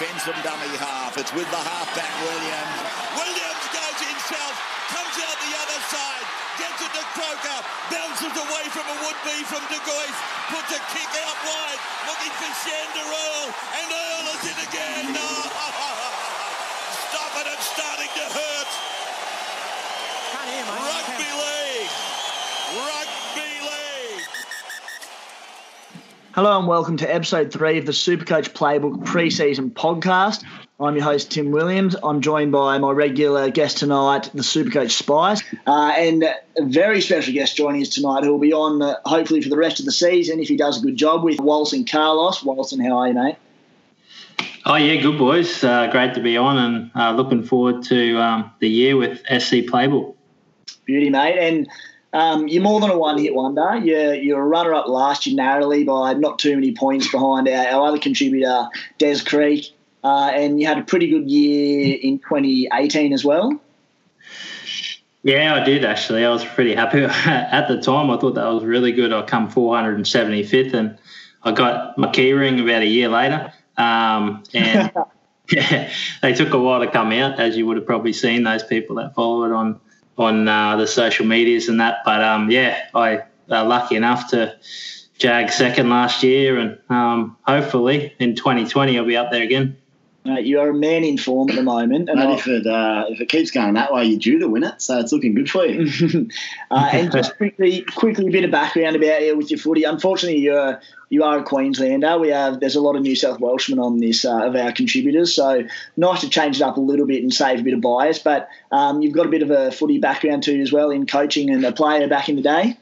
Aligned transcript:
Fends 0.00 0.24
them 0.24 0.40
dummy 0.40 0.72
half. 0.80 1.12
It's 1.20 1.28
with 1.36 1.44
the 1.52 1.60
halfback, 1.60 2.08
Williams. 2.24 2.80
Williams 3.20 3.64
goes 3.68 4.00
himself, 4.00 4.56
comes 4.88 5.12
out 5.20 5.36
the 5.44 5.52
other 5.60 5.80
side, 5.92 6.24
gets 6.56 6.80
it 6.80 6.92
to 6.96 7.04
Croker, 7.12 7.60
bounces 7.92 8.32
away 8.32 8.64
from 8.72 8.88
a 8.88 8.96
would-be 8.96 9.44
from 9.44 9.60
De 9.68 9.76
Gois, 9.84 10.16
puts 10.48 10.72
a 10.72 10.80
kick 10.96 11.12
out 11.20 11.36
wide, 11.44 11.80
looking 12.08 12.32
for 12.32 12.48
Shander 12.64 13.08
Earl, 13.12 13.44
and 13.76 13.88
Earl 13.92 14.24
is 14.40 14.44
in 14.48 14.58
again. 14.72 15.04
No! 15.12 15.20
Stop 17.12 17.36
it, 17.44 17.52
it's 17.52 17.68
starting 17.68 18.08
to 18.08 18.24
hurt. 18.40 18.70
Rugby 20.80 21.28
league. 21.28 21.92
Rugby 22.72 23.52
league. 23.68 24.32
Hello 26.32 26.56
and 26.56 26.68
welcome 26.68 26.96
to 26.98 27.12
episode 27.12 27.52
three 27.52 27.78
of 27.78 27.86
the 27.86 27.92
Supercoach 27.92 28.50
Playbook 28.50 29.04
preseason 29.04 29.72
podcast. 29.72 30.44
I'm 30.78 30.94
your 30.94 31.02
host 31.02 31.32
Tim 31.32 31.50
Williams. 31.50 31.96
I'm 32.04 32.20
joined 32.20 32.52
by 32.52 32.78
my 32.78 32.92
regular 32.92 33.50
guest 33.50 33.78
tonight, 33.78 34.30
the 34.32 34.42
Supercoach 34.42 34.92
Spice, 34.92 35.42
uh, 35.66 35.92
and 35.96 36.22
a 36.22 36.36
very 36.60 37.00
special 37.00 37.34
guest 37.34 37.56
joining 37.56 37.82
us 37.82 37.88
tonight 37.88 38.22
who 38.22 38.30
will 38.30 38.38
be 38.38 38.52
on 38.52 38.80
uh, 38.80 38.94
hopefully 39.06 39.42
for 39.42 39.48
the 39.48 39.56
rest 39.56 39.80
of 39.80 39.86
the 39.86 39.92
season 39.92 40.38
if 40.38 40.46
he 40.46 40.56
does 40.56 40.78
a 40.78 40.86
good 40.86 40.94
job 40.94 41.24
with 41.24 41.38
Walson 41.38 41.90
Carlos. 41.90 42.44
Walson, 42.44 42.80
how 42.80 42.98
are 42.98 43.08
you, 43.08 43.14
mate? 43.14 43.34
Oh 44.66 44.76
yeah, 44.76 45.02
good 45.02 45.18
boys. 45.18 45.64
Uh, 45.64 45.88
great 45.90 46.14
to 46.14 46.20
be 46.20 46.36
on, 46.36 46.58
and 46.58 46.90
uh, 46.94 47.10
looking 47.10 47.42
forward 47.42 47.82
to 47.86 48.18
um, 48.18 48.52
the 48.60 48.68
year 48.68 48.96
with 48.96 49.18
SC 49.22 49.66
Playbook. 49.66 50.14
Beauty, 50.84 51.10
mate. 51.10 51.38
And 51.40 51.68
um, 52.12 52.48
you're 52.48 52.62
more 52.62 52.80
than 52.80 52.90
a 52.90 52.98
one-hit 52.98 53.34
wonder. 53.34 53.76
You're, 53.76 54.14
you're 54.14 54.40
a 54.40 54.46
runner-up 54.46 54.88
last 54.88 55.26
year 55.26 55.36
narrowly 55.36 55.84
by 55.84 56.14
not 56.14 56.38
too 56.38 56.54
many 56.54 56.72
points 56.72 57.10
behind 57.10 57.48
our, 57.48 57.66
our 57.68 57.88
other 57.88 57.98
contributor, 57.98 58.68
Des 58.98 59.20
Creek. 59.24 59.72
Uh, 60.02 60.30
and 60.34 60.60
you 60.60 60.66
had 60.66 60.78
a 60.78 60.82
pretty 60.82 61.08
good 61.08 61.30
year 61.30 61.98
in 62.02 62.18
2018 62.18 63.12
as 63.12 63.24
well. 63.24 63.60
Yeah, 65.22 65.54
I 65.54 65.64
did 65.64 65.84
actually. 65.84 66.24
I 66.24 66.30
was 66.30 66.44
pretty 66.44 66.74
happy 66.74 67.04
at 67.04 67.68
the 67.68 67.80
time. 67.80 68.10
I 68.10 68.16
thought 68.16 68.34
that 68.34 68.46
was 68.46 68.64
really 68.64 68.92
good. 68.92 69.12
I 69.12 69.22
come 69.22 69.50
475th, 69.50 70.72
and 70.72 70.98
I 71.42 71.52
got 71.52 71.98
my 71.98 72.08
keyring 72.08 72.62
about 72.62 72.82
a 72.82 72.86
year 72.86 73.08
later. 73.08 73.52
Um, 73.76 74.42
and 74.54 74.90
yeah, 75.50 75.90
they 76.22 76.32
took 76.32 76.54
a 76.54 76.58
while 76.58 76.80
to 76.80 76.90
come 76.90 77.12
out, 77.12 77.38
as 77.38 77.56
you 77.56 77.66
would 77.66 77.76
have 77.76 77.86
probably 77.86 78.14
seen 78.14 78.44
those 78.44 78.62
people 78.62 78.96
that 78.96 79.14
follow 79.14 79.44
it 79.44 79.52
on 79.52 79.80
on 80.18 80.48
uh, 80.48 80.76
the 80.76 80.86
social 80.86 81.26
medias 81.26 81.68
and 81.68 81.80
that. 81.80 81.98
But 82.04 82.22
um, 82.22 82.50
yeah, 82.50 82.88
I 82.94 83.22
uh, 83.50 83.64
lucky 83.64 83.96
enough 83.96 84.30
to 84.30 84.56
jag 85.18 85.50
second 85.50 85.90
last 85.90 86.22
year, 86.22 86.58
and 86.58 86.78
um, 86.88 87.36
hopefully 87.42 88.14
in 88.18 88.34
2020 88.34 88.98
I'll 88.98 89.04
be 89.04 89.16
up 89.16 89.30
there 89.30 89.42
again. 89.42 89.76
Uh, 90.26 90.34
you 90.34 90.60
are 90.60 90.68
a 90.68 90.74
man 90.74 91.02
in 91.02 91.16
form 91.16 91.48
at 91.48 91.56
the 91.56 91.62
moment, 91.62 92.10
and 92.10 92.20
Mate, 92.20 92.38
if 92.38 92.46
it 92.46 92.66
uh, 92.66 93.06
if 93.08 93.22
it 93.22 93.30
keeps 93.30 93.50
going 93.50 93.72
that 93.72 93.90
way, 93.90 94.04
you're 94.04 94.18
due 94.18 94.38
to 94.38 94.48
win 94.48 94.64
it. 94.64 94.82
So 94.82 94.98
it's 94.98 95.12
looking 95.12 95.34
good 95.34 95.50
for 95.50 95.64
you. 95.64 96.28
uh, 96.70 96.90
and 96.92 97.10
just 97.12 97.38
quickly, 97.38 97.86
quickly, 97.96 98.26
a 98.26 98.30
bit 98.30 98.44
of 98.44 98.50
background 98.50 98.96
about 98.96 99.22
you 99.22 99.34
with 99.34 99.50
your 99.50 99.58
footy. 99.58 99.84
Unfortunately, 99.84 100.38
you're 100.38 100.78
you 101.08 101.24
are 101.24 101.38
a 101.38 101.42
Queenslander. 101.42 102.18
We 102.18 102.28
have 102.28 102.60
there's 102.60 102.76
a 102.76 102.82
lot 102.82 102.96
of 102.96 103.02
New 103.02 103.16
South 103.16 103.40
Welshmen 103.40 103.78
on 103.78 103.98
this 103.98 104.26
uh, 104.26 104.44
of 104.44 104.54
our 104.56 104.72
contributors, 104.72 105.34
so 105.34 105.64
nice 105.96 106.20
to 106.20 106.28
change 106.28 106.56
it 106.56 106.62
up 106.62 106.76
a 106.76 106.80
little 106.80 107.06
bit 107.06 107.22
and 107.22 107.32
save 107.32 107.60
a 107.60 107.62
bit 107.62 107.72
of 107.72 107.80
bias. 107.80 108.18
But 108.18 108.46
um, 108.72 109.00
you've 109.00 109.14
got 109.14 109.24
a 109.24 109.30
bit 109.30 109.40
of 109.40 109.50
a 109.50 109.72
footy 109.72 109.98
background 109.98 110.42
too 110.42 110.60
as 110.60 110.70
well 110.70 110.90
in 110.90 111.06
coaching 111.06 111.48
and 111.48 111.64
a 111.64 111.72
player 111.72 112.06
back 112.08 112.28
in 112.28 112.36
the 112.36 112.42
day. 112.42 112.76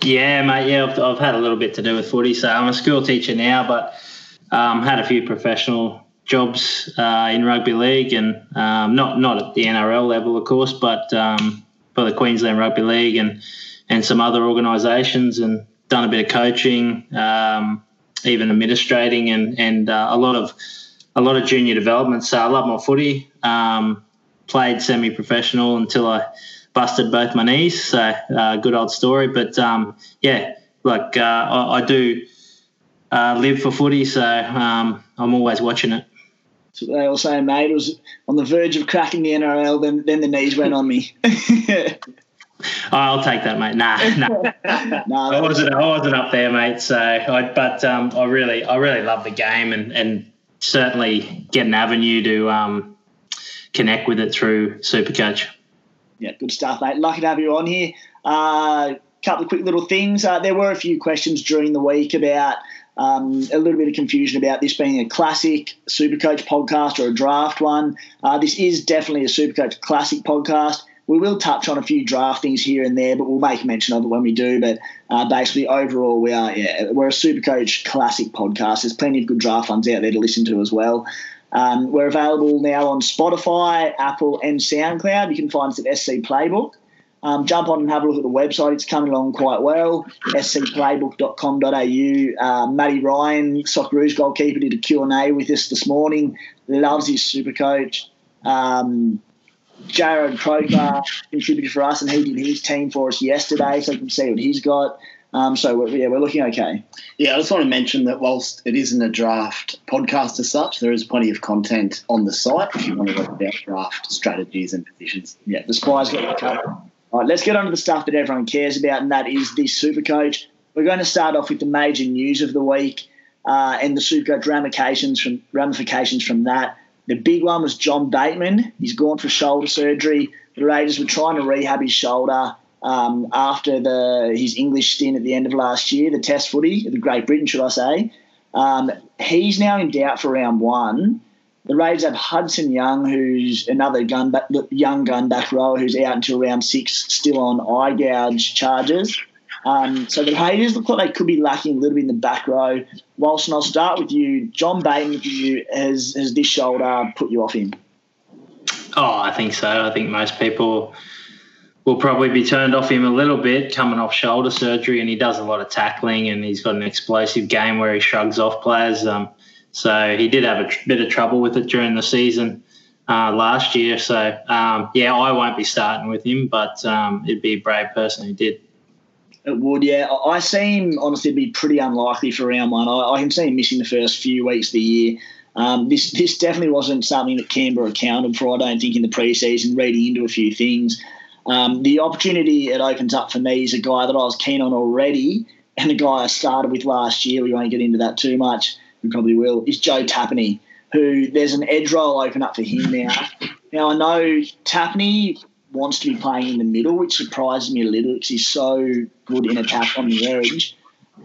Yeah, 0.00 0.42
mate. 0.44 0.70
Yeah, 0.70 0.84
I've, 0.84 0.98
I've 0.98 1.18
had 1.18 1.34
a 1.34 1.38
little 1.38 1.56
bit 1.56 1.74
to 1.74 1.82
do 1.82 1.96
with 1.96 2.08
footy. 2.08 2.34
So 2.34 2.48
I'm 2.48 2.68
a 2.68 2.72
school 2.72 3.02
teacher 3.02 3.34
now, 3.34 3.66
but 3.66 3.94
um, 4.52 4.84
had 4.84 5.00
a 5.00 5.04
few 5.04 5.26
professional 5.26 6.01
jobs 6.24 6.92
uh, 6.98 7.30
in 7.32 7.44
rugby 7.44 7.72
league, 7.72 8.12
and 8.12 8.36
um, 8.56 8.94
not 8.94 9.18
not 9.18 9.38
at 9.42 9.54
the 9.54 9.64
NRL 9.64 10.06
level, 10.06 10.36
of 10.36 10.44
course, 10.44 10.72
but 10.72 11.12
um, 11.12 11.64
for 11.94 12.04
the 12.04 12.12
Queensland 12.12 12.58
Rugby 12.58 12.82
League 12.82 13.16
and 13.16 13.42
and 13.88 14.04
some 14.04 14.20
other 14.20 14.44
organisations, 14.44 15.38
and 15.38 15.66
done 15.88 16.04
a 16.04 16.08
bit 16.08 16.24
of 16.26 16.32
coaching, 16.32 17.06
um, 17.14 17.84
even 18.24 18.50
administrating, 18.50 19.30
and 19.30 19.58
and 19.58 19.90
uh, 19.90 20.08
a 20.10 20.16
lot 20.16 20.36
of 20.36 20.54
a 21.14 21.20
lot 21.20 21.36
of 21.36 21.44
junior 21.44 21.74
development. 21.74 22.24
So 22.24 22.38
I 22.38 22.46
love 22.46 22.66
my 22.66 22.78
footy. 22.78 23.30
Um, 23.42 24.04
played 24.46 24.82
semi-professional 24.82 25.78
until 25.78 26.06
I 26.06 26.26
busted 26.74 27.10
both 27.10 27.34
my 27.34 27.42
knees. 27.42 27.84
So 27.84 27.98
uh, 28.00 28.56
good 28.56 28.74
old 28.74 28.90
story. 28.90 29.28
But 29.28 29.58
um, 29.58 29.96
yeah, 30.20 30.54
like 30.82 31.16
uh, 31.16 31.20
I, 31.20 31.78
I 31.78 31.84
do 31.84 32.26
uh, 33.10 33.36
live 33.38 33.60
for 33.60 33.70
footy, 33.70 34.04
so 34.04 34.22
um, 34.22 35.02
I'm 35.18 35.34
always 35.34 35.60
watching 35.60 35.92
it. 35.92 36.04
So 36.72 36.86
they 36.86 37.06
all 37.06 37.18
say, 37.18 37.40
mate, 37.40 37.70
it 37.70 37.74
was 37.74 38.00
on 38.26 38.36
the 38.36 38.44
verge 38.44 38.76
of 38.76 38.86
cracking 38.86 39.22
the 39.22 39.32
NRL. 39.32 39.82
Then 39.82 40.04
then 40.06 40.20
the 40.20 40.28
knees 40.28 40.56
went 40.56 40.74
on 40.74 40.88
me. 40.88 41.14
I'll 42.92 43.22
take 43.22 43.42
that, 43.44 43.58
mate. 43.58 43.74
Nah, 43.74 43.96
nah. 44.16 44.52
nah, 45.06 45.30
I 45.32 45.40
wasn't. 45.40 45.74
I 45.74 45.86
wasn't 45.86 46.14
up 46.14 46.32
there, 46.32 46.52
mate. 46.52 46.80
So, 46.80 46.98
I, 46.98 47.52
but 47.52 47.84
um, 47.84 48.12
I 48.14 48.24
really, 48.24 48.64
I 48.64 48.76
really 48.76 49.02
love 49.02 49.24
the 49.24 49.30
game, 49.30 49.72
and 49.72 49.92
and 49.92 50.32
certainly 50.60 51.46
get 51.50 51.66
an 51.66 51.74
avenue 51.74 52.22
to 52.22 52.50
um, 52.50 52.96
connect 53.72 54.08
with 54.08 54.20
it 54.20 54.32
through 54.32 54.78
Supercoach. 54.78 55.46
Yeah, 56.18 56.32
good 56.38 56.52
stuff, 56.52 56.80
mate. 56.80 56.98
Lucky 56.98 57.20
to 57.22 57.28
have 57.28 57.38
you 57.38 57.56
on 57.56 57.66
here. 57.66 57.92
A 58.24 58.28
uh, 58.28 58.94
couple 59.24 59.44
of 59.44 59.48
quick 59.48 59.64
little 59.64 59.86
things. 59.86 60.24
Uh, 60.24 60.38
there 60.38 60.54
were 60.54 60.70
a 60.70 60.76
few 60.76 61.00
questions 61.00 61.42
during 61.42 61.72
the 61.72 61.80
week 61.80 62.14
about 62.14 62.58
um, 62.96 63.42
a 63.52 63.58
little 63.58 63.78
bit 63.78 63.88
of 63.88 63.94
confusion 63.94 64.42
about 64.42 64.60
this 64.60 64.76
being 64.76 65.00
a 65.00 65.08
classic 65.08 65.74
Supercoach 65.88 66.44
podcast 66.46 66.98
or 66.98 67.08
a 67.08 67.14
draft 67.14 67.60
one. 67.60 67.96
Uh, 68.22 68.38
this 68.38 68.58
is 68.58 68.84
definitely 68.84 69.24
a 69.24 69.28
Supercoach 69.28 69.80
classic 69.80 70.20
podcast. 70.20 70.82
We 71.06 71.18
will 71.18 71.38
touch 71.38 71.68
on 71.68 71.78
a 71.78 71.82
few 71.82 72.04
draft 72.04 72.42
things 72.42 72.62
here 72.62 72.84
and 72.84 72.96
there, 72.96 73.16
but 73.16 73.24
we'll 73.24 73.40
make 73.40 73.64
mention 73.64 73.96
of 73.96 74.04
it 74.04 74.08
when 74.08 74.22
we 74.22 74.32
do. 74.32 74.60
But 74.60 74.78
uh, 75.10 75.28
basically, 75.28 75.66
overall, 75.66 76.20
we 76.20 76.32
are 76.32 76.56
yeah, 76.56 76.90
we're 76.90 77.08
a 77.08 77.10
Supercoach 77.10 77.84
classic 77.84 78.28
podcast. 78.28 78.82
There's 78.82 78.92
plenty 78.92 79.20
of 79.20 79.26
good 79.26 79.38
draft 79.38 79.68
ones 79.68 79.88
out 79.88 80.02
there 80.02 80.12
to 80.12 80.18
listen 80.18 80.44
to 80.46 80.60
as 80.60 80.70
well. 80.70 81.06
Um, 81.52 81.92
we're 81.92 82.06
available 82.06 82.60
now 82.60 82.88
on 82.88 83.00
Spotify, 83.00 83.92
Apple, 83.98 84.40
and 84.42 84.58
SoundCloud. 84.58 85.30
You 85.30 85.36
can 85.36 85.50
find 85.50 85.70
us 85.72 85.78
at 85.78 85.98
SC 85.98 86.12
Playbook. 86.22 86.72
Um, 87.22 87.46
jump 87.46 87.68
on 87.68 87.80
and 87.80 87.90
have 87.90 88.02
a 88.02 88.08
look 88.08 88.16
at 88.16 88.22
the 88.22 88.28
website. 88.28 88.72
It's 88.72 88.84
coming 88.84 89.12
along 89.12 89.34
quite 89.34 89.62
well. 89.62 90.04
scplaybook.com.au. 90.26 92.44
Uh, 92.44 92.66
Matty 92.66 93.00
Ryan, 93.00 93.62
Socceroos 93.62 94.16
goalkeeper, 94.16 94.58
did 94.58 94.74
a 94.74 94.78
Q&A 94.78 95.30
with 95.30 95.48
us 95.50 95.68
this 95.68 95.86
morning. 95.86 96.36
Loves 96.66 97.06
his 97.06 97.22
super 97.22 97.52
coach. 97.52 98.10
Um, 98.44 99.22
Jarrod 99.86 100.38
Croker 100.38 101.02
contributed 101.30 101.72
for 101.72 101.82
us, 101.82 102.02
and 102.02 102.10
he 102.10 102.24
did 102.24 102.44
his 102.44 102.60
team 102.60 102.90
for 102.90 103.08
us 103.08 103.22
yesterday, 103.22 103.80
so 103.80 103.92
you 103.92 103.98
can 103.98 104.10
see 104.10 104.30
what 104.30 104.38
he's 104.38 104.60
got. 104.60 104.98
Um, 105.34 105.56
so 105.56 105.76
we're, 105.76 105.88
yeah, 105.88 106.08
we're 106.08 106.18
looking 106.18 106.42
okay. 106.42 106.84
Yeah, 107.16 107.34
I 107.34 107.38
just 107.38 107.50
want 107.50 107.62
to 107.62 107.68
mention 107.68 108.04
that 108.04 108.20
whilst 108.20 108.60
it 108.66 108.74
isn't 108.74 109.00
a 109.00 109.08
draft 109.08 109.80
podcast 109.86 110.38
as 110.40 110.50
such, 110.50 110.80
there 110.80 110.92
is 110.92 111.04
plenty 111.04 111.30
of 111.30 111.40
content 111.40 112.04
on 112.08 112.26
the 112.26 112.32
site 112.32 112.68
if 112.74 112.86
you 112.86 112.94
want 112.94 113.08
to 113.10 113.16
look 113.16 113.28
about 113.28 113.54
draft 113.64 114.12
strategies 114.12 114.74
and 114.74 114.86
positions. 114.86 115.38
Yeah, 115.46 115.62
the 115.66 115.72
Spy's 115.72 116.10
got 116.10 116.38
covered. 116.38 116.66
All 117.12 117.20
right, 117.20 117.28
let's 117.28 117.44
get 117.44 117.56
on 117.56 117.66
to 117.66 117.70
the 117.70 117.76
stuff 117.76 118.06
that 118.06 118.14
everyone 118.14 118.46
cares 118.46 118.78
about, 118.78 119.02
and 119.02 119.12
that 119.12 119.28
is 119.28 119.54
the 119.54 119.66
Super 119.66 120.00
Coach. 120.00 120.48
We're 120.74 120.84
going 120.84 120.98
to 120.98 121.04
start 121.04 121.36
off 121.36 121.50
with 121.50 121.60
the 121.60 121.66
major 121.66 122.04
news 122.04 122.40
of 122.40 122.52
the 122.54 122.62
week. 122.62 123.06
uh, 123.44 123.78
and 123.80 123.96
the 123.96 124.00
super 124.00 124.38
Supercoach 124.38 124.46
ramifications 124.46 125.20
from 125.20 125.42
ramifications 125.52 126.24
from 126.24 126.44
that. 126.44 126.78
The 127.06 127.14
big 127.16 127.42
one 127.42 127.62
was 127.62 127.76
John 127.76 128.10
Bateman. 128.10 128.72
He's 128.78 128.94
gone 128.94 129.18
for 129.18 129.28
shoulder 129.28 129.66
surgery. 129.66 130.32
The 130.56 130.64
Raiders 130.64 130.98
were 130.98 131.06
trying 131.06 131.36
to 131.36 131.42
rehab 131.42 131.80
his 131.80 131.92
shoulder 131.92 132.54
um, 132.82 133.28
after 133.32 133.80
the 133.80 134.32
his 134.36 134.56
English 134.56 134.94
stint 134.94 135.16
at 135.16 135.22
the 135.22 135.34
end 135.34 135.46
of 135.46 135.54
last 135.54 135.92
year, 135.92 136.10
the 136.10 136.20
Test 136.20 136.50
footy, 136.50 136.88
the 136.88 136.98
Great 136.98 137.26
Britain, 137.26 137.46
should 137.46 137.64
I 137.64 137.68
say. 137.68 138.12
Um, 138.54 138.90
he's 139.18 139.58
now 139.58 139.80
in 139.80 139.90
doubt 139.90 140.20
for 140.20 140.30
round 140.30 140.60
one. 140.60 141.20
The 141.64 141.76
Raiders 141.76 142.04
have 142.04 142.14
Hudson 142.14 142.72
Young, 142.72 143.08
who's 143.08 143.68
another 143.68 144.02
gun 144.02 144.34
young 144.70 145.04
gun 145.04 145.28
back 145.28 145.52
rower 145.52 145.78
who's 145.78 145.96
out 145.96 146.16
until 146.16 146.40
round 146.40 146.64
six, 146.64 147.04
still 147.12 147.38
on 147.38 147.60
eye 147.60 147.96
gouge 147.96 148.54
charges. 148.54 149.16
Um, 149.64 150.08
so 150.08 150.24
the 150.24 150.34
Raiders 150.34 150.74
look 150.74 150.88
like 150.88 151.06
they 151.06 151.12
could 151.12 151.28
be 151.28 151.40
lacking 151.40 151.76
a 151.76 151.80
little 151.80 151.94
bit 151.94 152.02
in 152.02 152.08
the 152.08 152.14
back 152.14 152.48
row. 152.48 152.84
Walson, 153.18 153.52
I'll 153.52 153.62
start 153.62 154.00
with 154.00 154.10
you. 154.10 154.48
John 154.48 154.82
Bateman, 154.82 155.20
you, 155.22 155.64
has, 155.72 156.14
has 156.16 156.34
this 156.34 156.48
shoulder 156.48 157.12
put 157.16 157.30
you 157.30 157.42
off 157.44 157.52
him? 157.52 157.72
Oh, 158.96 159.20
I 159.20 159.32
think 159.32 159.54
so. 159.54 159.86
I 159.86 159.92
think 159.92 160.10
most 160.10 160.38
people 160.40 160.94
will 161.84 161.96
probably 161.96 162.28
be 162.28 162.44
turned 162.44 162.74
off 162.74 162.90
him 162.90 163.04
a 163.04 163.10
little 163.10 163.36
bit 163.36 163.74
coming 163.74 164.00
off 164.00 164.12
shoulder 164.12 164.50
surgery, 164.50 165.00
and 165.00 165.08
he 165.08 165.16
does 165.16 165.38
a 165.38 165.44
lot 165.44 165.60
of 165.60 165.68
tackling, 165.68 166.28
and 166.28 166.44
he's 166.44 166.62
got 166.62 166.74
an 166.74 166.82
explosive 166.82 167.46
game 167.48 167.78
where 167.78 167.94
he 167.94 168.00
shrugs 168.00 168.40
off 168.40 168.62
players. 168.62 169.06
Um, 169.06 169.28
so 169.72 170.16
he 170.16 170.28
did 170.28 170.44
have 170.44 170.64
a 170.64 170.68
tr- 170.68 170.88
bit 170.88 171.00
of 171.00 171.08
trouble 171.08 171.40
with 171.40 171.56
it 171.56 171.66
during 171.66 171.94
the 171.94 172.02
season 172.02 172.62
uh, 173.08 173.32
last 173.32 173.74
year. 173.74 173.98
So 173.98 174.38
um, 174.48 174.90
yeah, 174.94 175.14
I 175.14 175.32
won't 175.32 175.56
be 175.56 175.64
starting 175.64 176.08
with 176.08 176.24
him, 176.24 176.48
but 176.48 176.84
um, 176.84 177.24
it'd 177.26 177.42
be 177.42 177.54
a 177.54 177.60
brave 177.60 177.88
person 177.94 178.26
who 178.26 178.34
did. 178.34 178.60
It 179.44 179.58
would, 179.58 179.82
yeah. 179.82 180.06
I 180.08 180.38
see 180.38 180.78
him 180.78 180.98
honestly 181.00 181.32
be 181.32 181.50
pretty 181.50 181.78
unlikely 181.78 182.30
for 182.30 182.46
round 182.46 182.70
one. 182.70 182.86
I, 182.86 183.14
I 183.14 183.20
can 183.20 183.30
see 183.30 183.48
him 183.48 183.56
missing 183.56 183.78
the 183.78 183.84
first 183.84 184.22
few 184.22 184.46
weeks 184.46 184.68
of 184.68 184.74
the 184.74 184.80
year. 184.80 185.18
Um, 185.54 185.88
this 185.88 186.12
this 186.12 186.38
definitely 186.38 186.70
wasn't 186.70 187.04
something 187.04 187.36
that 187.36 187.48
Canberra 187.48 187.88
accounted 187.88 188.36
for. 188.36 188.54
I 188.54 188.58
don't 188.58 188.80
think 188.80 188.96
in 188.96 189.02
the 189.02 189.08
preseason, 189.08 189.76
reading 189.76 190.06
into 190.06 190.24
a 190.24 190.28
few 190.28 190.54
things. 190.54 191.02
Um, 191.44 191.82
the 191.82 192.00
opportunity 192.00 192.70
it 192.70 192.80
opens 192.80 193.12
up 193.14 193.32
for 193.32 193.40
me 193.40 193.64
is 193.64 193.74
a 193.74 193.80
guy 193.80 194.06
that 194.06 194.12
I 194.12 194.22
was 194.22 194.36
keen 194.36 194.62
on 194.62 194.72
already, 194.72 195.44
and 195.76 195.90
the 195.90 195.94
guy 195.94 196.22
I 196.22 196.26
started 196.28 196.70
with 196.70 196.84
last 196.84 197.26
year. 197.26 197.42
We 197.42 197.52
won't 197.52 197.70
get 197.70 197.80
into 197.80 197.98
that 197.98 198.16
too 198.16 198.38
much. 198.38 198.76
We 199.02 199.10
probably 199.10 199.34
will. 199.34 199.64
Is 199.66 199.78
Joe 199.78 200.04
Tapine, 200.04 200.60
who 200.92 201.30
there's 201.30 201.54
an 201.54 201.68
edge 201.68 201.92
role 201.92 202.20
open 202.20 202.42
up 202.42 202.56
for 202.56 202.62
him 202.62 202.90
now. 202.90 203.14
Now 203.72 203.90
I 203.90 203.96
know 203.96 204.20
Tapine 204.64 205.42
wants 205.72 206.00
to 206.00 206.10
be 206.10 206.16
playing 206.16 206.48
in 206.48 206.58
the 206.58 206.64
middle, 206.64 206.96
which 206.96 207.16
surprises 207.16 207.72
me 207.72 207.82
a 207.82 207.90
little 207.90 208.14
because 208.14 208.28
he's 208.28 208.46
so 208.46 209.06
good 209.24 209.46
in 209.46 209.56
attack 209.56 209.98
on 209.98 210.08
the 210.08 210.26
edge. 210.28 210.76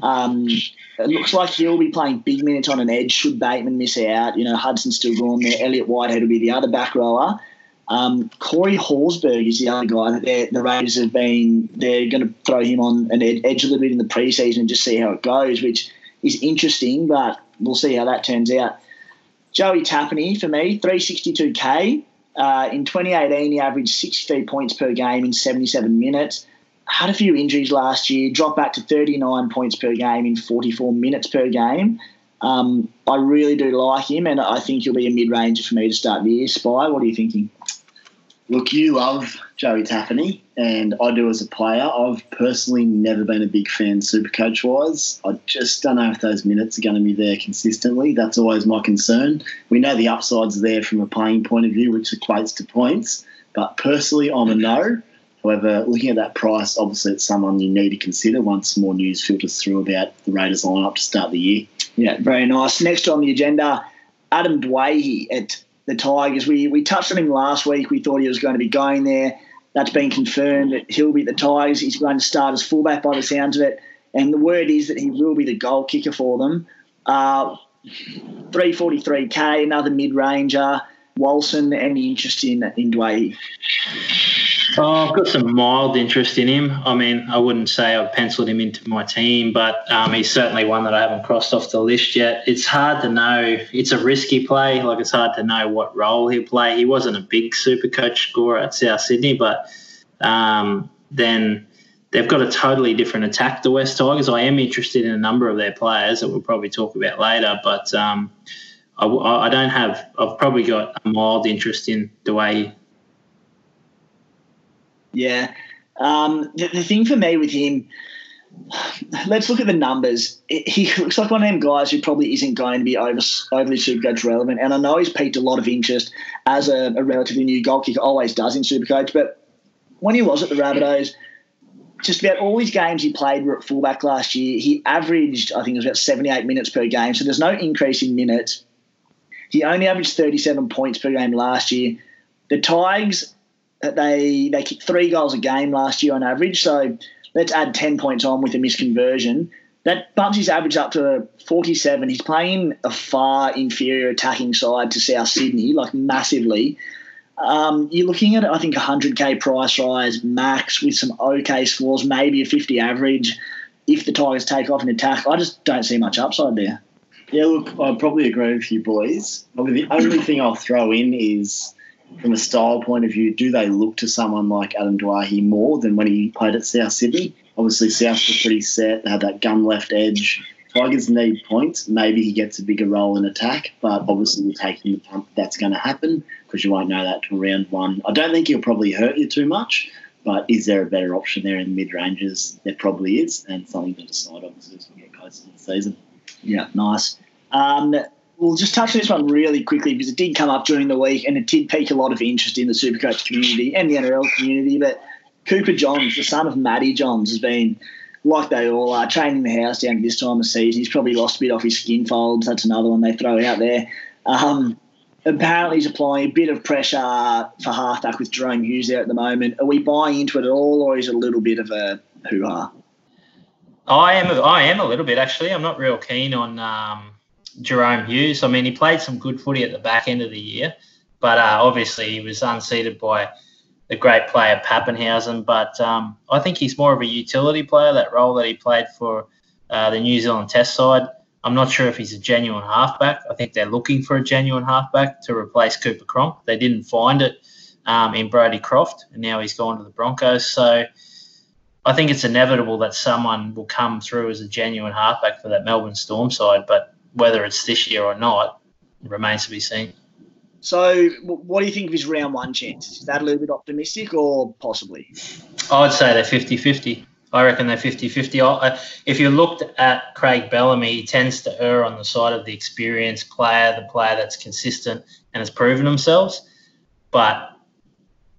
Um, 0.01 0.47
it 0.47 1.07
looks 1.07 1.33
like 1.33 1.49
he'll 1.49 1.77
be 1.77 1.89
playing 1.89 2.19
big 2.19 2.43
minutes 2.43 2.69
on 2.69 2.79
an 2.79 2.89
edge 2.89 3.11
should 3.11 3.39
Bateman 3.39 3.77
miss 3.77 3.97
out. 3.97 4.37
You 4.37 4.45
know, 4.45 4.55
Hudson's 4.55 4.95
still 4.95 5.15
gone 5.15 5.41
there. 5.41 5.57
Elliott 5.59 5.87
Whitehead 5.87 6.21
will 6.21 6.29
be 6.29 6.39
the 6.39 6.51
other 6.51 6.67
back 6.67 6.95
rower. 6.95 7.39
Um, 7.89 8.29
Corey 8.39 8.75
Horsburgh 8.75 9.47
is 9.47 9.59
the 9.59 9.69
other 9.69 9.85
guy 9.85 10.11
that 10.11 10.49
the 10.51 10.61
Raiders 10.61 10.99
have 10.99 11.13
been. 11.13 11.69
They're 11.73 12.09
going 12.09 12.27
to 12.27 12.33
throw 12.45 12.63
him 12.63 12.79
on 12.79 13.09
an 13.11 13.21
edge 13.21 13.63
a 13.63 13.67
little 13.67 13.79
bit 13.79 13.91
in 13.91 13.97
the 13.97 14.03
preseason 14.03 14.61
and 14.61 14.69
just 14.69 14.83
see 14.83 14.97
how 14.97 15.11
it 15.11 15.23
goes, 15.23 15.61
which 15.61 15.89
is 16.21 16.41
interesting, 16.41 17.07
but 17.07 17.39
we'll 17.59 17.75
see 17.75 17.95
how 17.95 18.05
that 18.05 18.23
turns 18.23 18.51
out. 18.51 18.79
Joey 19.51 19.81
Tapine 19.81 20.39
for 20.39 20.47
me, 20.47 20.79
362k. 20.79 22.03
Uh, 22.35 22.69
in 22.71 22.85
2018, 22.85 23.51
he 23.51 23.59
averaged 23.59 23.89
63 23.89 24.45
points 24.45 24.73
per 24.73 24.93
game 24.93 25.25
in 25.25 25.33
77 25.33 25.99
minutes. 25.99 26.45
Had 26.85 27.09
a 27.09 27.13
few 27.13 27.35
injuries 27.35 27.71
last 27.71 28.09
year, 28.09 28.31
dropped 28.31 28.55
back 28.55 28.73
to 28.73 28.81
39 28.81 29.49
points 29.49 29.75
per 29.75 29.93
game 29.93 30.25
in 30.25 30.35
44 30.35 30.93
minutes 30.93 31.27
per 31.27 31.49
game. 31.49 31.99
Um, 32.41 32.93
I 33.07 33.15
really 33.15 33.55
do 33.55 33.71
like 33.71 34.09
him, 34.09 34.27
and 34.27 34.39
I 34.39 34.59
think 34.59 34.83
he'll 34.83 34.93
be 34.93 35.07
a 35.07 35.11
mid 35.11 35.31
ranger 35.31 35.63
for 35.63 35.73
me 35.73 35.87
to 35.87 35.93
start 35.93 36.23
the 36.23 36.31
year. 36.31 36.47
Spy, 36.47 36.87
what 36.87 37.01
are 37.01 37.05
you 37.05 37.15
thinking? 37.15 37.49
Look, 38.47 38.71
you 38.71 38.93
love 38.93 39.35
Joey 39.57 39.81
Tapine, 39.81 40.39
and 40.55 40.93
I 41.01 41.09
do 41.11 41.29
as 41.29 41.41
a 41.41 41.47
player. 41.47 41.81
I've 41.81 42.29
personally 42.29 42.85
never 42.85 43.23
been 43.23 43.41
a 43.41 43.47
big 43.47 43.67
fan, 43.67 44.03
super 44.03 44.29
coach 44.29 44.63
wise. 44.63 45.19
I 45.25 45.39
just 45.47 45.81
don't 45.81 45.95
know 45.95 46.11
if 46.11 46.21
those 46.21 46.45
minutes 46.45 46.77
are 46.77 46.83
going 46.83 46.95
to 46.95 47.01
be 47.01 47.13
there 47.13 47.37
consistently. 47.37 48.13
That's 48.13 48.37
always 48.37 48.67
my 48.67 48.83
concern. 48.83 49.43
We 49.69 49.79
know 49.79 49.95
the 49.95 50.09
upsides 50.09 50.61
there 50.61 50.83
from 50.83 51.01
a 51.01 51.07
playing 51.07 51.43
point 51.43 51.65
of 51.65 51.71
view, 51.71 51.91
which 51.91 52.11
equates 52.11 52.55
to 52.57 52.65
points. 52.65 53.25
But 53.53 53.77
personally, 53.77 54.31
I'm 54.31 54.49
a 54.49 54.55
no. 54.55 55.01
However, 55.43 55.85
looking 55.87 56.11
at 56.11 56.17
that 56.17 56.35
price, 56.35 56.77
obviously 56.77 57.13
it's 57.13 57.25
someone 57.25 57.59
you 57.59 57.69
need 57.69 57.89
to 57.89 57.97
consider 57.97 58.41
once 58.41 58.77
more 58.77 58.93
news 58.93 59.25
filters 59.25 59.59
through 59.59 59.81
about 59.81 60.15
the 60.25 60.33
Raiders 60.33 60.65
lineup 60.65 60.95
to 60.95 61.01
start 61.01 61.31
the 61.31 61.39
year. 61.39 61.67
Yeah, 61.95 62.17
very 62.19 62.45
nice. 62.45 62.79
Next 62.79 63.07
on 63.07 63.21
the 63.21 63.31
agenda, 63.31 63.83
Adam 64.31 64.61
Doueihi 64.61 65.27
at 65.31 65.63
the 65.87 65.95
Tigers. 65.95 66.45
We 66.45 66.67
we 66.67 66.83
touched 66.83 67.11
on 67.11 67.17
him 67.17 67.29
last 67.29 67.65
week. 67.65 67.89
We 67.89 68.03
thought 68.03 68.21
he 68.21 68.27
was 68.27 68.37
going 68.37 68.53
to 68.53 68.59
be 68.59 68.67
going 68.67 69.03
there. 69.03 69.39
That's 69.73 69.91
been 69.91 70.09
confirmed 70.09 70.73
that 70.73 70.89
he'll 70.89 71.13
be 71.13 71.21
at 71.21 71.27
the 71.27 71.33
Tigers. 71.33 71.79
He's 71.79 71.97
going 71.97 72.17
to 72.17 72.23
start 72.23 72.53
as 72.53 72.63
fullback 72.63 73.03
by 73.03 73.15
the 73.15 73.21
sounds 73.21 73.57
of 73.57 73.63
it. 73.63 73.79
And 74.13 74.33
the 74.33 74.37
word 74.37 74.69
is 74.69 74.87
that 74.87 74.99
he 74.99 75.11
will 75.11 75.35
be 75.35 75.45
the 75.45 75.55
goal 75.55 75.83
kicker 75.83 76.11
for 76.11 76.37
them. 76.37 76.67
Uh, 77.05 77.55
343k, 77.85 79.63
another 79.63 79.91
mid 79.91 80.13
ranger. 80.15 80.81
Walson, 81.17 81.75
any 81.75 82.11
interest 82.11 82.43
in 82.43 82.63
in 82.77 82.91
Doueihi? 82.91 83.35
Oh, 84.79 85.07
I've 85.07 85.15
got 85.15 85.27
some 85.27 85.55
mild 85.55 85.97
interest 85.97 86.37
in 86.37 86.47
him. 86.47 86.71
I 86.85 86.93
mean, 86.93 87.27
I 87.31 87.39
wouldn't 87.39 87.67
say 87.67 87.95
I've 87.95 88.13
penciled 88.13 88.47
him 88.47 88.59
into 88.59 88.87
my 88.87 89.03
team, 89.03 89.51
but 89.51 89.89
um, 89.91 90.13
he's 90.13 90.29
certainly 90.29 90.65
one 90.65 90.83
that 90.83 90.93
I 90.93 91.01
haven't 91.01 91.23
crossed 91.23 91.51
off 91.51 91.71
the 91.71 91.79
list 91.79 92.15
yet. 92.15 92.43
It's 92.45 92.65
hard 92.65 93.01
to 93.01 93.09
know. 93.09 93.57
It's 93.73 93.91
a 93.91 93.97
risky 93.97 94.45
play. 94.45 94.83
Like, 94.83 94.99
it's 94.99 95.11
hard 95.11 95.35
to 95.35 95.43
know 95.43 95.67
what 95.67 95.95
role 95.95 96.27
he'll 96.27 96.43
play. 96.43 96.77
He 96.77 96.85
wasn't 96.85 97.17
a 97.17 97.21
big 97.21 97.55
super 97.55 97.87
coach 97.87 98.29
scorer 98.29 98.59
at 98.59 98.75
South 98.75 99.01
Sydney, 99.01 99.35
but 99.35 99.65
um, 100.21 100.91
then 101.09 101.65
they've 102.11 102.27
got 102.27 102.41
a 102.41 102.51
totally 102.51 102.93
different 102.93 103.25
attack, 103.25 103.63
the 103.63 103.71
West 103.71 103.97
Tigers. 103.97 104.29
I 104.29 104.41
am 104.41 104.59
interested 104.59 105.05
in 105.05 105.11
a 105.11 105.17
number 105.17 105.49
of 105.49 105.57
their 105.57 105.71
players 105.71 106.19
that 106.19 106.27
we'll 106.27 106.41
probably 106.41 106.69
talk 106.69 106.95
about 106.95 107.19
later, 107.19 107.59
but 107.63 107.91
um, 107.95 108.31
I, 108.97 109.07
I, 109.07 109.49
don't 109.49 109.69
have, 109.69 110.07
I've 110.19 110.37
probably 110.37 110.63
got 110.63 111.01
a 111.03 111.09
mild 111.09 111.47
interest 111.47 111.89
in 111.89 112.11
the 112.25 112.35
way 112.35 112.75
yeah. 115.17 115.53
Um, 115.99 116.51
the, 116.55 116.67
the 116.67 116.83
thing 116.83 117.05
for 117.05 117.15
me 117.15 117.37
with 117.37 117.49
him, 117.49 117.89
let's 119.27 119.49
look 119.49 119.59
at 119.59 119.65
the 119.65 119.73
numbers. 119.73 120.39
He 120.47 120.93
looks 120.97 121.17
like 121.17 121.31
one 121.31 121.41
of 121.41 121.49
them 121.49 121.59
guys 121.59 121.89
who 121.89 122.01
probably 122.01 122.33
isn't 122.33 122.53
going 122.53 122.79
to 122.79 122.85
be 122.85 122.97
over, 122.97 123.19
overly 123.51 123.77
Supercoach 123.77 124.23
relevant. 124.23 124.59
And 124.61 124.73
I 124.73 124.77
know 124.77 124.97
he's 124.97 125.09
piqued 125.09 125.35
a 125.35 125.41
lot 125.41 125.57
of 125.57 125.67
interest 125.67 126.11
as 126.45 126.69
a, 126.69 126.93
a 126.95 127.03
relatively 127.03 127.43
new 127.43 127.63
goal 127.63 127.81
kicker, 127.81 127.99
always 127.99 128.35
does 128.35 128.55
in 128.55 128.61
Supercoach. 128.61 129.11
But 129.11 129.43
when 129.99 130.13
he 130.13 130.21
was 130.21 130.43
at 130.43 130.49
the 130.49 130.55
Rabbitohs, 130.55 131.15
just 132.03 132.23
about 132.23 132.37
all 132.37 132.59
his 132.59 132.69
games 132.69 133.01
he 133.01 133.11
played 133.11 133.43
were 133.43 133.57
at 133.57 133.63
fullback 133.63 134.03
last 134.03 134.35
year. 134.35 134.59
He 134.59 134.83
averaged, 134.85 135.51
I 135.51 135.63
think 135.63 135.75
it 135.75 135.79
was 135.79 135.85
about 135.85 135.97
78 135.97 136.45
minutes 136.45 136.69
per 136.69 136.85
game. 136.85 137.15
So 137.15 137.23
there's 137.23 137.39
no 137.39 137.49
increase 137.49 138.03
in 138.03 138.13
minutes. 138.13 138.63
He 139.49 139.63
only 139.63 139.87
averaged 139.87 140.15
37 140.15 140.69
points 140.69 140.99
per 140.99 141.11
game 141.11 141.31
last 141.31 141.71
year. 141.71 141.97
The 142.49 142.59
Tigers 142.59 143.33
they 143.81 144.49
they 144.49 144.63
kicked 144.63 144.83
three 144.83 145.09
goals 145.09 145.33
a 145.33 145.37
game 145.37 145.71
last 145.71 146.03
year 146.03 146.13
on 146.13 146.23
average. 146.23 146.61
So 146.63 146.97
let's 147.33 147.51
add 147.51 147.73
ten 147.73 147.97
points 147.97 148.25
on 148.25 148.41
with 148.41 148.55
a 148.55 148.57
misconversion. 148.57 149.49
That 149.83 150.13
bumps 150.15 150.37
his 150.37 150.49
average 150.49 150.75
up 150.75 150.91
to 150.91 151.29
47. 151.47 152.09
He's 152.09 152.21
playing 152.21 152.73
a 152.83 152.91
far 152.91 153.55
inferior 153.55 154.09
attacking 154.09 154.53
side 154.53 154.91
to 154.91 154.99
South 154.99 155.29
Sydney, 155.29 155.71
like 155.71 155.93
massively. 155.93 156.77
Um, 157.37 157.87
you're 157.91 158.07
looking 158.07 158.35
at, 158.35 158.43
I 158.43 158.57
think, 158.57 158.75
a 158.75 158.79
100k 158.79 159.39
price 159.39 159.79
rise 159.79 160.23
max 160.23 160.81
with 160.81 160.95
some 160.95 161.15
okay 161.19 161.63
scores, 161.63 162.03
maybe 162.03 162.41
a 162.41 162.45
50 162.45 162.79
average 162.79 163.37
if 163.87 164.05
the 164.05 164.11
Tigers 164.11 164.43
take 164.43 164.69
off 164.69 164.83
an 164.83 164.89
attack. 164.89 165.25
I 165.25 165.37
just 165.37 165.63
don't 165.63 165.83
see 165.83 165.97
much 165.97 166.19
upside 166.19 166.55
there. 166.55 166.81
Yeah, 167.31 167.45
look, 167.45 167.79
I 167.79 167.95
probably 167.95 168.27
agree 168.27 168.55
with 168.55 168.71
you 168.71 168.83
boys. 168.83 169.45
Probably 169.55 169.83
the 169.83 169.93
only 169.93 170.19
thing 170.19 170.41
I'll 170.41 170.55
throw 170.55 170.91
in 170.91 171.13
is 171.13 171.73
from 172.21 172.33
a 172.33 172.37
style 172.37 172.81
point 172.81 173.05
of 173.05 173.11
view, 173.11 173.33
do 173.33 173.51
they 173.51 173.69
look 173.69 173.97
to 173.97 174.07
someone 174.07 174.49
like 174.49 174.75
Adam 174.75 174.97
Doueihi 174.97 175.47
more 175.47 175.79
than 175.79 175.95
when 175.95 176.07
he 176.07 176.29
played 176.29 176.55
at 176.55 176.65
South 176.65 176.93
Sydney? 176.93 177.35
Obviously, 177.57 177.89
South 177.89 178.19
were 178.27 178.35
pretty 178.41 178.61
set. 178.61 179.03
They 179.03 179.09
had 179.09 179.21
that 179.21 179.41
gun 179.41 179.63
left 179.63 179.93
edge. 179.93 180.41
Tigers 180.73 181.09
need 181.09 181.43
points. 181.47 181.87
Maybe 181.87 182.23
he 182.23 182.31
gets 182.31 182.59
a 182.59 182.63
bigger 182.63 182.85
role 182.85 183.17
in 183.17 183.25
attack, 183.25 183.71
but 183.81 184.05
obviously 184.07 184.45
we're 184.45 184.53
taking 184.53 184.93
the 184.93 184.99
punt 184.99 185.25
that's 185.35 185.57
going 185.57 185.71
to 185.71 185.77
happen 185.77 186.23
because 186.45 186.63
you 186.63 186.71
won't 186.71 186.89
know 186.89 187.03
that 187.03 187.23
till 187.23 187.39
round 187.39 187.67
one. 187.71 188.01
I 188.05 188.11
don't 188.11 188.31
think 188.31 188.47
he'll 188.47 188.61
probably 188.61 188.91
hurt 188.91 189.17
you 189.17 189.27
too 189.27 189.47
much, 189.47 189.89
but 190.23 190.45
is 190.49 190.65
there 190.65 190.83
a 190.83 190.85
better 190.85 191.15
option 191.15 191.43
there 191.43 191.57
in 191.57 191.75
mid 191.75 191.93
ranges? 191.93 192.59
There 192.63 192.75
probably 192.75 193.19
is, 193.21 193.45
and 193.47 193.67
something 193.67 193.95
to 193.95 194.05
decide 194.05 194.43
obviously 194.43 194.77
as 194.77 194.87
we 194.95 195.01
get 195.01 195.13
closer 195.13 195.45
to 195.45 195.51
the 195.51 195.59
season. 195.59 195.97
Yeah, 196.43 196.67
nice. 196.73 197.17
Um, 197.51 197.95
we'll 198.37 198.55
just 198.55 198.73
touch 198.73 198.95
on 198.95 198.99
this 198.99 199.09
one 199.09 199.27
really 199.27 199.63
quickly 199.63 199.93
because 199.93 200.09
it 200.11 200.15
did 200.15 200.35
come 200.35 200.49
up 200.49 200.65
during 200.65 200.87
the 200.87 200.97
week 200.97 201.25
and 201.25 201.37
it 201.37 201.47
did 201.47 201.69
pique 201.69 201.91
a 201.91 201.95
lot 201.95 202.11
of 202.11 202.21
interest 202.21 202.57
in 202.57 202.67
the 202.67 202.73
Supercoach 202.73 203.25
community 203.25 203.75
and 203.75 203.89
the 203.89 203.95
NRL 203.95 204.31
community. 204.35 204.77
But 204.77 205.01
Cooper 205.45 205.73
Johns, 205.73 206.15
the 206.15 206.23
son 206.23 206.47
of 206.47 206.55
Matty 206.55 206.93
Johns, 206.93 207.31
has 207.31 207.39
been 207.39 207.79
like 208.23 208.49
they 208.49 208.69
all 208.69 208.93
are, 208.93 209.07
training 209.07 209.43
the 209.43 209.61
house 209.61 209.79
down 209.79 210.01
this 210.01 210.19
time 210.19 210.39
of 210.39 210.45
season. 210.45 210.79
He's 210.79 210.89
probably 210.89 211.13
lost 211.13 211.37
a 211.37 211.39
bit 211.39 211.51
off 211.51 211.63
his 211.63 211.79
skin 211.79 212.05
folds. 212.05 212.45
That's 212.45 212.65
another 212.65 212.89
one 212.89 213.01
they 213.01 213.13
throw 213.13 213.43
out 213.43 213.59
there. 213.59 213.91
Um, 214.25 214.77
apparently, 215.25 215.77
he's 215.77 215.85
applying 215.85 216.29
a 216.29 216.31
bit 216.31 216.49
of 216.49 216.63
pressure 216.63 217.49
for 217.63 217.71
halfback 217.71 218.19
with 218.19 218.31
Jahrome 218.31 218.65
Hughes 218.65 218.89
there 218.89 219.01
at 219.01 219.07
the 219.07 219.13
moment. 219.13 219.59
Are 219.59 219.65
we 219.65 219.79
buying 219.79 220.19
into 220.19 220.39
it 220.39 220.45
at 220.45 220.51
all, 220.51 220.83
or 220.83 220.97
is 220.97 221.07
it 221.07 221.15
a 221.15 221.17
little 221.17 221.41
bit 221.41 221.59
of 221.59 221.71
a 221.71 222.01
hoo 222.29 222.45
ha? 222.45 222.71
I 223.87 224.15
am. 224.15 224.27
I 224.43 224.63
am 224.63 224.81
a 224.81 224.85
little 224.85 225.05
bit 225.05 225.17
actually. 225.17 225.53
I'm 225.53 225.61
not 225.61 225.79
real 225.79 225.97
keen 225.97 226.33
on 226.33 226.59
um, 226.59 227.11
Jahrome 227.61 228.07
Hughes. 228.07 228.43
I 228.43 228.47
mean, 228.47 228.65
he 228.65 228.71
played 228.71 229.01
some 229.01 229.17
good 229.17 229.41
footy 229.41 229.63
at 229.63 229.71
the 229.71 229.79
back 229.79 230.07
end 230.07 230.21
of 230.21 230.31
the 230.31 230.39
year, 230.39 230.73
but 231.19 231.37
uh, 231.37 231.59
obviously 231.61 232.09
he 232.09 232.19
was 232.19 232.41
unseated 232.41 232.99
by 232.99 233.29
the 233.87 233.95
great 233.95 234.27
player 234.27 234.61
Papenhuyzen. 234.65 235.45
But 235.45 235.79
um, 235.79 236.17
I 236.29 236.39
think 236.39 236.57
he's 236.57 236.77
more 236.77 236.93
of 236.93 237.01
a 237.01 237.05
utility 237.05 237.63
player. 237.63 237.93
That 237.93 238.13
role 238.13 238.33
that 238.35 238.45
he 238.45 238.53
played 238.53 238.87
for 238.97 239.27
uh, 239.69 239.89
the 239.89 239.99
New 239.99 240.19
Zealand 240.19 240.49
Test 240.49 240.75
side. 240.75 241.07
I'm 241.43 241.53
not 241.53 241.71
sure 241.71 241.87
if 241.87 241.97
he's 241.97 242.13
a 242.13 242.19
genuine 242.19 242.63
halfback. 242.63 243.21
I 243.29 243.33
think 243.33 243.53
they're 243.53 243.65
looking 243.65 244.01
for 244.03 244.17
a 244.17 244.23
genuine 244.23 244.63
halfback 244.63 245.21
to 245.23 245.35
replace 245.35 245.77
Cooper 245.77 246.03
Cronk. 246.03 246.45
They 246.45 246.57
didn't 246.57 246.83
find 246.83 247.21
it 247.21 247.37
um, 247.85 248.13
in 248.15 248.29
Brodie 248.29 248.59
Croft, 248.59 249.05
and 249.13 249.21
now 249.21 249.39
he's 249.39 249.53
gone 249.53 249.77
to 249.77 249.83
the 249.83 249.89
Broncos. 249.89 250.45
So 250.45 250.83
I 251.85 251.93
think 251.93 252.11
it's 252.11 252.25
inevitable 252.25 252.77
that 252.79 252.93
someone 252.93 253.55
will 253.55 253.65
come 253.65 254.01
through 254.01 254.29
as 254.29 254.41
a 254.41 254.47
genuine 254.47 254.91
halfback 254.91 255.41
for 255.41 255.47
that 255.47 255.63
Melbourne 255.63 255.95
Storm 255.95 256.29
side. 256.29 256.65
But 256.67 256.93
whether 257.17 257.43
it's 257.43 257.65
this 257.65 257.87
year 257.87 258.03
or 258.03 258.15
not 258.15 258.61
remains 259.03 259.45
to 259.45 259.51
be 259.51 259.59
seen. 259.59 259.93
So, 260.59 261.09
what 261.23 261.61
do 261.61 261.65
you 261.65 261.71
think 261.71 261.87
of 261.87 261.91
his 261.93 262.05
round 262.05 262.33
one 262.33 262.53
chances? 262.53 262.99
Is 262.99 263.05
that 263.05 263.21
a 263.21 263.25
little 263.25 263.39
bit 263.39 263.49
optimistic 263.49 264.13
or 264.13 264.53
possibly? 264.55 265.07
I'd 265.71 265.93
say 265.93 266.13
they're 266.13 266.23
50 266.23 266.57
50. 266.57 267.05
I 267.33 267.43
reckon 267.43 267.67
they're 267.67 267.77
50 267.77 268.09
50. 268.09 268.39
If 269.05 269.19
you 269.19 269.29
looked 269.29 269.63
at 269.77 270.15
Craig 270.15 270.49
Bellamy, 270.49 270.93
he 270.93 271.05
tends 271.05 271.41
to 271.43 271.61
err 271.61 271.85
on 271.85 271.97
the 271.97 272.03
side 272.03 272.33
of 272.33 272.45
the 272.45 272.53
experienced 272.53 273.29
player, 273.29 273.75
the 273.75 273.87
player 273.91 274.15
that's 274.15 274.37
consistent 274.37 275.03
and 275.33 275.41
has 275.41 275.49
proven 275.49 275.85
themselves. 275.85 276.49
But 277.11 277.51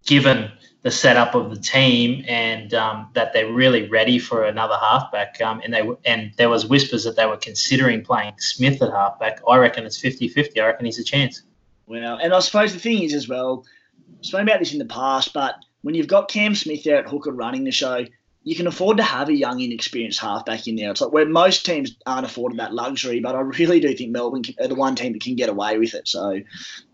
given 0.06 0.50
the 0.88 0.92
setup 0.92 1.34
of 1.34 1.50
the 1.50 1.60
team 1.60 2.24
and 2.26 2.72
um, 2.72 3.10
that 3.12 3.34
they're 3.34 3.52
really 3.52 3.86
ready 3.90 4.18
for 4.18 4.44
another 4.44 4.76
halfback. 4.80 5.38
Um, 5.42 5.60
and 5.62 5.74
they 5.74 5.86
and 6.06 6.32
there 6.38 6.48
was 6.48 6.64
whispers 6.64 7.04
that 7.04 7.14
they 7.14 7.26
were 7.26 7.36
considering 7.36 8.02
playing 8.02 8.32
Smith 8.38 8.80
at 8.80 8.90
halfback. 8.90 9.42
I 9.46 9.58
reckon 9.58 9.84
it's 9.84 10.00
50-50. 10.00 10.58
I 10.58 10.66
reckon 10.66 10.86
he's 10.86 10.98
a 10.98 11.04
chance. 11.04 11.42
Well, 11.86 12.16
and 12.16 12.32
I 12.32 12.38
suppose 12.38 12.72
the 12.72 12.80
thing 12.80 13.02
is 13.02 13.12
as 13.12 13.28
well, 13.28 13.66
I've 14.18 14.24
spoken 14.24 14.48
about 14.48 14.60
this 14.60 14.72
in 14.72 14.78
the 14.78 14.86
past, 14.86 15.34
but 15.34 15.56
when 15.82 15.94
you've 15.94 16.06
got 16.06 16.30
Cam 16.30 16.54
Smith 16.54 16.84
there 16.84 16.96
at 16.96 17.06
hooker 17.06 17.32
running 17.32 17.64
the 17.64 17.70
show, 17.70 18.06
you 18.44 18.56
can 18.56 18.66
afford 18.66 18.96
to 18.96 19.02
have 19.02 19.28
a 19.28 19.34
young, 19.34 19.60
inexperienced 19.60 20.20
halfback 20.20 20.66
in 20.66 20.76
there. 20.76 20.90
It's 20.90 21.02
like 21.02 21.12
where 21.12 21.28
most 21.28 21.66
teams 21.66 21.94
aren't 22.06 22.24
afforded 22.24 22.58
that 22.60 22.72
luxury, 22.72 23.20
but 23.20 23.34
I 23.34 23.40
really 23.40 23.78
do 23.78 23.94
think 23.94 24.10
Melbourne 24.10 24.44
are 24.58 24.68
the 24.68 24.74
one 24.74 24.94
team 24.94 25.12
that 25.12 25.20
can 25.20 25.36
get 25.36 25.50
away 25.50 25.76
with 25.76 25.92
it. 25.92 26.08
So 26.08 26.40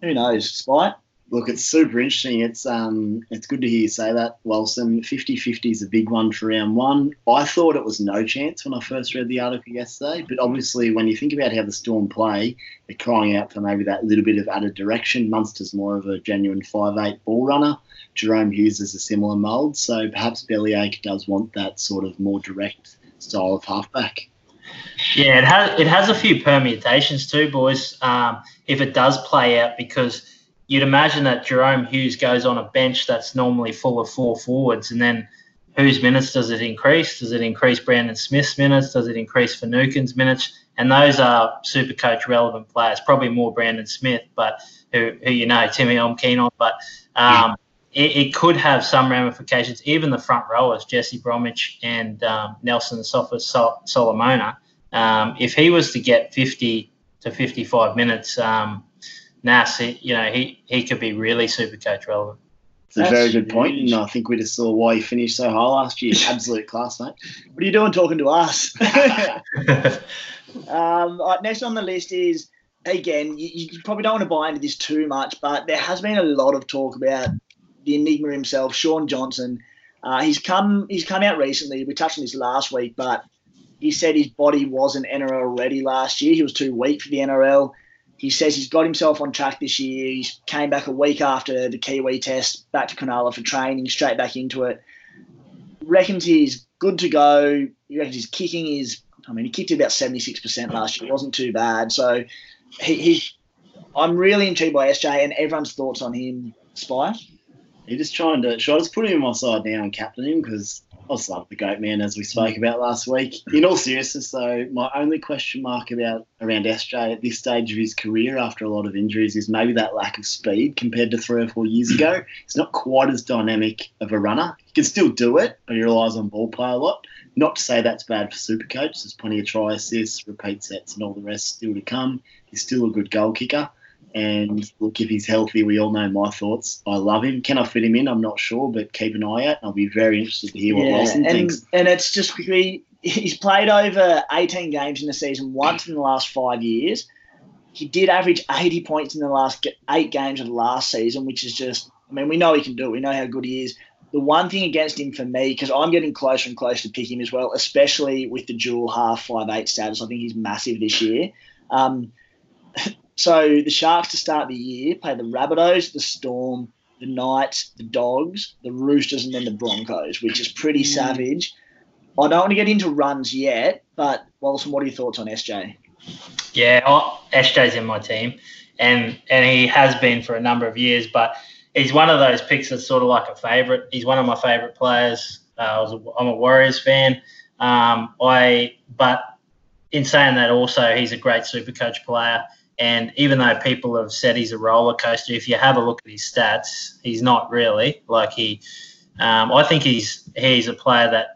who 0.02 0.14
knows? 0.14 0.50
Spite? 0.50 0.94
Look, 1.31 1.49
it's 1.49 1.64
super 1.64 2.00
interesting. 2.00 2.40
It's 2.40 2.66
um, 2.66 3.23
it's 3.31 3.47
good 3.47 3.62
to 3.62 3.69
hear 3.69 3.81
you 3.81 3.88
say 3.88 4.12
that, 4.12 4.38
Walson. 4.45 5.00
50-50 5.00 5.71
is 5.71 5.83
a 5.83 5.88
big 5.88 6.11
one 6.11 6.31
for 6.31 6.47
round 6.47 6.76
one. 6.76 7.14
I 7.26 7.45
thought 7.45 7.76
it 7.76 7.85
was 7.85 7.99
no 7.99 8.25
chance 8.25 8.64
when 8.64 8.75
I 8.75 8.81
first 8.81 9.14
read 9.14 9.28
the 9.28 9.40
article 9.40 9.73
yesterday, 9.73 10.25
but 10.28 10.38
obviously 10.38 10.95
when 10.95 11.09
you 11.09 11.16
think 11.16 11.33
about 11.33 11.54
how 11.54 11.62
the 11.62 11.73
Storm 11.73 12.09
play, 12.09 12.57
they're 12.87 12.97
crying 12.97 13.37
out 13.37 13.52
for 13.52 13.61
maybe 13.61 13.85
that 13.85 14.04
little 14.04 14.25
bit 14.25 14.38
of 14.38 14.49
added 14.49 14.75
direction. 14.75 15.31
Munster's 15.31 15.73
more 15.73 15.97
of 15.97 16.07
a 16.07 16.19
genuine 16.19 16.62
five-eight 16.62 17.25
ball 17.25 17.47
runner. 17.47 17.78
Jahrome 18.14 18.54
Hughes 18.54 18.81
is 18.81 18.95
a 18.95 19.00
similar 19.00 19.35
mould, 19.35 19.76
so 19.76 20.09
perhaps 20.11 20.43
Bellyache 20.43 21.02
does 21.02 21.26
want 21.26 21.52
that 21.54 21.81
sort 21.81 22.04
of 22.04 22.21
more 22.21 22.38
direct 22.40 22.97
style 23.19 23.54
of 23.54 23.64
halfback. 23.64 24.28
Yeah, 25.16 25.38
it 25.38 25.45
has 25.45 25.81
it 25.81 25.87
has 25.87 26.09
a 26.09 26.14
few 26.14 26.43
permutations 26.43 27.31
too, 27.31 27.50
boys. 27.50 27.99
Um, 28.02 28.43
if 28.66 28.81
it 28.81 28.95
does 28.95 29.19
play 29.26 29.61
out, 29.61 29.76
because 29.76 30.23
you'd 30.66 30.83
imagine 30.83 31.25
that 31.25 31.47
Jahrome 31.47 31.87
Hughes 31.87 32.16
goes 32.16 32.47
on 32.47 32.59
a 32.59 32.64
bench 32.64 33.06
that's 33.06 33.35
normally 33.35 33.73
full 33.73 34.00
of 34.00 34.09
four 34.09 34.37
forwards, 34.37 34.90
and 34.90 35.00
then 35.00 35.28
whose 35.76 36.02
minutes 36.02 36.33
does 36.33 36.50
it 36.50 36.62
increase? 36.62 37.18
Does 37.18 37.33
it 37.33 37.40
increase 37.40 37.80
Brandon 37.80 38.16
Smith's 38.16 38.56
minutes? 38.59 38.92
Does 38.92 39.09
it 39.09 39.16
increase 39.16 39.54
Finucane's 39.54 40.16
minutes? 40.16 40.59
And 40.76 40.90
those 40.90 41.21
are 41.21 41.59
super 41.62 41.94
coach 41.94 42.26
relevant 42.26 42.68
players, 42.68 43.00
probably 43.00 43.28
more 43.28 43.52
Brandon 43.52 43.87
Smith, 43.87 44.23
but 44.35 44.61
who, 44.92 45.12
who 45.23 45.30
you 45.30 45.47
know, 45.47 45.68
Timmy, 45.68 45.97
I'm 45.97 46.16
keen 46.16 46.38
on. 46.38 46.50
But 46.59 46.75
um, 47.14 47.56
it, 47.92 48.16
it, 48.16 48.35
could 48.35 48.56
have 48.56 48.85
some 48.85 49.11
ramifications. 49.11 49.83
Even 49.85 50.11
the 50.11 50.18
front 50.18 50.44
rowers, 50.50 50.85
Jesse 50.85 51.18
Bromwich 51.18 51.78
and 51.83 52.23
um, 52.25 52.56
Nelson 52.62 53.04
Sofa 53.04 53.38
Sol- 53.38 53.83
Solomona, 53.85 54.59
um, 54.92 55.37
if 55.38 55.54
he 55.54 55.71
was 55.71 55.92
to 55.92 56.00
get 56.00 56.35
50 56.35 56.92
to 57.21 57.30
55 57.30 57.97
minutes, 57.97 58.38
um, 58.38 58.85
Nas, 59.44 59.76
he, 59.76 59.98
you 60.00 60.14
know, 60.14 60.32
he, 60.32 60.60
he 60.66 60.82
could 60.84 60.98
be 60.98 61.12
really 61.12 61.46
super 61.46 61.76
coach 61.76 62.08
relevant. 62.08 62.40
It's 62.88 62.96
a 62.96 63.10
very 63.10 63.32
good 63.32 63.48
point, 63.48 63.78
and 63.78 63.94
I 63.94 64.06
think 64.06 64.28
we 64.28 64.36
just 64.36 64.54
saw 64.54 64.70
why 64.70 64.96
he 64.96 65.00
finished 65.00 65.36
so 65.36 65.50
high 65.50 65.56
last 65.56 66.00
year. 66.00 66.14
Absolute 66.28 66.66
class, 66.66 67.00
mate. 67.00 67.14
What 67.52 67.62
are 67.62 67.66
you 67.66 67.72
doing 67.72 67.92
talking 67.92 68.18
to 68.18 68.28
us? 68.28 68.72
um, 70.68 71.20
right, 71.20 71.38
next 71.42 71.62
on 71.62 71.74
the 71.74 71.82
list 71.82 72.12
is 72.12 72.48
again, 72.86 73.36
you, 73.38 73.50
you, 73.52 73.82
probably 73.82 74.02
don't 74.02 74.12
want 74.12 74.22
to 74.22 74.28
buy 74.28 74.48
into 74.48 74.60
this 74.60 74.76
too 74.76 75.06
much, 75.06 75.40
but 75.40 75.66
there 75.66 75.78
has 75.78 76.00
been 76.00 76.18
a 76.18 76.22
lot 76.22 76.54
of 76.54 76.66
talk 76.66 76.96
about 76.96 77.30
the 77.84 77.96
enigma 77.96 78.30
himself, 78.30 78.74
Shaun 78.74 79.08
Johnson. 79.08 79.60
Uh, 80.02 80.22
he's 80.22 80.38
come 80.38 80.86
he's 80.88 81.04
come 81.04 81.22
out 81.22 81.38
recently. 81.38 81.84
We 81.84 81.94
touched 81.94 82.18
on 82.18 82.24
this 82.24 82.34
last 82.34 82.72
week, 82.72 82.94
but 82.96 83.24
he 83.80 83.90
said 83.90 84.14
his 84.14 84.28
body 84.28 84.66
wasn't 84.66 85.06
NRL 85.06 85.58
ready 85.58 85.82
last 85.82 86.20
year. 86.20 86.34
He 86.34 86.42
was 86.42 86.52
too 86.52 86.74
weak 86.74 87.02
for 87.02 87.08
the 87.08 87.18
NRL. 87.18 87.72
He 88.25 88.31
says 88.31 88.57
he's 88.57 88.71
got 88.71 88.85
himself 88.85 89.21
on 89.21 89.33
track 89.33 89.61
this 89.61 89.78
year. 89.78 90.07
He 90.07 90.26
came 90.47 90.71
back 90.71 90.87
a 90.87 90.90
week 90.90 91.21
after 91.21 91.69
the 91.69 91.76
Kiwi 91.76 92.21
test, 92.21 92.73
back 92.73 92.88
to 92.88 92.97
Cronulla 92.97 93.35
for 93.35 93.43
training, 93.43 93.87
straight 93.90 94.16
back 94.16 94.35
into 94.35 94.64
it. 94.64 94.83
Reckons 95.85 96.25
he's 96.25 96.66
good 96.78 97.00
to 97.00 97.11
go. 97.11 97.69
He 97.87 97.99
reckons 97.99 98.14
his 98.14 98.25
kicking 98.25 98.66
is, 98.66 99.02
I 99.28 99.35
mean, 99.35 99.45
he 99.45 99.50
kicked 99.50 99.73
about 99.73 99.90
76% 99.90 100.73
last 100.73 101.02
year. 101.02 101.11
It 101.11 101.12
wasn't 101.12 101.35
too 101.35 101.52
bad. 101.52 101.93
So 101.93 102.25
he, 102.81 102.95
he 102.95 103.23
I'm 103.95 104.16
really 104.16 104.49
intrigued 104.49 104.73
by 104.73 104.88
SJ 104.88 105.23
and 105.23 105.35
everyone's 105.35 105.75
thoughts 105.75 106.00
on 106.00 106.14
him, 106.14 106.54
Spy. 106.73 107.12
You're 107.87 107.99
just 107.99 108.14
trying 108.14 108.40
to, 108.40 108.59
should 108.59 108.76
I 108.76 108.78
just 108.78 108.95
put 108.95 109.04
him 109.04 109.23
on 109.23 109.33
my 109.33 109.33
side 109.33 109.66
now 109.66 109.83
and 109.83 109.93
captain 109.93 110.25
him? 110.25 110.40
Because 110.40 110.81
I 111.04 111.12
was 111.12 111.28
like 111.28 111.50
the 111.50 111.56
goat 111.56 111.80
man, 111.80 112.00
as 112.00 112.16
we 112.16 112.25
spoke 112.25 112.56
about 112.56 112.80
last 112.80 113.06
week. 113.06 113.34
In 113.52 113.66
all 113.66 113.76
seriousness, 113.76 114.30
though, 114.30 114.66
my 114.73 114.90
only 114.94 115.18
question 115.18 115.61
mark 115.61 115.90
about 115.90 116.26
around 116.40 116.64
SJ 116.64 117.12
at 117.12 117.20
this 117.20 117.38
stage 117.38 117.70
of 117.70 117.76
his 117.76 117.94
career, 117.94 118.38
after 118.38 118.64
a 118.64 118.70
lot 118.70 118.87
of 118.87 118.96
injuries, 118.96 119.37
is 119.37 119.46
maybe 119.46 119.75
that 119.75 119.94
lack 119.94 120.16
of 120.16 120.25
speed 120.25 120.76
compared 120.76 121.11
to 121.11 121.18
three 121.18 121.44
or 121.44 121.49
four 121.49 121.66
years 121.66 121.90
ago. 121.90 122.25
He's 122.44 122.56
not 122.56 122.73
quite 122.73 123.11
as 123.11 123.23
dynamic 123.23 123.90
of 124.00 124.12
a 124.12 124.18
runner. 124.18 124.56
He 124.64 124.73
can 124.73 124.84
still 124.84 125.11
do 125.11 125.37
it, 125.37 125.58
but 125.66 125.76
he 125.76 125.82
relies 125.82 126.16
on 126.16 126.28
ball 126.28 126.49
play 126.49 126.70
a 126.70 126.76
lot. 126.76 127.06
Not 127.37 127.56
to 127.56 127.62
say 127.62 127.82
that's 127.82 128.04
bad 128.04 128.32
for 128.32 128.38
Supercoach. 128.38 129.02
There's 129.02 129.14
plenty 129.18 129.40
of 129.40 129.46
try 129.46 129.75
assists, 129.75 130.26
repeat 130.26 130.64
sets, 130.64 130.94
and 130.94 131.02
all 131.02 131.12
the 131.12 131.20
rest 131.20 131.56
still 131.56 131.75
to 131.75 131.82
come. 131.82 132.23
He's 132.46 132.62
still 132.62 132.87
a 132.87 132.90
good 132.90 133.11
goal 133.11 133.32
kicker. 133.32 133.68
And 134.14 134.71
look, 134.78 135.00
if 135.00 135.09
he's 135.09 135.26
healthy, 135.26 135.64
we 135.64 135.80
all 135.80 135.90
know 135.90 136.09
my 136.09 136.30
thoughts. 136.30 136.83
I 136.87 136.97
love 136.97 137.25
him. 137.25 137.42
Can 137.42 137.59
I 137.59 137.64
fit 137.64 137.83
him 137.83 137.97
in? 137.97 138.06
I'm 138.06 138.21
not 138.21 138.38
sure, 138.38 138.71
but 138.71 138.92
keep 138.92 139.16
an 139.16 139.25
eye 139.25 139.47
out. 139.47 139.59
I'll 139.62 139.73
be 139.73 139.88
very 139.88 140.21
interested 140.21 140.52
to 140.52 140.59
hear 140.59 140.76
what 140.76 140.87
yeah, 140.87 140.99
Walson 140.99 141.14
and, 141.16 141.26
thinks. 141.26 141.66
And 141.73 141.88
it's 141.88 142.12
just 142.12 142.33
quickly, 142.33 142.85
he's 143.02 143.37
played 143.37 143.68
over 143.68 144.23
18 144.30 144.71
games 144.71 145.00
in 145.00 145.09
the 145.09 145.12
season 145.12 145.52
once 145.52 145.88
in 145.88 145.94
the 145.94 146.00
last 146.00 146.28
five 146.28 146.62
years. 146.62 147.09
He 147.73 147.88
did 147.88 148.09
average 148.09 148.44
80 148.49 148.85
points 148.85 149.16
in 149.16 149.21
the 149.21 149.28
last 149.28 149.66
eight 149.90 150.12
games 150.12 150.38
of 150.38 150.47
the 150.47 150.52
last 150.52 150.92
season, 150.92 151.26
which 151.26 151.42
is 151.42 151.52
just, 151.52 151.90
I 152.09 152.14
mean, 152.14 152.28
we 152.28 152.37
know 152.37 152.54
he 152.54 152.62
can 152.62 152.76
do 152.76 152.85
it. 152.85 152.90
We 152.90 153.00
know 153.00 153.12
how 153.12 153.26
good 153.26 153.44
he 153.44 153.64
is. 153.64 153.76
The 154.12 154.21
one 154.21 154.49
thing 154.49 154.62
against 154.62 155.00
him 155.00 155.11
for 155.11 155.25
me, 155.25 155.49
because 155.49 155.73
I'm 155.73 155.90
getting 155.90 156.14
closer 156.14 156.49
and 156.49 156.56
closer 156.56 156.83
to 156.83 156.90
pick 156.90 157.11
him 157.11 157.21
as 157.21 157.33
well, 157.33 157.50
especially 157.52 158.28
with 158.28 158.47
the 158.47 158.54
dual 158.54 158.88
half 158.88 159.26
five 159.26 159.49
eight 159.50 159.68
status. 159.68 160.00
I 160.00 160.06
think 160.06 160.21
he's 160.21 160.37
massive 160.37 160.78
this 160.78 161.02
year. 161.02 161.33
Um, 161.68 162.12
so 163.16 163.49
the 163.49 163.71
Sharks 163.71 164.09
to 164.09 164.16
start 164.16 164.49
the 164.49 164.54
year 164.54 164.97
play 164.97 165.14
the 165.14 165.23
Rabbitohs, 165.23 165.93
the 165.93 166.00
Storm, 166.00 166.73
the 167.00 167.07
Knights, 167.07 167.71
the 167.76 167.85
Dogs, 167.85 168.54
the 168.62 168.73
Roosters, 168.73 169.25
and 169.25 169.35
then 169.35 169.45
the 169.45 169.50
Broncos, 169.50 170.23
which 170.23 170.40
is 170.40 170.49
pretty 170.49 170.83
mm. 170.83 170.87
savage. 170.87 171.54
I 172.19 172.28
don't 172.28 172.40
want 172.40 172.50
to 172.50 172.57
get 172.57 172.69
into 172.69 172.90
runs 172.90 173.35
yet, 173.35 173.85
but 173.97 174.25
Walson, 174.40 174.69
what 174.69 174.83
are 174.83 174.87
your 174.87 174.95
thoughts 174.95 175.19
on 175.19 175.26
SJ? 175.26 175.76
Yeah, 176.52 176.83
oh, 176.87 177.21
SJ's 177.33 177.75
in 177.75 177.85
my 177.85 177.99
team, 177.99 178.38
and 178.78 179.21
and 179.31 179.45
he 179.45 179.66
has 179.66 179.95
been 179.97 180.23
for 180.23 180.35
a 180.37 180.40
number 180.40 180.66
of 180.66 180.76
years. 180.76 181.09
But 181.09 181.35
he's 181.75 181.93
one 181.93 182.11
of 182.11 182.21
those 182.21 182.40
picks 182.43 182.71
that's 182.71 182.87
sort 182.87 183.02
of 183.02 183.09
like 183.09 183.28
a 183.28 183.35
favourite. 183.35 183.83
He's 183.90 184.07
one 184.07 184.19
of 184.19 184.26
my 184.26 184.37
favourite 184.37 184.76
players. 184.76 185.40
Uh, 185.59 185.62
I 185.62 185.81
was 185.81 185.93
a, 185.93 186.02
I'm 186.19 186.28
a 186.28 186.35
Warriors 186.35 186.81
fan. 186.81 187.21
Um, 187.59 188.14
I 188.21 188.76
but 188.97 189.23
in 189.90 190.04
saying 190.04 190.37
that, 190.37 190.50
also 190.50 190.95
he's 190.95 191.12
a 191.12 191.16
great 191.16 191.47
super 191.47 191.73
coach 191.73 192.04
player. 192.04 192.45
And 192.78 193.12
even 193.16 193.38
though 193.38 193.59
people 193.62 193.97
have 193.97 194.12
said 194.12 194.37
he's 194.37 194.52
a 194.52 194.59
roller 194.59 194.95
coaster, 194.95 195.33
if 195.33 195.49
you 195.49 195.57
have 195.57 195.76
a 195.76 195.81
look 195.81 196.00
at 196.04 196.11
his 196.11 196.23
stats, 196.23 196.99
he's 197.02 197.23
not 197.23 197.50
really. 197.50 198.02
Like 198.09 198.33
he, 198.33 198.61
um, 199.21 199.52
I 199.52 199.62
think 199.62 199.83
he's 199.83 200.28
he's 200.37 200.66
a 200.66 200.75
player 200.75 201.11
that 201.11 201.35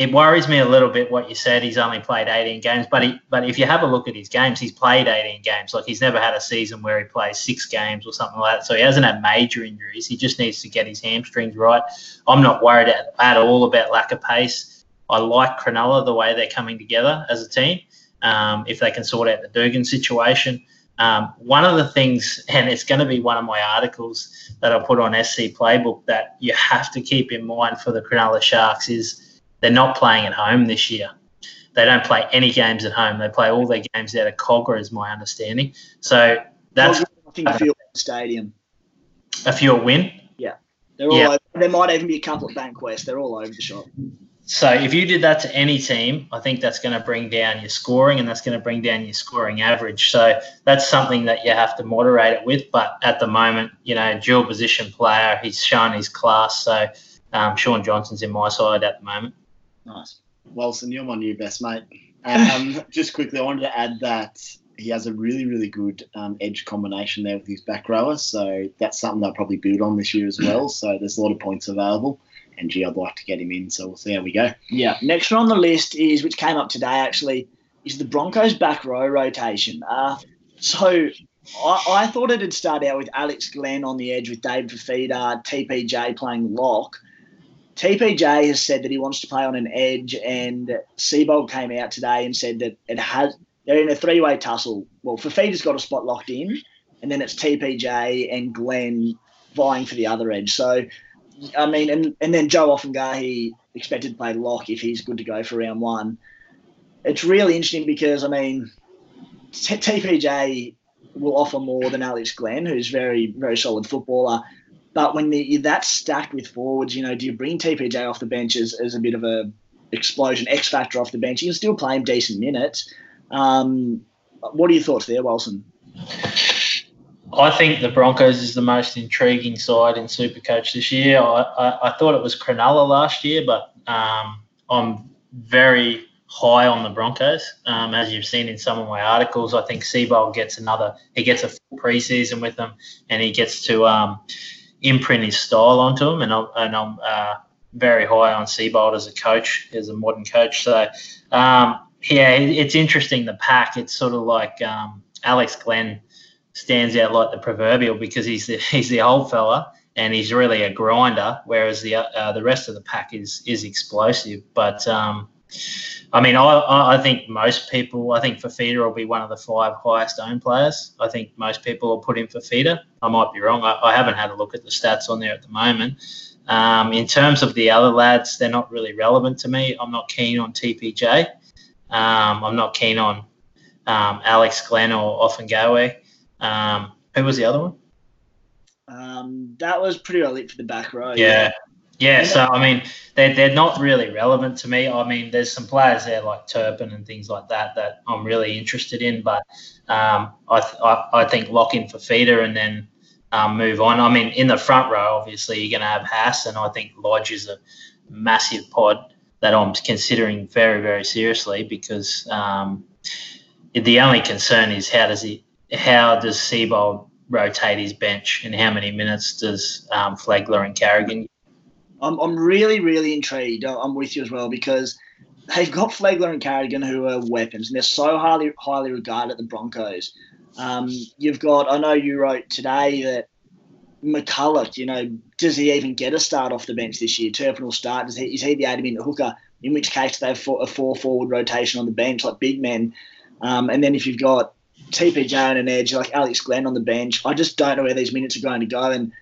it 0.00 0.12
worries 0.12 0.48
me 0.48 0.58
a 0.58 0.64
little 0.64 0.88
bit 0.88 1.10
what 1.10 1.28
you 1.28 1.34
said. 1.34 1.62
He's 1.62 1.76
only 1.76 2.00
played 2.00 2.26
18 2.26 2.62
games, 2.62 2.86
but 2.90 3.02
he, 3.02 3.20
but 3.28 3.46
if 3.46 3.58
you 3.58 3.66
have 3.66 3.82
a 3.82 3.86
look 3.86 4.08
at 4.08 4.14
his 4.14 4.30
games, 4.30 4.58
he's 4.58 4.72
played 4.72 5.06
18 5.06 5.42
games. 5.42 5.74
Like 5.74 5.84
he's 5.84 6.00
never 6.00 6.18
had 6.18 6.34
a 6.34 6.40
season 6.40 6.80
where 6.80 6.98
he 6.98 7.04
plays 7.04 7.38
six 7.38 7.66
games 7.66 8.06
or 8.06 8.12
something 8.14 8.40
like 8.40 8.60
that. 8.60 8.66
So 8.66 8.74
he 8.74 8.80
hasn't 8.80 9.04
had 9.04 9.20
major 9.20 9.62
injuries. 9.62 10.06
He 10.06 10.16
just 10.16 10.38
needs 10.38 10.62
to 10.62 10.70
get 10.70 10.86
his 10.86 11.02
hamstrings 11.02 11.54
right. 11.54 11.82
I'm 12.26 12.42
not 12.42 12.62
worried 12.62 12.88
at, 12.88 13.14
at 13.18 13.36
all 13.36 13.64
about 13.64 13.92
lack 13.92 14.10
of 14.10 14.22
pace. 14.22 14.84
I 15.10 15.18
like 15.18 15.58
Cronulla 15.58 16.04
the 16.06 16.14
way 16.14 16.34
they're 16.34 16.48
coming 16.48 16.78
together 16.78 17.26
as 17.28 17.42
a 17.42 17.48
team. 17.48 17.80
Um, 18.22 18.64
if 18.68 18.80
they 18.80 18.90
can 18.90 19.04
sort 19.04 19.28
out 19.28 19.42
the 19.42 19.48
Dugan 19.48 19.84
situation. 19.84 20.62
Um, 20.98 21.32
one 21.38 21.64
of 21.64 21.78
the 21.78 21.88
things, 21.88 22.44
and 22.50 22.68
it's 22.68 22.84
going 22.84 22.98
to 22.98 23.06
be 23.06 23.20
one 23.20 23.38
of 23.38 23.44
my 23.46 23.60
articles 23.62 24.52
that 24.60 24.70
I 24.70 24.78
put 24.80 25.00
on 25.00 25.12
SC 25.24 25.54
Playbook 25.58 26.04
that 26.04 26.36
you 26.40 26.52
have 26.52 26.92
to 26.92 27.00
keep 27.00 27.32
in 27.32 27.46
mind 27.46 27.80
for 27.80 27.90
the 27.90 28.02
Cronulla 28.02 28.42
Sharks 28.42 28.90
is 28.90 29.40
they're 29.60 29.70
not 29.70 29.96
playing 29.96 30.26
at 30.26 30.34
home 30.34 30.66
this 30.66 30.90
year. 30.90 31.10
They 31.74 31.86
don't 31.86 32.04
play 32.04 32.26
any 32.32 32.50
games 32.50 32.84
at 32.84 32.92
home. 32.92 33.18
They 33.18 33.30
play 33.30 33.50
all 33.50 33.66
their 33.66 33.82
games 33.94 34.14
out 34.14 34.26
of 34.26 34.36
Kogarah, 34.36 34.78
is 34.78 34.92
my 34.92 35.10
understanding. 35.10 35.72
So 36.00 36.36
that's 36.74 37.00
I 37.00 37.30
think 37.32 37.48
Field 37.54 37.76
Stadium. 37.94 38.52
A 39.46 39.52
few 39.52 39.74
win. 39.76 40.12
Yeah, 40.36 40.56
they're 40.98 41.08
all. 41.08 41.16
Yeah. 41.16 41.28
Over. 41.28 41.38
There 41.54 41.68
might 41.70 41.90
even 41.90 42.08
be 42.08 42.16
a 42.16 42.20
couple 42.20 42.50
at 42.50 42.56
Bankwest. 42.56 43.04
They're 43.04 43.18
all 43.18 43.36
over 43.36 43.46
the 43.46 43.62
shop. 43.62 43.86
So 44.50 44.72
if 44.72 44.92
you 44.92 45.06
did 45.06 45.22
that 45.22 45.38
to 45.42 45.54
any 45.54 45.78
team, 45.78 46.26
I 46.32 46.40
think 46.40 46.60
that's 46.60 46.80
going 46.80 46.98
to 46.98 46.98
bring 46.98 47.28
down 47.30 47.60
your 47.60 47.68
scoring 47.68 48.18
and 48.18 48.28
that's 48.28 48.40
going 48.40 48.58
to 48.58 48.62
bring 48.62 48.82
down 48.82 49.04
your 49.04 49.12
scoring 49.12 49.62
average. 49.62 50.10
So 50.10 50.40
that's 50.64 50.88
something 50.88 51.26
that 51.26 51.44
you 51.44 51.52
have 51.52 51.76
to 51.76 51.84
moderate 51.84 52.32
it 52.32 52.44
with. 52.44 52.68
But 52.72 52.98
at 53.04 53.20
the 53.20 53.28
moment, 53.28 53.70
you 53.84 53.94
know, 53.94 54.18
dual 54.18 54.44
position 54.44 54.90
player, 54.90 55.38
he's 55.40 55.62
shown 55.62 55.92
his 55.92 56.08
class. 56.08 56.64
So 56.64 56.88
um, 57.32 57.54
Shaun 57.54 57.84
Johnson's 57.84 58.24
in 58.24 58.32
my 58.32 58.48
side 58.48 58.82
at 58.82 58.98
the 58.98 59.04
moment. 59.04 59.36
Nice. 59.86 60.16
Walson, 60.52 60.92
you're 60.92 61.04
my 61.04 61.14
new 61.14 61.38
best 61.38 61.62
mate. 61.62 61.84
Um, 62.24 62.82
just 62.90 63.12
quickly, 63.12 63.38
I 63.38 63.42
wanted 63.42 63.60
to 63.60 63.78
add 63.78 64.00
that 64.00 64.44
he 64.76 64.88
has 64.88 65.06
a 65.06 65.12
really, 65.12 65.46
really 65.46 65.68
good 65.68 66.02
um, 66.16 66.36
edge 66.40 66.64
combination 66.64 67.22
there 67.22 67.38
with 67.38 67.46
his 67.46 67.60
back 67.60 67.88
rower. 67.88 68.16
So 68.16 68.68
that's 68.80 68.98
something 68.98 69.20
they'll 69.20 69.32
probably 69.32 69.58
build 69.58 69.80
on 69.80 69.96
this 69.96 70.12
year 70.12 70.26
as 70.26 70.40
well. 70.40 70.68
So 70.68 70.98
there's 70.98 71.18
a 71.18 71.22
lot 71.22 71.30
of 71.30 71.38
points 71.38 71.68
available 71.68 72.20
and 72.60 72.70
gee, 72.70 72.84
I'd 72.84 72.96
like 72.96 73.16
to 73.16 73.24
get 73.24 73.40
him 73.40 73.50
in. 73.50 73.70
So 73.70 73.88
we'll 73.88 73.96
see 73.96 74.14
how 74.14 74.22
we 74.22 74.32
go. 74.32 74.52
Yeah. 74.68 74.96
Next 75.02 75.30
one 75.30 75.40
on 75.40 75.48
the 75.48 75.56
list 75.56 75.94
is, 75.96 76.22
which 76.22 76.36
came 76.36 76.56
up 76.56 76.68
today 76.68 76.86
actually, 76.86 77.48
is 77.84 77.98
the 77.98 78.04
Broncos 78.04 78.54
back 78.54 78.84
row 78.84 79.06
rotation. 79.06 79.82
Uh, 79.88 80.16
so 80.58 81.08
I, 81.64 81.84
I, 81.88 82.06
thought 82.06 82.30
it'd 82.30 82.52
start 82.52 82.84
out 82.84 82.98
with 82.98 83.08
Alex 83.14 83.50
Glenn 83.50 83.84
on 83.84 83.96
the 83.96 84.12
edge 84.12 84.28
with 84.28 84.42
Dave 84.42 84.66
Fifita, 84.66 85.44
TPJ 85.44 86.16
playing 86.16 86.54
lock. 86.54 86.96
TPJ 87.76 88.46
has 88.48 88.60
said 88.60 88.82
that 88.82 88.90
he 88.90 88.98
wants 88.98 89.20
to 89.22 89.26
play 89.26 89.44
on 89.44 89.54
an 89.54 89.68
edge, 89.72 90.14
and 90.14 90.78
Seibold 90.98 91.50
came 91.50 91.72
out 91.72 91.90
today 91.90 92.26
and 92.26 92.36
said 92.36 92.58
that 92.58 92.76
it 92.88 92.98
has. 92.98 93.34
They're 93.66 93.80
in 93.80 93.90
a 93.90 93.94
three-way 93.94 94.36
tussle. 94.36 94.86
Well, 95.02 95.16
Fifita's 95.16 95.62
got 95.62 95.76
a 95.76 95.78
spot 95.78 96.04
locked 96.04 96.28
in, 96.28 96.58
and 97.00 97.10
then 97.10 97.22
it's 97.22 97.34
TPJ 97.34 98.28
and 98.30 98.54
Glenn 98.54 99.14
vying 99.54 99.86
for 99.86 99.94
the 99.94 100.08
other 100.08 100.30
edge. 100.30 100.52
So 100.52 100.84
I 101.56 101.66
mean, 101.66 101.90
and, 101.90 102.16
and 102.20 102.34
then 102.34 102.48
Joe 102.48 102.68
Ofahengaue 102.68 103.52
expected 103.74 104.12
to 104.12 104.16
play 104.16 104.34
lock 104.34 104.68
if 104.68 104.80
he's 104.80 105.02
good 105.02 105.18
to 105.18 105.24
go 105.24 105.42
for 105.42 105.56
round 105.56 105.80
one. 105.80 106.18
It's 107.04 107.24
really 107.24 107.56
interesting 107.56 107.86
because, 107.86 108.24
I 108.24 108.28
mean, 108.28 108.70
TPJ 109.52 110.74
will 111.14 111.36
offer 111.36 111.58
more 111.58 111.88
than 111.90 112.02
Alex 112.02 112.32
Glenn, 112.32 112.66
who's 112.66 112.88
very, 112.88 113.32
very 113.36 113.56
solid 113.56 113.86
footballer. 113.86 114.42
But 114.92 115.14
when 115.14 115.30
the, 115.30 115.58
that's 115.58 115.88
stacked 115.88 116.34
with 116.34 116.48
forwards, 116.48 116.94
you 116.94 117.02
know, 117.02 117.14
do 117.14 117.26
you 117.26 117.32
bring 117.32 117.58
TPJ 117.58 118.08
off 118.08 118.20
the 118.20 118.26
bench 118.26 118.56
as, 118.56 118.74
as 118.74 118.94
a 118.94 119.00
bit 119.00 119.14
of 119.14 119.24
a 119.24 119.50
explosion, 119.92 120.48
X 120.48 120.68
factor 120.68 121.00
off 121.00 121.12
the 121.12 121.18
bench? 121.18 121.42
You 121.42 121.48
can 121.48 121.54
still 121.54 121.74
play 121.74 121.96
him 121.96 122.04
decent 122.04 122.40
minutes. 122.40 122.92
Um, 123.30 124.04
what 124.40 124.70
are 124.70 124.74
your 124.74 124.82
thoughts 124.82 125.06
there, 125.06 125.22
Walson? 125.22 125.62
I 127.32 127.50
think 127.50 127.80
the 127.80 127.88
Broncos 127.88 128.42
is 128.42 128.54
the 128.54 128.62
most 128.62 128.96
intriguing 128.96 129.56
side 129.56 129.96
in 129.96 130.04
Supercoach 130.04 130.72
this 130.72 130.90
year. 130.90 131.18
I, 131.20 131.42
I, 131.42 131.88
I 131.88 131.98
thought 131.98 132.14
it 132.14 132.22
was 132.22 132.38
Cronulla 132.38 132.88
last 132.88 133.24
year, 133.24 133.42
but 133.46 133.74
um, 133.86 134.40
I'm 134.68 135.10
very 135.32 136.06
high 136.26 136.66
on 136.66 136.82
the 136.82 136.90
Broncos. 136.90 137.44
Um, 137.66 137.94
as 137.94 138.12
you've 138.12 138.24
seen 138.24 138.48
in 138.48 138.56
some 138.58 138.78
of 138.78 138.88
my 138.88 139.00
articles, 139.00 139.54
I 139.54 139.62
think 139.62 139.82
Seibold 139.82 140.34
gets 140.34 140.58
another, 140.58 140.94
he 141.14 141.22
gets 141.22 141.42
a 141.42 141.48
full 141.48 141.78
preseason 141.78 142.40
with 142.40 142.56
them 142.56 142.72
and 143.08 143.22
he 143.22 143.32
gets 143.32 143.62
to 143.66 143.86
um, 143.86 144.20
imprint 144.82 145.24
his 145.24 145.38
style 145.38 145.80
onto 145.80 146.04
them. 146.04 146.22
And 146.22 146.32
I'm, 146.32 146.46
and 146.56 146.76
I'm 146.76 146.98
uh, 147.02 147.34
very 147.74 148.06
high 148.06 148.32
on 148.32 148.46
Seibold 148.46 148.94
as 148.94 149.06
a 149.06 149.12
coach, 149.12 149.68
as 149.72 149.88
a 149.88 149.96
modern 149.96 150.24
coach. 150.24 150.62
So, 150.62 150.86
um, 151.32 151.80
yeah, 152.02 152.30
it's 152.30 152.74
interesting, 152.74 153.24
the 153.24 153.34
pack. 153.34 153.76
It's 153.76 153.92
sort 153.92 154.14
of 154.14 154.22
like 154.22 154.62
um, 154.62 155.02
Alex 155.24 155.56
Glenn 155.56 156.00
stands 156.60 156.94
out 156.96 157.12
like 157.12 157.30
the 157.30 157.38
proverbial 157.38 157.96
because 157.96 158.26
he's 158.26 158.46
the 158.46 158.58
he's 158.58 158.88
the 158.88 159.00
old 159.00 159.30
fella 159.30 159.72
and 159.96 160.14
he's 160.14 160.32
really 160.32 160.62
a 160.62 160.72
grinder, 160.72 161.40
whereas 161.46 161.80
the 161.82 161.96
uh, 161.96 162.32
the 162.32 162.42
rest 162.42 162.68
of 162.68 162.74
the 162.74 162.82
pack 162.82 163.14
is 163.14 163.42
is 163.46 163.64
explosive. 163.64 164.42
But 164.54 164.86
um, 164.86 165.28
I 166.12 166.20
mean, 166.20 166.36
I, 166.36 166.94
I 166.94 166.98
think 166.98 167.28
most 167.28 167.70
people, 167.70 168.12
I 168.12 168.20
think 168.20 168.38
Fifita 168.38 168.84
will 168.84 168.92
be 168.92 169.04
one 169.04 169.22
of 169.22 169.30
the 169.30 169.36
five 169.36 169.74
highest 169.82 170.20
owned 170.20 170.42
players. 170.42 170.94
I 171.00 171.08
think 171.08 171.30
most 171.36 171.62
people 171.62 171.88
will 171.88 171.98
put 171.98 172.18
in 172.18 172.26
Fifita. 172.26 172.80
I 173.02 173.08
might 173.08 173.32
be 173.32 173.40
wrong. 173.40 173.62
I, 173.62 173.78
I 173.82 173.96
haven't 173.96 174.14
had 174.14 174.30
a 174.30 174.34
look 174.34 174.54
at 174.54 174.62
the 174.62 174.70
stats 174.70 175.08
on 175.08 175.18
there 175.18 175.32
at 175.32 175.42
the 175.42 175.48
moment. 175.48 175.98
Um, 176.48 176.92
in 176.92 177.06
terms 177.06 177.42
of 177.42 177.54
the 177.54 177.70
other 177.70 177.90
lads, 177.90 178.38
they're 178.38 178.50
not 178.50 178.70
really 178.72 178.92
relevant 178.92 179.38
to 179.40 179.48
me. 179.48 179.76
I'm 179.80 179.92
not 179.92 180.08
keen 180.08 180.38
on 180.40 180.52
TPJ. 180.52 181.26
Um, 181.90 182.44
I'm 182.44 182.56
not 182.56 182.74
keen 182.74 182.98
on 182.98 183.24
um, 183.86 184.20
Alex 184.24 184.66
Glenn 184.66 184.92
or 184.92 185.28
Ofahengaue. 185.28 185.94
Um, 186.40 186.92
who 187.14 187.24
was 187.24 187.36
the 187.36 187.44
other 187.44 187.60
one? 187.60 187.74
Um, 188.88 189.56
that 189.58 189.80
was 189.80 189.98
pretty 189.98 190.22
early 190.22 190.48
for 190.48 190.56
the 190.56 190.64
back 190.64 190.92
row. 190.92 191.14
Yeah. 191.14 191.52
yeah. 191.98 192.20
yeah. 192.20 192.24
so 192.24 192.40
I 192.40 192.60
mean, 192.60 192.82
they're, 193.14 193.34
they're 193.34 193.54
not 193.54 193.80
really 193.80 194.10
relevant 194.10 194.58
to 194.58 194.68
me. 194.68 194.88
I 194.88 195.06
mean, 195.06 195.30
there's 195.30 195.52
some 195.52 195.66
players 195.66 196.04
there 196.04 196.22
like 196.22 196.46
Turpin 196.46 196.90
and 196.92 197.06
things 197.06 197.28
like 197.28 197.48
that 197.48 197.74
that 197.76 198.02
I'm 198.08 198.24
really 198.24 198.58
interested 198.58 199.02
in, 199.02 199.22
but 199.22 199.42
um, 199.88 200.32
I, 200.48 200.60
th- 200.60 200.82
I, 200.82 201.08
I 201.12 201.24
think 201.24 201.50
lock 201.50 201.74
in 201.74 201.84
Fifita 201.84 202.44
and 202.44 202.56
then 202.56 202.88
um, 203.32 203.56
move 203.56 203.80
on. 203.80 204.00
I 204.00 204.12
mean, 204.12 204.28
in 204.28 204.48
the 204.48 204.56
front 204.56 204.90
row, 204.90 205.18
obviously 205.20 205.60
you're 205.60 205.78
going 205.78 205.86
to 205.86 205.86
have 205.86 206.02
Haas, 206.02 206.46
and 206.46 206.56
I 206.56 206.68
think 206.70 206.92
Lodge 206.98 207.30
is 207.30 207.48
a 207.48 207.58
massive 208.08 208.68
pod 208.70 209.14
that 209.40 209.54
I'm 209.54 209.72
considering 209.72 210.48
very 210.48 210.82
very 210.82 211.04
seriously 211.04 211.62
because 211.62 212.28
um, 212.30 212.84
the 213.72 214.00
only 214.00 214.20
concern 214.20 214.70
is 214.70 214.90
how 214.90 215.06
does 215.06 215.22
he 215.22 215.44
how 215.72 216.18
does 216.18 216.36
Seibold 216.36 217.08
rotate 217.28 217.78
his 217.78 217.92
bench 217.92 218.42
and 218.44 218.54
how 218.54 218.72
many 218.72 218.90
minutes 218.90 219.38
does 219.38 219.88
um, 219.92 220.16
Flegler 220.16 220.64
and 220.64 220.74
Carrigan? 220.74 221.28
I'm, 222.02 222.18
I'm 222.18 222.36
really, 222.36 222.80
really 222.80 223.14
intrigued. 223.14 223.64
I'm 223.64 223.94
with 223.94 224.16
you 224.16 224.22
as 224.22 224.30
well 224.30 224.48
because 224.48 224.98
they've 225.54 225.70
got 225.70 225.90
Flegler 225.90 226.32
and 226.32 226.40
Carrigan 226.40 226.82
who 226.82 227.06
are 227.06 227.20
weapons 227.24 227.68
and 227.68 227.76
they're 227.76 227.82
so 227.82 228.18
highly, 228.18 228.52
highly 228.58 228.92
regarded 228.92 229.32
at 229.32 229.36
the 229.38 229.44
Broncos. 229.44 230.12
Um, 230.58 230.88
you've 231.18 231.38
got, 231.38 231.70
I 231.70 231.78
know 231.78 231.92
you 231.92 232.18
wrote 232.18 232.50
today 232.50 233.02
that 233.02 233.28
McCullough, 234.02 234.76
you 234.76 234.86
know, 234.86 235.16
does 235.36 235.56
he 235.56 235.72
even 235.72 235.94
get 235.94 236.14
a 236.14 236.18
start 236.18 236.52
off 236.52 236.66
the 236.66 236.74
bench 236.74 236.98
this 236.98 237.18
year? 237.18 237.30
Turpin 237.30 237.64
will 237.64 237.72
start. 237.72 238.06
Does 238.06 238.16
he, 238.16 238.34
is 238.34 238.42
he 238.42 238.54
the 238.54 238.64
adamant 238.64 239.02
hooker? 239.02 239.34
In 239.62 239.74
which 239.74 239.90
case, 239.90 240.18
they 240.18 240.28
have 240.28 240.48
a 240.60 240.66
four 240.66 240.96
forward 240.96 241.28
rotation 241.28 241.80
on 241.80 241.86
the 241.86 241.92
bench 241.92 242.24
like 242.24 242.40
big 242.40 242.60
men. 242.60 242.94
Um, 243.42 243.68
and 243.68 243.84
then 243.84 243.94
if 243.94 244.06
you've 244.06 244.18
got 244.18 244.54
TPJ 244.90 245.50
on 245.50 245.56
an 245.56 245.68
edge, 245.68 245.94
like 245.94 246.12
Alex 246.12 246.40
Glenn 246.40 246.66
on 246.66 246.74
the 246.74 246.80
bench. 246.80 247.24
I 247.24 247.34
just 247.34 247.56
don't 247.56 247.76
know 247.76 247.84
where 247.84 247.94
these 247.94 248.12
minutes 248.12 248.36
are 248.36 248.40
going 248.40 248.60
to 248.60 248.66
go. 248.66 248.90
And 248.90 249.12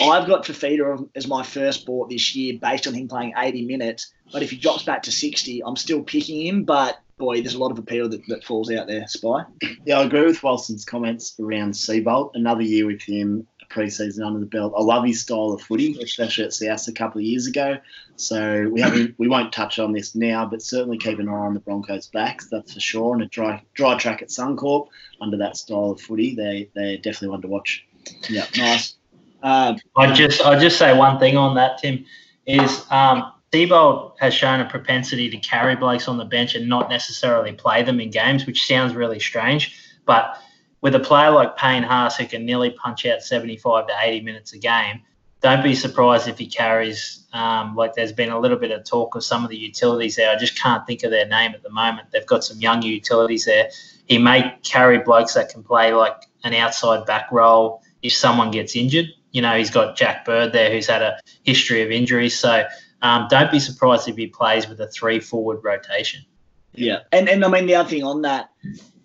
I've 0.00 0.26
got 0.26 0.44
Fifita 0.44 1.08
as 1.14 1.26
my 1.26 1.42
first 1.42 1.86
bought 1.86 2.08
this 2.08 2.34
year 2.34 2.58
based 2.60 2.86
on 2.86 2.94
him 2.94 3.08
playing 3.08 3.34
80 3.36 3.66
minutes. 3.66 4.12
But 4.32 4.42
if 4.42 4.50
he 4.50 4.56
drops 4.56 4.84
back 4.84 5.02
to 5.04 5.12
60, 5.12 5.62
I'm 5.64 5.76
still 5.76 6.02
picking 6.02 6.46
him. 6.46 6.64
But 6.64 6.98
boy, 7.18 7.40
there's 7.40 7.54
a 7.54 7.58
lot 7.58 7.70
of 7.70 7.78
appeal 7.78 8.08
that, 8.08 8.26
that 8.28 8.44
falls 8.44 8.70
out 8.70 8.86
there, 8.86 9.06
Spy. 9.06 9.44
Yeah, 9.84 9.98
I 9.98 10.04
agree 10.04 10.24
with 10.24 10.42
Walson's 10.42 10.84
comments 10.84 11.38
around 11.38 11.72
Seibold. 11.72 12.30
Another 12.34 12.62
year 12.62 12.86
with 12.86 13.02
him 13.02 13.46
preseason 13.72 14.26
under 14.26 14.40
the 14.40 14.46
belt. 14.46 14.74
I 14.76 14.82
love 14.82 15.04
his 15.04 15.22
style 15.22 15.52
of 15.52 15.62
footy, 15.62 15.98
especially 16.02 16.44
at 16.44 16.52
South 16.52 16.86
a 16.88 16.92
couple 16.92 17.20
of 17.20 17.24
years 17.24 17.46
ago. 17.46 17.78
So 18.16 18.68
we 18.70 18.80
haven't, 18.80 19.14
we 19.18 19.28
won't 19.28 19.52
touch 19.52 19.78
on 19.78 19.92
this 19.92 20.14
now, 20.14 20.46
but 20.46 20.62
certainly 20.62 20.98
keep 20.98 21.18
an 21.18 21.28
eye 21.28 21.32
on 21.32 21.54
the 21.54 21.60
Broncos' 21.60 22.08
backs, 22.08 22.48
that's 22.50 22.74
for 22.74 22.80
sure. 22.80 23.14
And 23.14 23.22
a 23.22 23.26
dry 23.26 23.62
dry 23.74 23.96
track 23.96 24.22
at 24.22 24.28
Suncorp 24.28 24.88
under 25.20 25.36
that 25.38 25.56
style 25.56 25.92
of 25.92 26.00
footy, 26.00 26.34
they 26.34 26.70
they're 26.74 26.96
definitely 26.96 27.28
one 27.28 27.42
to 27.42 27.48
watch. 27.48 27.84
Yeah, 28.28 28.46
nice. 28.56 28.94
Uh, 29.42 29.76
I 29.96 30.12
just 30.12 30.44
I 30.44 30.58
just 30.58 30.78
say 30.78 30.96
one 30.96 31.18
thing 31.18 31.36
on 31.36 31.54
that, 31.56 31.78
Tim, 31.78 32.04
is 32.46 32.84
um, 32.90 33.32
Seibold 33.52 34.12
has 34.18 34.32
shown 34.32 34.60
a 34.60 34.68
propensity 34.68 35.28
to 35.30 35.36
carry 35.38 35.76
blokes 35.76 36.08
on 36.08 36.16
the 36.16 36.24
bench 36.24 36.54
and 36.54 36.68
not 36.68 36.88
necessarily 36.88 37.52
play 37.52 37.82
them 37.82 38.00
in 38.00 38.10
games, 38.10 38.46
which 38.46 38.66
sounds 38.66 38.94
really 38.94 39.20
strange, 39.20 39.76
but 40.06 40.38
with 40.82 40.94
a 40.94 41.00
player 41.00 41.30
like 41.30 41.56
Payne 41.56 41.84
Haas 41.84 42.18
who 42.18 42.26
can 42.26 42.44
nearly 42.44 42.70
punch 42.70 43.06
out 43.06 43.22
75 43.22 43.86
to 43.86 43.94
80 43.98 44.20
minutes 44.22 44.52
a 44.52 44.58
game, 44.58 45.00
don't 45.40 45.62
be 45.62 45.74
surprised 45.74 46.28
if 46.28 46.38
he 46.38 46.46
carries. 46.46 47.26
Um, 47.32 47.74
like 47.74 47.94
there's 47.94 48.12
been 48.12 48.30
a 48.30 48.38
little 48.38 48.58
bit 48.58 48.70
of 48.72 48.84
talk 48.84 49.14
of 49.14 49.24
some 49.24 49.42
of 49.44 49.50
the 49.50 49.56
utilities 49.56 50.16
there. 50.16 50.30
I 50.30 50.38
just 50.38 50.60
can't 50.60 50.86
think 50.86 51.02
of 51.04 51.10
their 51.10 51.26
name 51.26 51.52
at 51.52 51.62
the 51.62 51.70
moment. 51.70 52.08
They've 52.10 52.26
got 52.26 52.44
some 52.44 52.60
young 52.60 52.82
utilities 52.82 53.44
there. 53.44 53.70
He 54.06 54.18
may 54.18 54.54
carry 54.62 54.98
blokes 54.98 55.34
that 55.34 55.48
can 55.48 55.62
play 55.62 55.92
like 55.94 56.16
an 56.44 56.54
outside 56.54 57.06
back 57.06 57.30
role 57.32 57.82
if 58.02 58.12
someone 58.12 58.50
gets 58.50 58.76
injured. 58.76 59.06
You 59.30 59.42
know, 59.42 59.56
he's 59.56 59.70
got 59.70 59.96
Jack 59.96 60.24
Bird 60.24 60.52
there 60.52 60.70
who's 60.70 60.88
had 60.88 61.02
a 61.02 61.18
history 61.44 61.82
of 61.82 61.90
injuries. 61.90 62.38
So 62.38 62.64
um, 63.02 63.26
don't 63.30 63.50
be 63.50 63.60
surprised 63.60 64.08
if 64.08 64.16
he 64.16 64.26
plays 64.26 64.68
with 64.68 64.80
a 64.80 64.88
three 64.88 65.20
forward 65.20 65.60
rotation. 65.62 66.24
Yeah. 66.74 67.00
And, 67.12 67.28
and 67.28 67.44
I 67.44 67.48
mean, 67.48 67.66
the 67.66 67.76
other 67.76 67.88
thing 67.88 68.04
on 68.04 68.22
that 68.22 68.50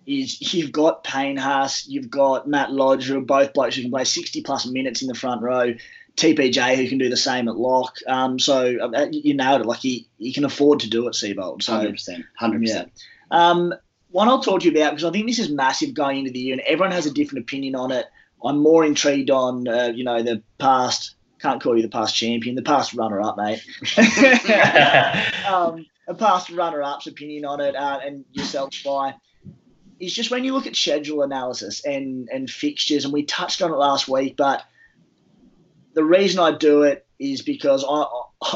is 0.08 0.54
you've 0.54 0.72
got 0.72 1.04
Payne 1.04 1.38
Haas, 1.38 1.86
you've 1.88 2.10
got 2.10 2.48
Matt 2.48 2.72
Lodge, 2.72 3.06
who 3.06 3.17
are 3.17 3.22
both 3.22 3.54
blokes 3.54 3.76
who 3.76 3.82
can 3.84 3.91
play 3.91 4.06
60 4.06 4.41
plus 4.41 4.65
minutes 4.65 5.02
in 5.02 5.08
the 5.08 5.13
front 5.13 5.41
row. 5.41 5.74
TPJ 6.15 6.78
who 6.78 6.89
can 6.89 6.98
do 6.98 7.10
the 7.10 7.17
same 7.17 7.48
at 7.48 7.58
lock. 7.58 7.98
Um, 8.08 8.39
so 8.39 8.78
uh, 8.82 9.06
you 9.12 9.36
nailed 9.36 9.62
it. 9.62 9.67
Like 9.67 9.80
he, 9.80 10.08
he 10.17 10.34
can 10.34 10.46
afford 10.46 10.80
to 10.80 10.89
do 10.89 11.08
it, 11.08 11.13
Seibold. 11.13 11.62
So 11.62 11.74
100%. 11.74 12.24
100%. 12.41 12.67
Yeah. 12.67 12.86
Um, 13.30 13.74
one 14.10 14.28
I'll 14.28 14.41
talk 14.41 14.62
to 14.62 14.65
you 14.65 14.72
about 14.72 14.91
because 14.91 15.04
I 15.04 15.12
think 15.12 15.28
this 15.28 15.38
is 15.38 15.52
massive 15.52 15.93
going 15.93 16.20
into 16.20 16.32
the 16.32 16.39
year, 16.39 16.54
and 16.54 16.62
everyone 16.62 16.91
has 16.91 17.06
a 17.06 17.12
different 17.12 17.43
opinion 17.43 17.76
on 17.76 17.91
it. 17.91 18.08
I'm 18.43 18.58
more 18.58 18.84
intrigued 18.84 19.30
on, 19.30 19.67
uh, 19.67 19.91
you 19.93 20.04
know, 20.04 20.24
the 20.24 20.41
past. 20.58 21.15
Can't 21.39 21.62
call 21.62 21.76
you 21.76 21.84
the 21.84 21.89
past 21.89 22.15
champion, 22.15 22.56
the 22.56 22.63
past 22.63 22.96
runner-up, 22.96 23.38
mate. 23.38 23.63
um, 25.48 25.86
a 26.08 26.15
past 26.15 26.50
runner-up's 26.50 27.06
opinion 27.06 27.46
on 27.46 27.62
it, 27.62 27.76
uh, 27.76 28.00
and 28.04 28.26
yourself, 28.32 28.74
by 28.84 29.13
is 29.99 30.13
just 30.13 30.31
when 30.31 30.43
you 30.43 30.53
look 30.53 30.67
at 30.67 30.75
schedule 30.75 31.23
analysis 31.23 31.83
and 31.86 32.29
and 32.31 32.49
fixtures, 32.49 33.03
and 33.03 33.13
we 33.13 33.23
touched 33.23 33.62
on 33.62 33.71
it 33.71 33.77
last 33.77 34.07
week, 34.07 34.36
but 34.38 34.63
the 35.93 36.03
reason 36.03 36.39
I 36.39 36.51
do 36.55 36.83
it 36.83 37.05
is 37.19 37.41
because 37.41 37.83
I 37.88 38.05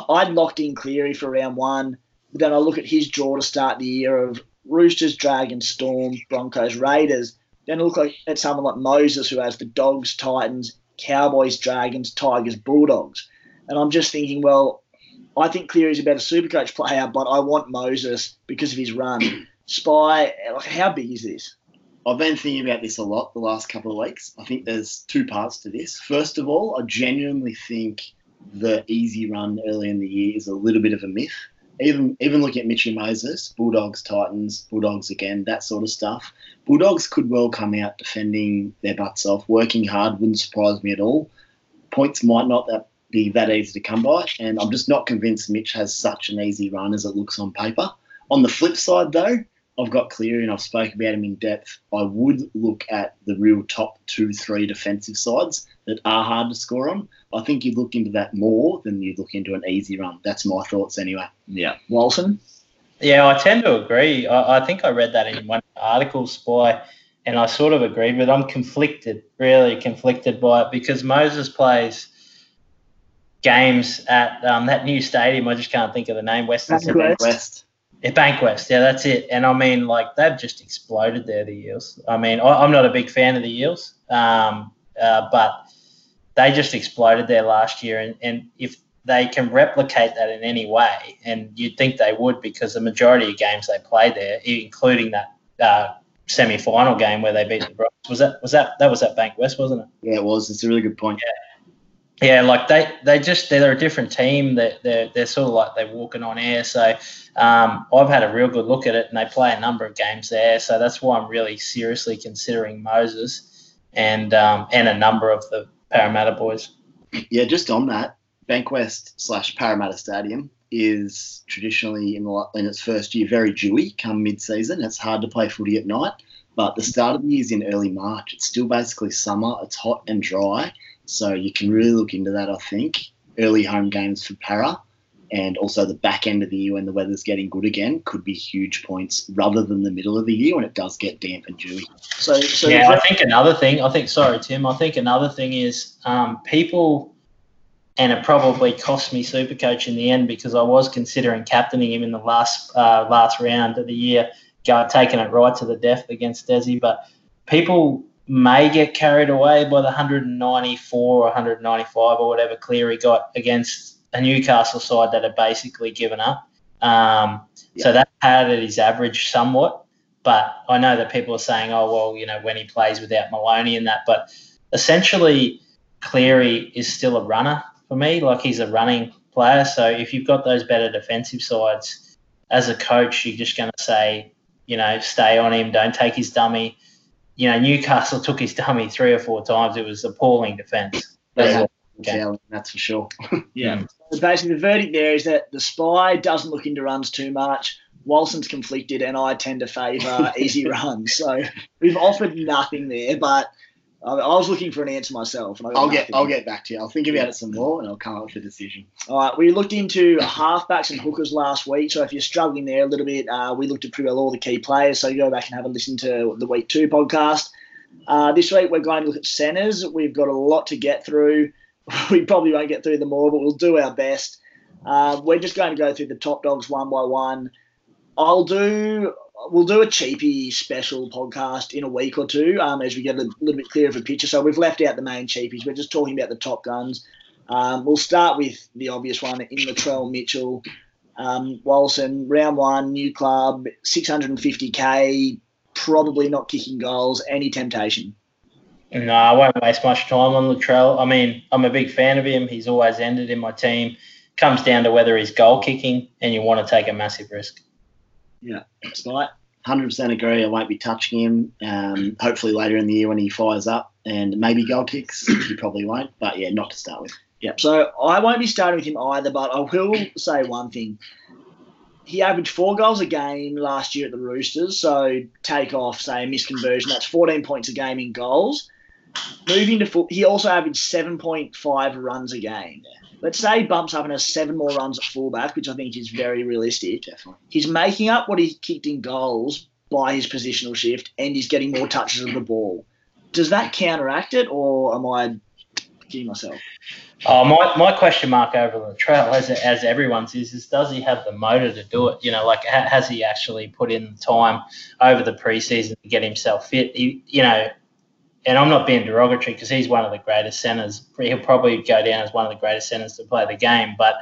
I 0.09 0.29
locked 0.29 0.59
in 0.59 0.75
Cleary 0.75 1.13
for 1.13 1.29
round 1.29 1.55
one, 1.55 1.97
but 2.31 2.41
then 2.41 2.53
I 2.53 2.57
look 2.57 2.77
at 2.77 2.85
his 2.85 3.09
draw 3.09 3.35
to 3.35 3.41
start 3.41 3.79
the 3.79 3.85
year 3.85 4.15
of 4.15 4.41
Roosters, 4.65 5.15
Dragons, 5.15 5.67
Storm, 5.67 6.13
Broncos, 6.29 6.75
Raiders. 6.75 7.37
Then 7.67 7.79
I 7.79 7.83
look 7.83 7.97
like 7.97 8.15
at 8.27 8.39
someone 8.39 8.65
like 8.65 8.77
Moses 8.77 9.29
who 9.29 9.39
has 9.39 9.57
the 9.57 9.65
Dogs, 9.65 10.15
Titans, 10.15 10.77
Cowboys, 10.97 11.57
Dragons, 11.57 12.13
Tigers, 12.13 12.55
Bulldogs, 12.55 13.27
and 13.67 13.77
I'm 13.79 13.89
just 13.89 14.11
thinking, 14.11 14.41
well, 14.41 14.83
I 15.37 15.47
think 15.47 15.69
Cleary's 15.69 15.99
a 15.99 16.03
better 16.03 16.19
Supercoach 16.19 16.75
player, 16.75 17.09
but 17.11 17.23
I 17.23 17.39
want 17.39 17.69
Moses 17.69 18.37
because 18.47 18.73
of 18.73 18.77
his 18.77 18.91
run. 18.91 19.47
Spy, 19.71 20.35
how 20.65 20.91
big 20.91 21.09
is 21.13 21.23
this? 21.23 21.55
I've 22.05 22.17
been 22.17 22.35
thinking 22.35 22.65
about 22.69 22.81
this 22.81 22.97
a 22.97 23.03
lot 23.03 23.33
the 23.33 23.39
last 23.39 23.69
couple 23.69 23.93
of 23.93 24.05
weeks. 24.05 24.33
I 24.37 24.43
think 24.43 24.65
there's 24.65 25.05
two 25.07 25.25
parts 25.25 25.59
to 25.59 25.69
this. 25.69 25.97
First 25.97 26.37
of 26.37 26.49
all, 26.49 26.77
I 26.77 26.83
genuinely 26.85 27.55
think 27.55 28.03
the 28.53 28.83
easy 28.87 29.31
run 29.31 29.61
early 29.65 29.89
in 29.89 30.01
the 30.01 30.09
year 30.09 30.35
is 30.35 30.49
a 30.49 30.53
little 30.53 30.81
bit 30.81 30.91
of 30.91 31.03
a 31.03 31.07
myth. 31.07 31.31
Even 31.79 32.17
even 32.19 32.41
looking 32.41 32.63
at 32.63 32.67
Mitchy 32.67 32.93
Moses, 32.93 33.53
Bulldogs, 33.55 34.01
Titans, 34.01 34.67
Bulldogs 34.69 35.09
again, 35.09 35.45
that 35.45 35.63
sort 35.63 35.83
of 35.83 35.89
stuff. 35.89 36.33
Bulldogs 36.65 37.07
could 37.07 37.29
well 37.29 37.47
come 37.47 37.73
out 37.73 37.97
defending 37.97 38.75
their 38.81 38.95
butts 38.95 39.25
off, 39.25 39.47
working 39.47 39.87
hard, 39.87 40.19
wouldn't 40.19 40.39
surprise 40.39 40.83
me 40.83 40.91
at 40.91 40.99
all. 40.99 41.31
Points 41.91 42.25
might 42.25 42.49
not 42.49 42.67
that 42.67 42.89
be 43.09 43.29
that 43.29 43.49
easy 43.49 43.71
to 43.79 43.87
come 43.87 44.03
by, 44.03 44.25
and 44.37 44.59
I'm 44.59 44.69
just 44.69 44.89
not 44.89 45.05
convinced 45.05 45.49
Mitch 45.49 45.71
has 45.71 45.95
such 45.95 46.27
an 46.29 46.41
easy 46.41 46.69
run 46.69 46.93
as 46.93 47.05
it 47.05 47.15
looks 47.15 47.39
on 47.39 47.53
paper. 47.53 47.89
On 48.29 48.41
the 48.41 48.49
flip 48.49 48.75
side, 48.75 49.13
though, 49.13 49.45
I've 49.79 49.89
got 49.89 50.09
Cleary 50.09 50.43
and 50.43 50.51
I've 50.51 50.61
spoken 50.61 50.93
about 51.01 51.13
him 51.13 51.23
in 51.23 51.35
depth. 51.35 51.79
I 51.93 52.03
would 52.03 52.49
look 52.53 52.85
at 52.89 53.15
the 53.25 53.35
real 53.37 53.63
top 53.63 53.99
two, 54.05 54.33
three 54.33 54.65
defensive 54.67 55.17
sides 55.17 55.65
that 55.85 55.99
are 56.05 56.23
hard 56.23 56.49
to 56.49 56.55
score 56.55 56.89
on. 56.89 57.07
I 57.33 57.43
think 57.43 57.63
you'd 57.63 57.77
look 57.77 57.95
into 57.95 58.11
that 58.11 58.33
more 58.33 58.81
than 58.83 59.01
you'd 59.01 59.17
look 59.17 59.33
into 59.33 59.53
an 59.53 59.63
easy 59.67 59.97
run. 59.97 60.19
That's 60.23 60.45
my 60.45 60.63
thoughts 60.63 60.97
anyway. 60.97 61.27
Yeah. 61.47 61.77
Walson? 61.89 62.37
Yeah, 62.99 63.27
I 63.27 63.37
tend 63.37 63.63
to 63.63 63.83
agree. 63.83 64.27
I, 64.27 64.57
I 64.57 64.65
think 64.65 64.85
I 64.85 64.89
read 64.89 65.13
that 65.13 65.27
in 65.27 65.47
one 65.47 65.61
article, 65.75 66.27
Spy, 66.27 66.81
and 67.25 67.39
I 67.39 67.45
sort 67.45 67.73
of 67.73 67.81
agreed 67.81 68.17
but. 68.17 68.29
I'm 68.29 68.47
conflicted, 68.47 69.23
really 69.39 69.75
conflicted 69.75 70.39
by 70.39 70.63
it 70.63 70.67
because 70.71 71.03
Moses 71.03 71.49
plays 71.49 72.07
games 73.41 74.05
at 74.07 74.43
um, 74.45 74.67
that 74.67 74.85
new 74.85 75.01
stadium. 75.01 75.47
I 75.47 75.55
just 75.55 75.71
can't 75.71 75.93
think 75.93 76.09
of 76.09 76.15
the 76.15 76.21
name. 76.21 76.45
Western 76.45 76.79
West. 76.95 77.21
West. 77.21 77.65
Yeah, 78.01 78.11
Bankwest, 78.11 78.69
yeah, 78.69 78.79
that's 78.79 79.05
it. 79.05 79.27
And 79.31 79.45
I 79.45 79.53
mean, 79.53 79.85
like 79.87 80.15
they've 80.15 80.37
just 80.37 80.61
exploded 80.61 81.27
there, 81.27 81.45
the 81.45 81.51
Eels. 81.51 81.99
I 82.07 82.17
mean, 82.17 82.39
I, 82.39 82.63
am 82.63 82.71
not 82.71 82.85
a 82.85 82.89
big 82.89 83.09
fan 83.09 83.35
of 83.35 83.43
the 83.43 83.59
Eels, 83.61 83.93
um, 84.09 84.71
uh, 84.99 85.29
but 85.31 85.67
they 86.35 86.51
just 86.51 86.73
exploded 86.73 87.27
there 87.27 87.43
last 87.43 87.83
year. 87.83 87.99
And, 87.99 88.15
and 88.21 88.49
if 88.57 88.77
they 89.05 89.27
can 89.27 89.51
replicate 89.51 90.15
that 90.15 90.29
in 90.29 90.43
any 90.43 90.65
way, 90.65 91.19
and 91.25 91.51
you'd 91.55 91.77
think 91.77 91.97
they 91.97 92.13
would, 92.17 92.41
because 92.41 92.73
the 92.73 92.81
majority 92.81 93.29
of 93.29 93.37
games 93.37 93.67
they 93.67 93.77
played 93.83 94.15
there, 94.15 94.39
including 94.45 95.11
that 95.11 95.35
uh, 95.61 95.93
semi-final 96.27 96.95
game 96.95 97.21
where 97.21 97.33
they 97.33 97.43
beat 97.43 97.61
the 97.61 97.73
Bronx, 97.75 97.93
was 98.09 98.17
that 98.17 98.41
was 98.41 98.51
that 98.51 98.79
that 98.79 98.89
was 98.89 99.03
at 99.03 99.15
Bankwest, 99.15 99.59
wasn't 99.59 99.81
it? 99.81 99.87
Yeah, 100.01 100.15
it 100.15 100.23
was. 100.23 100.49
It's 100.49 100.63
a 100.63 100.67
really 100.67 100.81
good 100.81 100.97
point. 100.97 101.21
Yeah 101.23 101.50
yeah, 102.21 102.41
like 102.41 102.67
they, 102.67 102.91
they 103.03 103.19
just 103.19 103.49
they're 103.49 103.71
a 103.71 103.77
different 103.77 104.11
team. 104.11 104.53
They're, 104.55 104.77
they're, 104.83 105.09
they're 105.13 105.25
sort 105.25 105.47
of 105.47 105.53
like 105.53 105.71
they're 105.75 105.91
walking 105.91 106.21
on 106.21 106.37
air. 106.37 106.63
So 106.63 106.95
um, 107.35 107.87
I've 107.91 108.09
had 108.09 108.23
a 108.23 108.31
real 108.31 108.47
good 108.47 108.65
look 108.65 108.85
at 108.85 108.93
it, 108.93 109.07
and 109.09 109.17
they 109.17 109.25
play 109.25 109.51
a 109.51 109.59
number 109.59 109.85
of 109.85 109.95
games 109.95 110.29
there. 110.29 110.59
So 110.59 110.77
that's 110.77 111.01
why 111.01 111.17
I'm 111.17 111.27
really 111.27 111.57
seriously 111.57 112.15
considering 112.15 112.83
Moses 112.83 113.73
and 113.93 114.33
um, 114.35 114.67
and 114.71 114.87
a 114.87 114.97
number 114.97 115.31
of 115.31 115.43
the 115.49 115.67
Parramatta 115.89 116.33
boys. 116.33 116.69
Yeah, 117.31 117.45
just 117.45 117.71
on 117.71 117.87
that, 117.87 118.17
Bankwest 118.47 119.13
slash 119.17 119.55
Parramatta 119.55 119.97
Stadium 119.97 120.49
is 120.69 121.43
traditionally 121.47 122.15
in, 122.15 122.23
the, 122.23 122.47
in 122.55 122.65
its 122.65 122.79
first 122.79 123.13
year 123.13 123.27
very 123.27 123.51
dewy 123.51 123.91
come 123.97 124.23
mid-season. 124.23 124.81
It's 124.81 124.97
hard 124.97 125.21
to 125.21 125.27
play 125.27 125.49
footy 125.49 125.75
at 125.77 125.85
night, 125.85 126.13
but 126.55 126.75
the 126.75 126.81
start 126.81 127.15
of 127.15 127.23
the 127.23 127.27
year 127.27 127.41
is 127.41 127.51
in 127.51 127.63
early 127.73 127.91
March. 127.91 128.33
It's 128.33 128.45
still 128.45 128.67
basically 128.67 129.11
summer. 129.11 129.55
It's 129.63 129.75
hot 129.75 130.03
and 130.07 130.21
dry 130.21 130.71
so 131.11 131.33
you 131.33 131.51
can 131.51 131.69
really 131.71 131.91
look 131.91 132.13
into 132.13 132.31
that, 132.31 132.49
I 132.49 132.57
think. 132.69 132.99
Early 133.37 133.63
home 133.63 133.89
games 133.89 134.25
for 134.25 134.35
Para 134.35 134.77
and 135.31 135.57
also 135.57 135.85
the 135.85 135.93
back 135.93 136.27
end 136.27 136.43
of 136.43 136.49
the 136.49 136.57
year 136.57 136.73
when 136.73 136.85
the 136.85 136.91
weather's 136.91 137.23
getting 137.23 137.49
good 137.49 137.63
again 137.63 138.01
could 138.03 138.23
be 138.23 138.33
huge 138.33 138.83
points 138.83 139.29
rather 139.33 139.63
than 139.63 139.83
the 139.83 139.91
middle 139.91 140.17
of 140.17 140.25
the 140.25 140.33
year 140.33 140.55
when 140.55 140.65
it 140.65 140.73
does 140.73 140.97
get 140.97 141.21
damp 141.21 141.45
and 141.47 141.57
dewy. 141.57 141.83
So, 142.01 142.39
so 142.41 142.67
yeah, 142.67 142.89
I 142.89 142.99
think 142.99 143.21
another 143.21 143.53
thing, 143.53 143.81
I 143.81 143.89
think, 143.89 144.09
sorry, 144.09 144.39
Tim, 144.39 144.65
I 144.65 144.75
think 144.75 144.97
another 144.97 145.29
thing 145.29 145.53
is 145.53 145.95
um, 146.03 146.41
people, 146.43 147.15
and 147.97 148.11
it 148.11 148.25
probably 148.25 148.73
cost 148.73 149.13
me 149.13 149.23
Supercoach 149.23 149.87
in 149.87 149.95
the 149.95 150.11
end 150.11 150.27
because 150.27 150.53
I 150.53 150.61
was 150.61 150.89
considering 150.89 151.43
captaining 151.43 151.93
him 151.93 152.03
in 152.03 152.11
the 152.11 152.19
last 152.19 152.75
uh, 152.75 153.07
last 153.09 153.39
round 153.39 153.77
of 153.77 153.87
the 153.87 153.93
year, 153.93 154.29
taking 154.89 155.19
it 155.19 155.31
right 155.31 155.55
to 155.55 155.65
the 155.65 155.77
death 155.77 156.09
against 156.09 156.47
Desi, 156.47 156.79
but 156.79 157.05
people 157.45 158.03
may 158.31 158.69
get 158.69 158.93
carried 158.93 159.29
away 159.29 159.65
by 159.65 159.81
the 159.81 159.87
194 159.87 161.17
or 161.17 161.25
195 161.25 162.17
or 162.17 162.29
whatever 162.29 162.55
Cleary 162.55 162.95
got 162.95 163.29
against 163.35 163.97
a 164.13 164.21
Newcastle 164.21 164.79
side 164.79 165.11
that 165.11 165.25
had 165.25 165.35
basically 165.35 165.91
given 165.91 166.21
up. 166.21 166.47
Um, 166.81 167.41
yeah. 167.73 167.83
So 167.83 167.91
that 167.91 168.07
padded 168.21 168.63
his 168.63 168.79
average 168.79 169.29
somewhat. 169.31 169.83
But 170.23 170.55
I 170.69 170.77
know 170.77 170.95
that 170.95 171.11
people 171.11 171.35
are 171.35 171.39
saying, 171.39 171.73
oh, 171.73 171.91
well, 171.91 172.15
you 172.15 172.25
know, 172.25 172.39
when 172.41 172.55
he 172.55 172.63
plays 172.63 173.01
without 173.01 173.31
Maloney 173.31 173.75
and 173.75 173.85
that. 173.87 174.03
But 174.07 174.33
essentially, 174.71 175.59
Cleary 175.99 176.71
is 176.73 176.91
still 176.91 177.17
a 177.17 177.25
runner 177.25 177.61
for 177.89 177.97
me. 177.97 178.21
Like 178.21 178.39
he's 178.39 178.59
a 178.59 178.71
running 178.71 179.11
player. 179.33 179.65
So 179.65 179.89
if 179.89 180.13
you've 180.13 180.25
got 180.25 180.45
those 180.45 180.63
better 180.63 180.89
defensive 180.89 181.41
sides, 181.41 182.17
as 182.49 182.69
a 182.69 182.75
coach, 182.75 183.25
you're 183.25 183.35
just 183.35 183.57
going 183.57 183.71
to 183.75 183.83
say, 183.83 184.31
you 184.67 184.77
know, 184.77 184.99
stay 184.99 185.37
on 185.37 185.51
him, 185.51 185.71
don't 185.71 185.93
take 185.93 186.15
his 186.15 186.31
dummy 186.31 186.77
you 187.35 187.49
know, 187.49 187.59
Newcastle 187.59 188.19
took 188.19 188.39
his 188.39 188.53
dummy 188.53 188.89
three 188.89 189.13
or 189.13 189.19
four 189.19 189.43
times. 189.43 189.77
It 189.77 189.85
was 189.85 190.03
appalling 190.03 190.57
defence. 190.57 191.17
Yeah, 191.35 191.65
yeah, 191.99 192.33
that's 192.49 192.71
for 192.71 192.77
sure. 192.77 193.09
yeah. 193.53 193.83
So 194.11 194.19
basically, 194.19 194.55
the 194.55 194.61
verdict 194.61 194.93
there 194.93 195.13
is 195.13 195.23
that 195.25 195.51
the 195.51 195.59
spy 195.59 196.17
doesn't 196.17 196.49
look 196.51 196.65
into 196.65 196.81
runs 196.81 197.11
too 197.11 197.31
much. 197.31 197.79
Walson's 198.03 198.47
conflicted, 198.47 199.01
and 199.01 199.15
I 199.15 199.35
tend 199.35 199.59
to 199.61 199.67
favour 199.67 200.33
easy 200.37 200.67
runs. 200.67 201.15
So 201.15 201.41
we've 201.79 201.97
offered 201.97 202.35
nothing 202.35 202.89
there, 202.89 203.17
but 203.17 203.47
I, 204.03 204.15
was 204.15 204.49
looking 204.49 204.71
for 204.71 204.81
an 204.81 204.89
answer 204.89 205.13
myself. 205.13 205.59
And 205.59 205.77
I'll 205.77 205.89
get 205.89 206.09
I'll 206.13 206.25
get 206.25 206.45
back 206.45 206.65
to 206.65 206.73
you. 206.73 206.79
I'll 206.79 206.89
think 206.89 207.07
about 207.07 207.29
it 207.29 207.35
some 207.35 207.51
more, 207.51 207.79
and 207.79 207.87
I'll 207.87 207.97
come 207.97 208.15
up 208.15 208.25
with 208.25 208.37
a 208.37 208.39
decision. 208.39 208.85
All 209.07 209.19
right, 209.19 209.37
we 209.37 209.51
looked 209.51 209.73
into 209.73 210.17
halfbacks 210.17 210.89
and 210.89 210.99
hookers 210.99 211.31
last 211.31 211.67
week. 211.67 211.91
So 211.91 212.03
if 212.03 212.11
you're 212.11 212.21
struggling 212.21 212.65
there 212.65 212.83
a 212.83 212.87
little 212.87 213.05
bit, 213.05 213.27
uh, 213.29 213.53
we 213.57 213.67
looked 213.67 213.85
at 213.85 213.91
pretty 213.91 214.07
well 214.07 214.17
all 214.17 214.31
the 214.31 214.39
key 214.39 214.57
players. 214.57 214.99
So 214.99 215.13
go 215.13 215.29
back 215.29 215.47
and 215.47 215.55
have 215.55 215.65
a 215.65 215.69
listen 215.69 215.97
to 215.97 216.35
the 216.37 216.47
week 216.47 216.67
two 216.67 216.87
podcast. 216.87 217.49
Uh, 218.07 218.31
this 218.31 218.51
week 218.51 218.71
we're 218.71 218.79
going 218.79 219.03
to 219.03 219.07
look 219.07 219.17
at 219.17 219.25
centres. 219.25 219.85
We've 219.85 220.13
got 220.13 220.27
a 220.27 220.33
lot 220.35 220.67
to 220.67 220.77
get 220.77 221.05
through. 221.05 221.51
We 222.09 222.25
probably 222.25 222.53
won't 222.53 222.69
get 222.69 222.83
through 222.83 222.99
them 222.99 223.11
all, 223.11 223.31
but 223.31 223.39
we'll 223.39 223.51
do 223.51 223.77
our 223.77 223.93
best. 223.93 224.37
Uh, 224.85 225.19
we're 225.23 225.39
just 225.39 225.55
going 225.55 225.75
to 225.75 225.81
go 225.81 225.93
through 225.93 226.07
the 226.07 226.15
top 226.15 226.43
dogs 226.43 226.69
one 226.69 226.89
by 226.89 227.03
one. 227.03 227.51
I'll 228.17 228.45
do 228.45 229.13
we'll 229.49 229.65
do 229.65 229.81
a 229.81 229.87
cheapy 229.87 230.51
special 230.51 231.09
podcast 231.09 231.73
in 231.73 231.83
a 231.83 231.87
week 231.87 232.17
or 232.17 232.27
two 232.27 232.59
um, 232.61 232.81
as 232.81 232.95
we 232.95 233.01
get 233.01 233.15
a 233.15 233.29
little 233.39 233.57
bit 233.57 233.69
clearer 233.69 233.89
of 233.89 233.95
a 233.95 234.01
picture. 234.01 234.27
So 234.27 234.41
we've 234.41 234.57
left 234.57 234.81
out 234.81 234.95
the 234.95 235.01
main 235.01 235.27
cheapies. 235.27 235.65
We're 235.65 235.73
just 235.73 235.91
talking 235.91 236.17
about 236.17 236.29
the 236.29 236.35
top 236.35 236.63
guns. 236.63 237.05
Um, 237.49 237.85
we'll 237.85 237.97
start 237.97 238.37
with 238.37 238.67
the 238.75 238.89
obvious 238.89 239.21
one 239.21 239.41
in 239.41 239.67
Latrell 239.67 240.11
Mitchell. 240.11 240.63
Um, 241.17 241.59
Walson, 241.65 242.25
round 242.27 242.57
one, 242.57 242.93
new 242.93 243.13
club, 243.13 243.65
650k, 243.85 245.39
probably 245.73 246.29
not 246.29 246.49
kicking 246.49 246.77
goals. 246.77 247.23
Any 247.29 247.49
temptation? 247.49 248.15
No, 248.93 249.13
I 249.13 249.33
won't 249.33 249.61
waste 249.61 249.83
much 249.83 250.07
time 250.07 250.33
on 250.33 250.53
Latrell. 250.53 250.99
I 250.99 251.05
mean, 251.05 251.43
I'm 251.51 251.65
a 251.65 251.69
big 251.69 251.91
fan 251.91 252.17
of 252.17 252.25
him. 252.25 252.47
He's 252.47 252.67
always 252.67 252.99
ended 252.99 253.29
in 253.29 253.39
my 253.39 253.51
team. 253.51 253.95
Comes 254.37 254.63
down 254.63 254.83
to 254.83 254.91
whether 254.91 255.17
he's 255.17 255.31
goal 255.31 255.61
kicking, 255.61 256.07
and 256.21 256.33
you 256.33 256.41
want 256.41 256.65
to 256.65 256.69
take 256.69 256.87
a 256.87 256.93
massive 256.93 257.29
risk. 257.31 257.61
Yeah, 258.41 258.63
Spite. 258.93 259.29
100% 259.65 260.11
agree. 260.11 260.43
I 260.43 260.47
won't 260.47 260.69
be 260.69 260.77
touching 260.77 261.19
him. 261.19 261.53
Um, 261.61 262.17
hopefully 262.19 262.53
later 262.53 262.77
in 262.77 262.87
the 262.87 262.93
year 262.93 263.07
when 263.07 263.17
he 263.17 263.29
fires 263.29 263.67
up 263.67 263.93
and 264.05 264.37
maybe 264.37 264.65
goal 264.65 264.85
kicks, 264.85 265.27
he 265.47 265.55
probably 265.55 265.85
won't. 265.85 266.11
But 266.19 266.37
yeah, 266.37 266.49
not 266.49 266.71
to 266.71 266.77
start 266.77 267.01
with. 267.01 267.13
Yep. 267.41 267.59
So 267.59 267.91
I 268.01 268.19
won't 268.19 268.39
be 268.39 268.47
starting 268.47 268.77
with 268.77 268.85
him 268.85 268.97
either, 268.97 269.31
but 269.31 269.51
I 269.51 269.59
will 269.59 269.95
say 270.17 270.43
one 270.43 270.69
thing. 270.69 270.99
He 272.03 272.21
averaged 272.21 272.49
four 272.49 272.75
goals 272.75 272.99
a 272.99 273.05
game 273.05 273.55
last 273.55 273.95
year 273.95 274.05
at 274.07 274.11
the 274.11 274.17
Roosters. 274.17 274.79
So 274.79 275.21
take 275.43 275.73
off, 275.73 276.01
say, 276.01 276.23
a 276.23 276.27
misconversion. 276.27 276.89
That's 276.89 277.05
14 277.05 277.43
points 277.43 277.69
a 277.69 277.73
game 277.73 277.99
in 277.99 278.11
goals. 278.11 278.69
Moving 279.47 279.79
to 279.79 279.85
foot, 279.85 280.11
he 280.11 280.25
also 280.25 280.49
averaged 280.49 280.79
7.5 280.79 282.03
runs 282.03 282.33
a 282.33 282.39
game. 282.39 282.83
Let's 283.21 283.39
say 283.39 283.61
he 283.61 283.67
bumps 283.67 283.93
up 283.93 284.03
and 284.03 284.11
has 284.11 284.25
seven 284.25 284.57
more 284.57 284.69
runs 284.69 284.97
at 284.97 285.05
fullback, 285.05 285.55
which 285.55 285.69
I 285.69 285.73
think 285.73 285.95
is 285.95 286.09
very 286.09 286.43
realistic. 286.43 287.03
Definitely. 287.03 287.39
He's 287.49 287.67
making 287.67 288.09
up 288.09 288.27
what 288.27 288.39
he 288.39 288.55
kicked 288.55 288.87
in 288.87 289.01
goals 289.01 289.67
by 289.91 290.15
his 290.15 290.27
positional 290.27 290.75
shift, 290.75 291.11
and 291.17 291.35
he's 291.35 291.47
getting 291.47 291.71
more 291.71 291.87
touches 291.87 292.23
of 292.23 292.33
the 292.33 292.39
ball. 292.39 292.85
Does 293.31 293.49
that 293.51 293.73
counteract 293.73 294.33
it, 294.33 294.47
or 294.49 294.95
am 294.95 295.05
I 295.05 295.35
kidding 296.09 296.27
myself? 296.27 296.55
Oh, 297.25 297.45
my, 297.45 297.73
my 297.77 297.91
question 297.91 298.29
mark 298.31 298.55
over 298.55 298.77
Latrell, 298.77 299.31
as 299.33 299.49
as 299.49 299.83
everyone's 299.83 300.33
is, 300.33 300.53
is 300.53 300.67
does 300.67 300.91
he 300.91 301.01
have 301.01 301.23
the 301.23 301.31
motor 301.31 301.71
to 301.71 301.83
do 301.83 302.09
it? 302.09 302.23
You 302.23 302.31
know, 302.31 302.45
like 302.45 302.65
ha, 302.65 302.87
has 302.89 303.07
he 303.07 303.23
actually 303.23 303.67
put 303.67 303.91
in 303.91 304.13
the 304.13 304.19
time 304.19 304.61
over 304.99 305.21
the 305.23 305.33
preseason 305.33 305.93
to 306.01 306.09
get 306.09 306.23
himself 306.23 306.69
fit? 306.69 306.95
He, 306.95 307.23
you 307.27 307.43
know, 307.43 307.67
and 308.45 308.57
I'm 308.57 308.69
not 308.69 308.87
being 308.87 309.05
derogatory 309.05 309.53
because 309.53 309.69
he's 309.69 309.87
one 309.87 310.03
of 310.03 310.11
the 310.11 310.17
greatest 310.17 310.61
centers. 310.61 311.07
He'll 311.19 311.39
probably 311.39 311.77
go 311.77 312.03
down 312.03 312.23
as 312.23 312.33
one 312.33 312.45
of 312.45 312.51
the 312.51 312.59
greatest 312.59 312.89
centers 312.89 313.17
to 313.17 313.23
play 313.23 313.45
the 313.45 313.55
game, 313.55 313.95
but 313.97 314.15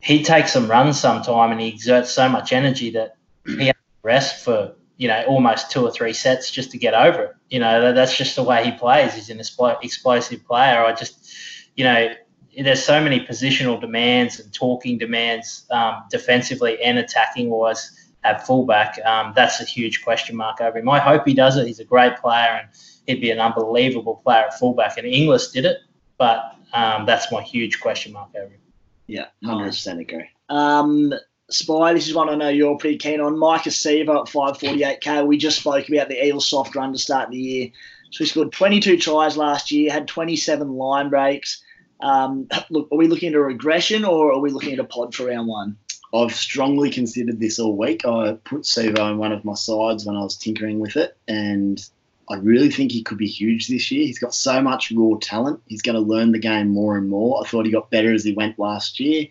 he 0.00 0.22
takes 0.22 0.52
some 0.52 0.70
runs 0.70 0.98
sometime 0.98 1.50
and 1.50 1.60
he 1.60 1.72
exerts 1.72 2.10
so 2.10 2.28
much 2.28 2.52
energy 2.52 2.90
that 2.90 3.16
he 3.44 3.66
has 3.66 3.74
to 3.74 4.02
rest 4.02 4.44
for 4.44 4.74
you 4.96 5.08
know 5.08 5.24
almost 5.26 5.70
two 5.70 5.82
or 5.82 5.90
three 5.90 6.12
sets 6.12 6.50
just 6.50 6.70
to 6.70 6.78
get 6.78 6.94
over 6.94 7.22
it. 7.24 7.36
You 7.50 7.58
know 7.58 7.92
that's 7.92 8.16
just 8.16 8.36
the 8.36 8.42
way 8.42 8.64
he 8.64 8.72
plays. 8.72 9.14
He's 9.14 9.30
an 9.30 9.40
explosive 9.40 10.44
player. 10.44 10.84
I 10.84 10.92
just 10.92 11.34
you 11.74 11.84
know 11.84 12.14
there's 12.62 12.82
so 12.82 13.02
many 13.02 13.20
positional 13.20 13.80
demands 13.80 14.40
and 14.40 14.52
talking 14.52 14.96
demands 14.96 15.66
um, 15.70 16.04
defensively 16.10 16.80
and 16.82 16.98
attacking 16.98 17.50
wise 17.50 18.08
at 18.24 18.46
fullback. 18.46 18.98
Um, 19.04 19.32
that's 19.36 19.60
a 19.60 19.64
huge 19.64 20.02
question 20.02 20.36
mark 20.36 20.60
over 20.60 20.78
him. 20.78 20.88
I 20.88 20.98
hope 20.98 21.26
he 21.26 21.34
does 21.34 21.56
it. 21.56 21.66
He's 21.66 21.80
a 21.80 21.84
great 21.84 22.16
player 22.16 22.60
and 22.62 22.68
he'd 23.06 23.20
be 23.20 23.30
an 23.30 23.40
unbelievable 23.40 24.20
player 24.24 24.44
at 24.44 24.58
fullback. 24.58 24.96
And 24.98 25.06
Inglis 25.06 25.50
did 25.52 25.64
it, 25.64 25.78
but 26.18 26.56
um, 26.72 27.06
that's 27.06 27.30
my 27.30 27.42
huge 27.42 27.80
question 27.80 28.12
mark 28.12 28.30
over 28.34 28.46
him. 28.46 28.60
Yeah, 29.06 29.26
100% 29.44 30.00
agree. 30.00 30.28
Um, 30.48 31.14
Spy, 31.48 31.92
this 31.92 32.08
is 32.08 32.14
one 32.14 32.28
I 32.28 32.34
know 32.34 32.48
you're 32.48 32.76
pretty 32.76 32.98
keen 32.98 33.20
on. 33.20 33.36
Maika 33.36 33.70
Sivo 33.70 34.20
at 34.20 34.32
548k. 34.32 35.26
We 35.26 35.38
just 35.38 35.60
spoke 35.60 35.88
about 35.88 36.08
the 36.08 36.24
Eels 36.24 36.48
soft 36.48 36.74
run 36.74 36.92
to 36.92 36.98
start 36.98 37.30
the 37.30 37.38
year. 37.38 37.70
So 38.10 38.24
he 38.24 38.26
scored 38.26 38.52
22 38.52 38.98
tries 38.98 39.36
last 39.36 39.70
year, 39.70 39.92
had 39.92 40.08
27 40.08 40.72
line 40.72 41.08
breaks. 41.08 41.62
Um, 42.00 42.48
look, 42.70 42.88
are 42.90 42.98
we 42.98 43.06
looking 43.06 43.28
at 43.30 43.36
a 43.36 43.40
regression 43.40 44.04
or 44.04 44.32
are 44.32 44.40
we 44.40 44.50
looking 44.50 44.72
at 44.72 44.80
a 44.80 44.84
pod 44.84 45.14
for 45.14 45.26
round 45.26 45.48
one? 45.48 45.76
I've 46.14 46.34
strongly 46.34 46.90
considered 46.90 47.40
this 47.40 47.58
all 47.58 47.76
week. 47.76 48.06
I 48.06 48.38
put 48.44 48.62
Sivo 48.62 49.10
in 49.10 49.18
one 49.18 49.32
of 49.32 49.44
my 49.44 49.54
sides 49.54 50.04
when 50.04 50.16
I 50.16 50.22
was 50.22 50.36
tinkering 50.36 50.78
with 50.78 50.96
it, 50.96 51.16
and 51.28 51.84
I 52.28 52.36
really 52.36 52.70
think 52.70 52.90
he 52.90 53.02
could 53.02 53.18
be 53.18 53.26
huge 53.26 53.68
this 53.68 53.90
year. 53.90 54.04
He's 54.04 54.18
got 54.18 54.34
so 54.34 54.60
much 54.60 54.90
raw 54.90 55.16
talent. 55.20 55.60
He's 55.66 55.82
going 55.82 55.94
to 55.94 56.00
learn 56.00 56.32
the 56.32 56.38
game 56.38 56.68
more 56.68 56.96
and 56.96 57.08
more. 57.08 57.42
I 57.42 57.48
thought 57.48 57.66
he 57.66 57.72
got 57.72 57.90
better 57.90 58.12
as 58.12 58.24
he 58.24 58.32
went 58.32 58.58
last 58.58 58.98
year. 58.98 59.26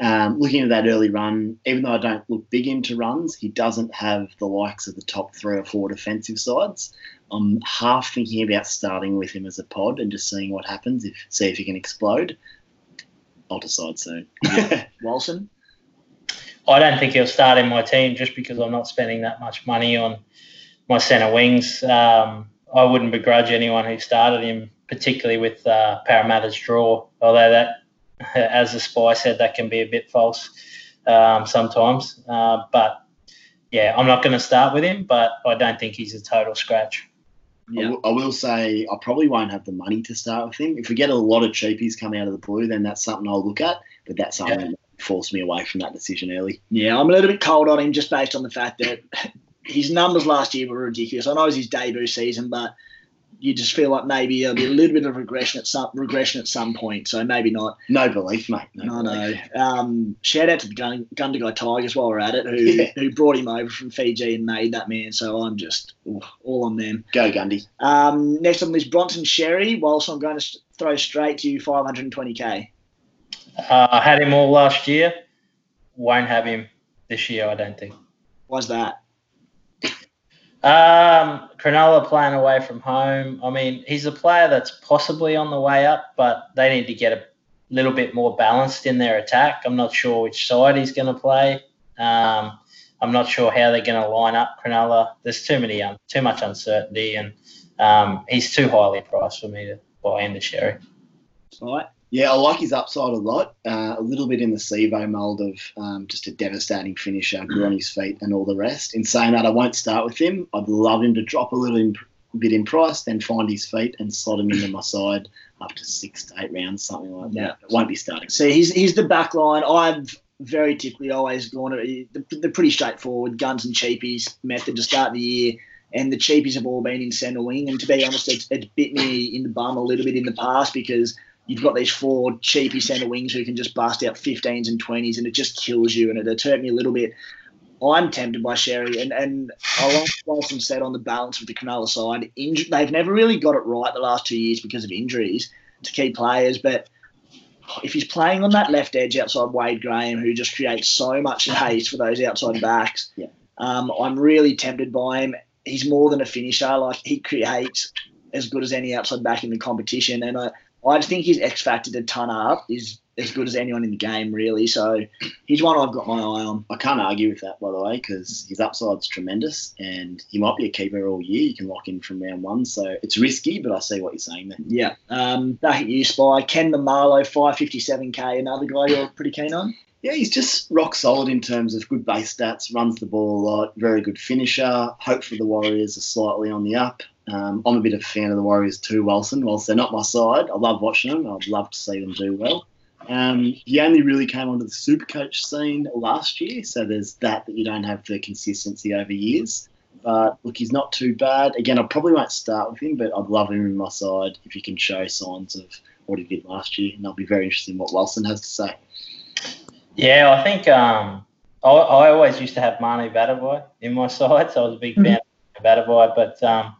Um, 0.00 0.38
looking 0.38 0.62
at 0.62 0.68
that 0.68 0.86
early 0.86 1.10
run, 1.10 1.58
even 1.66 1.82
though 1.82 1.92
I 1.92 1.98
don't 1.98 2.24
look 2.28 2.48
big 2.50 2.68
into 2.68 2.96
runs, 2.96 3.34
he 3.34 3.48
doesn't 3.48 3.94
have 3.94 4.28
the 4.38 4.46
likes 4.46 4.86
of 4.86 4.94
the 4.94 5.02
top 5.02 5.34
three 5.34 5.58
or 5.58 5.64
four 5.64 5.88
defensive 5.88 6.38
sides. 6.38 6.94
I'm 7.30 7.60
half 7.62 8.14
thinking 8.14 8.42
about 8.48 8.66
starting 8.66 9.16
with 9.16 9.30
him 9.30 9.44
as 9.44 9.58
a 9.58 9.64
pod 9.64 9.98
and 9.98 10.10
just 10.10 10.30
seeing 10.30 10.52
what 10.52 10.66
happens, 10.66 11.04
if 11.04 11.26
see 11.28 11.48
if 11.48 11.58
he 11.58 11.64
can 11.64 11.76
explode. 11.76 12.38
I'll 13.50 13.58
decide 13.58 13.98
soon. 13.98 14.26
Walson? 15.04 15.48
I 16.68 16.78
don't 16.78 16.98
think 16.98 17.14
he'll 17.14 17.26
start 17.26 17.58
in 17.58 17.68
my 17.68 17.82
team 17.82 18.14
just 18.14 18.36
because 18.36 18.58
I'm 18.58 18.70
not 18.70 18.86
spending 18.86 19.22
that 19.22 19.40
much 19.40 19.66
money 19.66 19.96
on 19.96 20.18
my 20.88 20.98
centre 20.98 21.32
wings. 21.32 21.82
Um, 21.82 22.48
I 22.74 22.84
wouldn't 22.84 23.12
begrudge 23.12 23.50
anyone 23.50 23.84
who 23.84 23.98
started 23.98 24.42
him, 24.42 24.70
particularly 24.88 25.38
with 25.38 25.66
uh, 25.66 26.00
Parramatta's 26.06 26.56
draw. 26.56 27.06
Although 27.20 27.50
that, 27.50 27.76
as 28.34 28.72
the 28.72 28.80
spy 28.80 29.14
said, 29.14 29.38
that 29.38 29.54
can 29.54 29.68
be 29.68 29.80
a 29.80 29.86
bit 29.86 30.10
false 30.10 30.50
um, 31.06 31.46
sometimes. 31.46 32.22
Uh, 32.28 32.64
but 32.72 33.02
yeah, 33.70 33.94
I'm 33.96 34.06
not 34.06 34.22
going 34.22 34.32
to 34.32 34.40
start 34.40 34.74
with 34.74 34.84
him, 34.84 35.04
but 35.04 35.32
I 35.46 35.54
don't 35.54 35.78
think 35.78 35.94
he's 35.94 36.14
a 36.14 36.22
total 36.22 36.54
scratch. 36.54 37.08
Yeah. 37.70 37.80
I, 37.80 37.84
w- 37.84 38.00
I 38.04 38.10
will 38.10 38.32
say 38.32 38.86
I 38.90 38.96
probably 39.02 39.28
won't 39.28 39.50
have 39.50 39.64
the 39.64 39.72
money 39.72 40.00
to 40.02 40.14
start 40.14 40.48
with 40.48 40.58
him. 40.58 40.78
If 40.78 40.88
we 40.88 40.94
get 40.94 41.10
a 41.10 41.14
lot 41.14 41.44
of 41.44 41.50
cheapies 41.50 41.98
coming 41.98 42.18
out 42.18 42.26
of 42.26 42.32
the 42.32 42.38
blue, 42.38 42.66
then 42.66 42.82
that's 42.82 43.04
something 43.04 43.28
I'll 43.28 43.46
look 43.46 43.60
at. 43.60 43.76
But 44.06 44.16
that's 44.16 44.38
something 44.38 44.60
yeah. 44.60 44.68
that 44.68 45.02
forced 45.02 45.34
me 45.34 45.40
away 45.40 45.66
from 45.66 45.80
that 45.80 45.92
decision 45.92 46.32
early. 46.32 46.62
Yeah, 46.70 46.98
I'm 46.98 47.10
a 47.10 47.12
little 47.12 47.30
bit 47.30 47.40
cold 47.40 47.68
on 47.68 47.78
him 47.78 47.92
just 47.92 48.10
based 48.10 48.34
on 48.34 48.42
the 48.42 48.50
fact 48.50 48.78
that 48.78 49.00
his 49.68 49.90
numbers 49.90 50.26
last 50.26 50.54
year 50.54 50.68
were 50.68 50.78
ridiculous. 50.78 51.26
I 51.26 51.34
know 51.34 51.42
it 51.42 51.46
was 51.46 51.56
his 51.56 51.68
debut 51.68 52.06
season, 52.06 52.48
but 52.48 52.74
you 53.40 53.54
just 53.54 53.72
feel 53.72 53.90
like 53.90 54.04
maybe 54.04 54.40
there'll 54.40 54.56
be 54.56 54.64
a 54.64 54.70
little 54.70 54.94
bit 54.94 55.06
of 55.06 55.16
regression 55.16 55.60
at 55.60 55.66
some 55.66 55.90
regression 55.94 56.40
at 56.40 56.48
some 56.48 56.74
point. 56.74 57.06
So 57.06 57.22
maybe 57.24 57.50
not. 57.50 57.76
No 57.88 58.08
belief, 58.08 58.48
mate. 58.48 58.68
No, 58.74 59.00
no. 59.02 59.30
no. 59.30 59.34
Um, 59.54 60.16
shout 60.22 60.48
out 60.48 60.60
to 60.60 60.68
the 60.68 60.74
Gun, 60.74 61.06
Gundagai 61.14 61.54
Tigers 61.54 61.94
while 61.94 62.08
we're 62.08 62.18
at 62.18 62.34
it, 62.34 62.46
who 62.46 62.56
yeah. 62.56 62.90
who 62.96 63.12
brought 63.12 63.36
him 63.36 63.46
over 63.46 63.70
from 63.70 63.90
Fiji 63.90 64.34
and 64.34 64.44
made 64.44 64.72
that 64.72 64.88
man. 64.88 65.12
So 65.12 65.38
I'm 65.42 65.56
just 65.56 65.94
ooh, 66.06 66.20
all 66.42 66.64
on 66.64 66.76
them. 66.76 67.04
Go 67.12 67.30
Gundy. 67.30 67.66
Um, 67.78 68.42
next 68.42 68.62
on 68.62 68.72
this 68.72 68.84
Bronson 68.84 69.24
Xerri. 69.24 69.80
Whilst 69.80 70.08
I'm 70.08 70.18
going 70.18 70.38
to 70.38 70.58
throw 70.76 70.96
straight 70.96 71.38
to 71.38 71.50
you 71.50 71.60
520k. 71.60 72.68
Uh, 73.56 73.88
I 73.90 74.00
had 74.00 74.20
him 74.20 74.34
all 74.34 74.50
last 74.50 74.88
year. 74.88 75.12
Won't 75.96 76.28
have 76.28 76.44
him 76.44 76.66
this 77.08 77.30
year. 77.30 77.48
I 77.48 77.54
don't 77.54 77.78
think. 77.78 77.94
Why's 78.48 78.68
that? 78.68 79.02
Um, 80.62 81.48
Cronulla 81.58 82.06
playing 82.06 82.34
away 82.34 82.60
from 82.60 82.80
home. 82.80 83.40
I 83.44 83.50
mean, 83.50 83.84
he's 83.86 84.06
a 84.06 84.12
player 84.12 84.48
that's 84.48 84.72
possibly 84.82 85.36
on 85.36 85.50
the 85.50 85.60
way 85.60 85.86
up, 85.86 86.14
but 86.16 86.48
they 86.56 86.68
need 86.68 86.86
to 86.88 86.94
get 86.94 87.12
a 87.12 87.24
little 87.70 87.92
bit 87.92 88.14
more 88.14 88.36
balanced 88.36 88.86
in 88.86 88.98
their 88.98 89.18
attack. 89.18 89.62
I'm 89.64 89.76
not 89.76 89.92
sure 89.92 90.22
which 90.22 90.46
side 90.48 90.76
he's 90.76 90.92
going 90.92 91.12
to 91.12 91.20
play. 91.20 91.60
Um, 91.98 92.58
I'm 93.00 93.12
not 93.12 93.28
sure 93.28 93.52
how 93.52 93.70
they're 93.70 93.84
going 93.84 94.02
to 94.02 94.08
line 94.08 94.34
up 94.34 94.56
Cronulla. 94.64 95.14
There's 95.22 95.46
too 95.46 95.60
many, 95.60 95.82
um, 95.82 95.96
too 96.08 96.22
much 96.22 96.42
uncertainty, 96.42 97.14
and 97.14 97.32
um, 97.78 98.24
he's 98.28 98.54
too 98.54 98.68
highly 98.68 99.00
priced 99.00 99.40
for 99.40 99.48
me 99.48 99.66
to 99.66 99.78
buy 100.02 100.22
into 100.22 100.40
Xerri. 100.40 100.82
All 101.60 101.76
right. 101.76 101.86
Yeah, 102.10 102.30
I 102.30 102.34
like 102.36 102.60
his 102.60 102.72
upside 102.72 103.12
a 103.12 103.16
lot. 103.16 103.54
Uh, 103.66 103.96
a 103.98 104.02
little 104.02 104.26
bit 104.26 104.40
in 104.40 104.50
the 104.50 104.56
Sivo 104.56 105.08
mould 105.08 105.40
of 105.40 105.60
um, 105.76 106.06
just 106.06 106.26
a 106.26 106.32
devastating 106.32 106.96
finisher, 106.96 107.44
good 107.44 107.62
on 107.62 107.72
his 107.72 107.90
feet, 107.90 108.18
and 108.22 108.32
all 108.32 108.46
the 108.46 108.56
rest. 108.56 108.94
In 108.94 109.04
saying 109.04 109.32
that, 109.32 109.44
I 109.44 109.50
won't 109.50 109.74
start 109.74 110.04
with 110.06 110.16
him. 110.16 110.48
I'd 110.54 110.68
love 110.68 111.02
him 111.02 111.14
to 111.14 111.22
drop 111.22 111.52
a 111.52 111.56
little 111.56 111.76
in, 111.76 111.94
bit 112.38 112.52
in 112.52 112.64
price, 112.64 113.02
then 113.02 113.20
find 113.20 113.50
his 113.50 113.66
feet 113.66 113.96
and 113.98 114.12
slot 114.12 114.40
him 114.40 114.50
into 114.50 114.68
my 114.68 114.80
side 114.80 115.28
up 115.60 115.72
to 115.72 115.84
six 115.84 116.24
to 116.26 116.34
eight 116.38 116.52
rounds, 116.52 116.82
something 116.84 117.12
like 117.12 117.30
Yeah. 117.34 117.48
that. 117.48 117.58
It 117.64 117.70
won't 117.72 117.88
be 117.88 117.96
starting. 117.96 118.30
So 118.30 118.48
he's, 118.48 118.72
he's 118.72 118.94
the 118.94 119.04
back 119.04 119.34
line. 119.34 119.62
I've 119.64 120.08
very 120.40 120.76
typically 120.76 121.10
always 121.10 121.50
gone 121.50 121.72
the, 121.72 122.24
the 122.30 122.48
pretty 122.48 122.70
straightforward 122.70 123.38
guns 123.38 123.64
and 123.64 123.74
cheapies 123.74 124.34
method 124.42 124.76
to 124.76 124.82
start 124.82 125.12
the 125.12 125.20
year. 125.20 125.54
And 125.92 126.12
the 126.12 126.16
cheapies 126.18 126.54
have 126.54 126.66
all 126.66 126.82
been 126.82 127.00
in 127.02 127.10
centre 127.12 127.42
wing. 127.42 127.68
And 127.68 127.80
to 127.80 127.86
be 127.86 128.04
honest, 128.04 128.28
it's, 128.28 128.46
it's 128.50 128.66
bit 128.76 128.92
me 128.92 129.24
in 129.24 129.42
the 129.42 129.48
bum 129.48 129.76
a 129.76 129.82
little 129.82 130.04
bit 130.04 130.16
in 130.16 130.24
the 130.24 130.32
past 130.32 130.74
because 130.74 131.16
you've 131.48 131.62
got 131.62 131.74
these 131.74 131.90
four 131.90 132.38
cheapy 132.40 132.78
centre 132.78 133.08
wings 133.08 133.32
who 133.32 133.44
can 133.44 133.56
just 133.56 133.74
bust 133.74 134.04
out 134.04 134.14
15s 134.14 134.68
and 134.68 134.82
20s, 134.84 135.18
and 135.18 135.26
it 135.26 135.34
just 135.34 135.60
kills 135.60 135.94
you. 135.94 136.10
And 136.10 136.18
it, 136.28 136.42
hurt 136.42 136.60
me 136.60 136.68
a 136.68 136.74
little 136.74 136.92
bit. 136.92 137.14
I'm 137.82 138.10
tempted 138.10 138.42
by 138.42 138.54
Xerri, 138.54 139.00
and 139.00 139.12
and 139.12 139.52
along 139.80 140.06
Walson 140.26 140.60
said 140.60 140.82
on 140.82 140.92
the 140.92 140.98
balance 140.98 141.40
with 141.40 141.48
the 141.48 141.54
Cronulla 141.54 141.88
side, 141.88 142.30
inj- 142.38 142.68
they've 142.70 142.90
never 142.90 143.12
really 143.12 143.38
got 143.38 143.54
it 143.54 143.64
right 143.64 143.92
the 143.94 144.00
last 144.00 144.26
two 144.26 144.38
years 144.38 144.60
because 144.60 144.84
of 144.84 144.90
injuries 144.90 145.50
to 145.84 145.92
key 145.92 146.10
players. 146.10 146.58
But 146.58 146.88
if 147.84 147.92
he's 147.92 148.04
playing 148.04 148.42
on 148.42 148.50
that 148.50 148.70
left 148.70 148.96
edge 148.96 149.16
outside 149.16 149.52
Wade 149.52 149.80
Graham, 149.80 150.18
who 150.18 150.34
just 150.34 150.56
creates 150.56 150.88
so 150.88 151.22
much 151.22 151.44
haste 151.48 151.90
for 151.90 151.98
those 151.98 152.20
outside 152.20 152.60
backs, 152.60 153.12
Yeah. 153.16 153.26
um, 153.58 153.92
I'm 154.00 154.18
really 154.18 154.56
tempted 154.56 154.92
by 154.92 155.20
him. 155.20 155.36
He's 155.64 155.88
more 155.88 156.10
than 156.10 156.20
a 156.20 156.26
finisher; 156.26 156.76
like 156.78 156.98
he 157.04 157.20
creates 157.20 157.92
as 158.32 158.48
good 158.48 158.64
as 158.64 158.72
any 158.72 158.94
outside 158.94 159.22
back 159.22 159.44
in 159.44 159.50
the 159.50 159.58
competition, 159.58 160.22
and 160.24 160.36
I 160.36 160.50
I 160.86 161.00
think 161.00 161.24
his 161.24 161.38
X 161.38 161.62
factor 161.62 161.90
to 161.92 162.02
ton 162.02 162.30
up 162.30 162.66
is 162.68 163.00
as 163.18 163.32
good 163.32 163.48
as 163.48 163.56
anyone 163.56 163.82
in 163.82 163.90
the 163.90 163.96
game, 163.96 164.32
really. 164.32 164.68
So 164.68 165.04
he's 165.46 165.62
one 165.62 165.76
I've 165.76 165.92
got 165.92 166.06
my 166.06 166.18
eye 166.20 166.44
on. 166.44 166.64
I 166.70 166.76
can't 166.76 167.00
argue 167.00 167.30
with 167.30 167.40
that, 167.40 167.58
by 167.60 167.72
the 167.72 167.82
way, 167.82 167.96
because 167.96 168.46
his 168.48 168.60
upside's 168.60 169.08
tremendous, 169.08 169.74
and 169.78 170.22
he 170.30 170.38
might 170.38 170.56
be 170.56 170.66
a 170.66 170.70
keeper 170.70 171.06
all 171.06 171.20
year. 171.20 171.42
You 171.42 171.56
can 171.56 171.66
lock 171.66 171.88
in 171.88 172.00
from 172.00 172.22
round 172.22 172.42
one, 172.42 172.64
so 172.64 172.96
it's 173.02 173.18
risky, 173.18 173.58
but 173.58 173.72
I 173.72 173.80
see 173.80 174.00
what 174.00 174.12
you're 174.12 174.20
saying 174.20 174.50
there. 174.50 174.58
Yeah. 174.64 174.94
Um, 175.08 175.54
back 175.54 175.82
at 175.82 175.88
you, 175.88 176.04
Spy. 176.04 176.42
Ken 176.42 176.70
Maumalo, 176.70 177.22
557k, 177.22 178.38
another 178.38 178.66
guy 178.66 178.86
you're 178.86 179.08
pretty 179.08 179.32
keen 179.32 179.52
on? 179.52 179.74
Yeah, 180.02 180.12
he's 180.12 180.30
just 180.30 180.68
rock 180.70 180.94
solid 180.94 181.28
in 181.28 181.40
terms 181.40 181.74
of 181.74 181.88
good 181.88 182.06
base 182.06 182.34
stats, 182.34 182.72
runs 182.72 182.96
the 182.96 183.06
ball 183.06 183.40
a 183.40 183.44
lot, 183.44 183.72
very 183.76 184.00
good 184.00 184.18
finisher. 184.18 184.90
Hopefully 184.98 185.38
the 185.38 185.46
Warriors 185.46 185.96
are 185.96 186.02
slightly 186.02 186.50
on 186.50 186.62
the 186.62 186.76
up. 186.76 187.02
Um, 187.26 187.62
I'm 187.66 187.76
a 187.76 187.80
bit 187.80 187.94
of 187.94 188.00
a 188.00 188.04
fan 188.04 188.30
of 188.30 188.36
the 188.36 188.42
Warriors 188.42 188.78
too, 188.78 189.02
Walson. 189.02 189.42
Whilst 189.42 189.66
they're 189.66 189.76
not 189.76 189.92
my 189.92 190.02
side, 190.02 190.50
I 190.50 190.56
love 190.56 190.80
watching 190.80 191.10
them. 191.10 191.32
I'd 191.32 191.48
love 191.48 191.70
to 191.70 191.78
see 191.78 192.00
them 192.00 192.12
do 192.12 192.34
well. 192.36 192.66
Um, 193.08 193.42
he 193.64 193.80
only 193.80 194.02
really 194.02 194.26
came 194.26 194.48
onto 194.48 194.64
the 194.64 194.70
super 194.70 195.06
coach 195.06 195.44
scene 195.44 195.88
last 195.94 196.40
year, 196.40 196.62
so 196.62 196.84
there's 196.84 197.14
that 197.14 197.46
that 197.46 197.56
you 197.56 197.64
don't 197.64 197.84
have 197.84 198.04
the 198.04 198.18
consistency 198.18 198.94
over 198.94 199.12
years. 199.12 199.68
But 200.02 200.38
look, 200.44 200.56
he's 200.56 200.72
not 200.72 200.92
too 200.92 201.16
bad. 201.16 201.56
Again, 201.56 201.78
I 201.78 201.82
probably 201.82 202.12
won't 202.12 202.30
start 202.30 202.70
with 202.70 202.80
him, 202.80 202.96
but 202.96 203.12
I'd 203.16 203.28
love 203.28 203.50
him 203.50 203.66
in 203.66 203.76
my 203.76 203.88
side 203.88 204.38
if 204.44 204.52
he 204.52 204.60
can 204.60 204.76
show 204.76 205.06
signs 205.06 205.56
of 205.56 205.66
what 206.06 206.18
he 206.18 206.24
did 206.24 206.44
last 206.44 206.78
year, 206.78 206.92
and 206.96 207.06
I'll 207.06 207.14
be 207.14 207.26
very 207.26 207.44
interested 207.44 207.72
in 207.72 207.78
what 207.78 207.90
Walson 207.90 208.26
has 208.26 208.40
to 208.42 208.46
say. 208.46 208.76
Yeah, 209.98 210.30
I 210.30 210.44
think 210.44 210.68
um, 210.68 211.26
I, 211.64 211.70
I, 211.70 212.10
always 212.10 212.40
used 212.40 212.54
to 212.54 212.60
have 212.60 212.80
Manu 212.80 213.10
Vatuvei 213.10 213.64
in 213.80 213.94
my 213.94 214.06
side, 214.18 214.52
so 214.52 214.64
I 214.64 214.68
was 214.68 214.76
a 214.76 214.78
big 214.78 214.94
mm-hmm. 214.94 215.02
fan 215.04 215.18
of 215.56 215.86
Vatuvei. 215.86 216.14
But 216.14 216.40
um, 216.44 216.76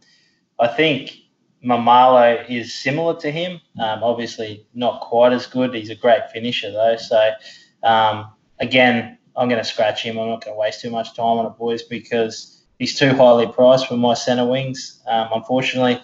I 0.61 0.68
think 0.68 1.16
Maumalo 1.64 2.48
is 2.48 2.72
similar 2.72 3.18
to 3.18 3.33
him. 3.33 3.61
Um, 3.81 4.04
obviously, 4.04 4.68
not 4.72 5.00
quite 5.00 5.33
as 5.33 5.46
good. 5.46 5.74
He's 5.74 5.90
a 5.90 5.96
great 5.96 6.31
finisher, 6.33 6.70
though. 6.70 6.96
So, 6.96 7.33
um, 7.83 8.31
again, 8.61 9.18
I'm 9.35 9.48
going 9.48 9.61
to 9.61 9.68
scratch 9.68 10.04
him. 10.04 10.16
I'm 10.16 10.28
not 10.28 10.44
going 10.44 10.54
to 10.54 10.61
waste 10.61 10.81
too 10.81 10.90
much 10.90 11.16
time 11.16 11.38
on 11.38 11.46
it, 11.46 11.59
boys, 11.59 11.83
because 11.83 12.62
he's 12.78 12.96
too 12.96 13.16
highly 13.16 13.48
priced 13.48 13.88
for 13.88 13.96
my 13.96 14.14
centre 14.14 14.46
wings. 14.46 15.02
Um, 15.09 15.31
unfortunately, 15.35 16.00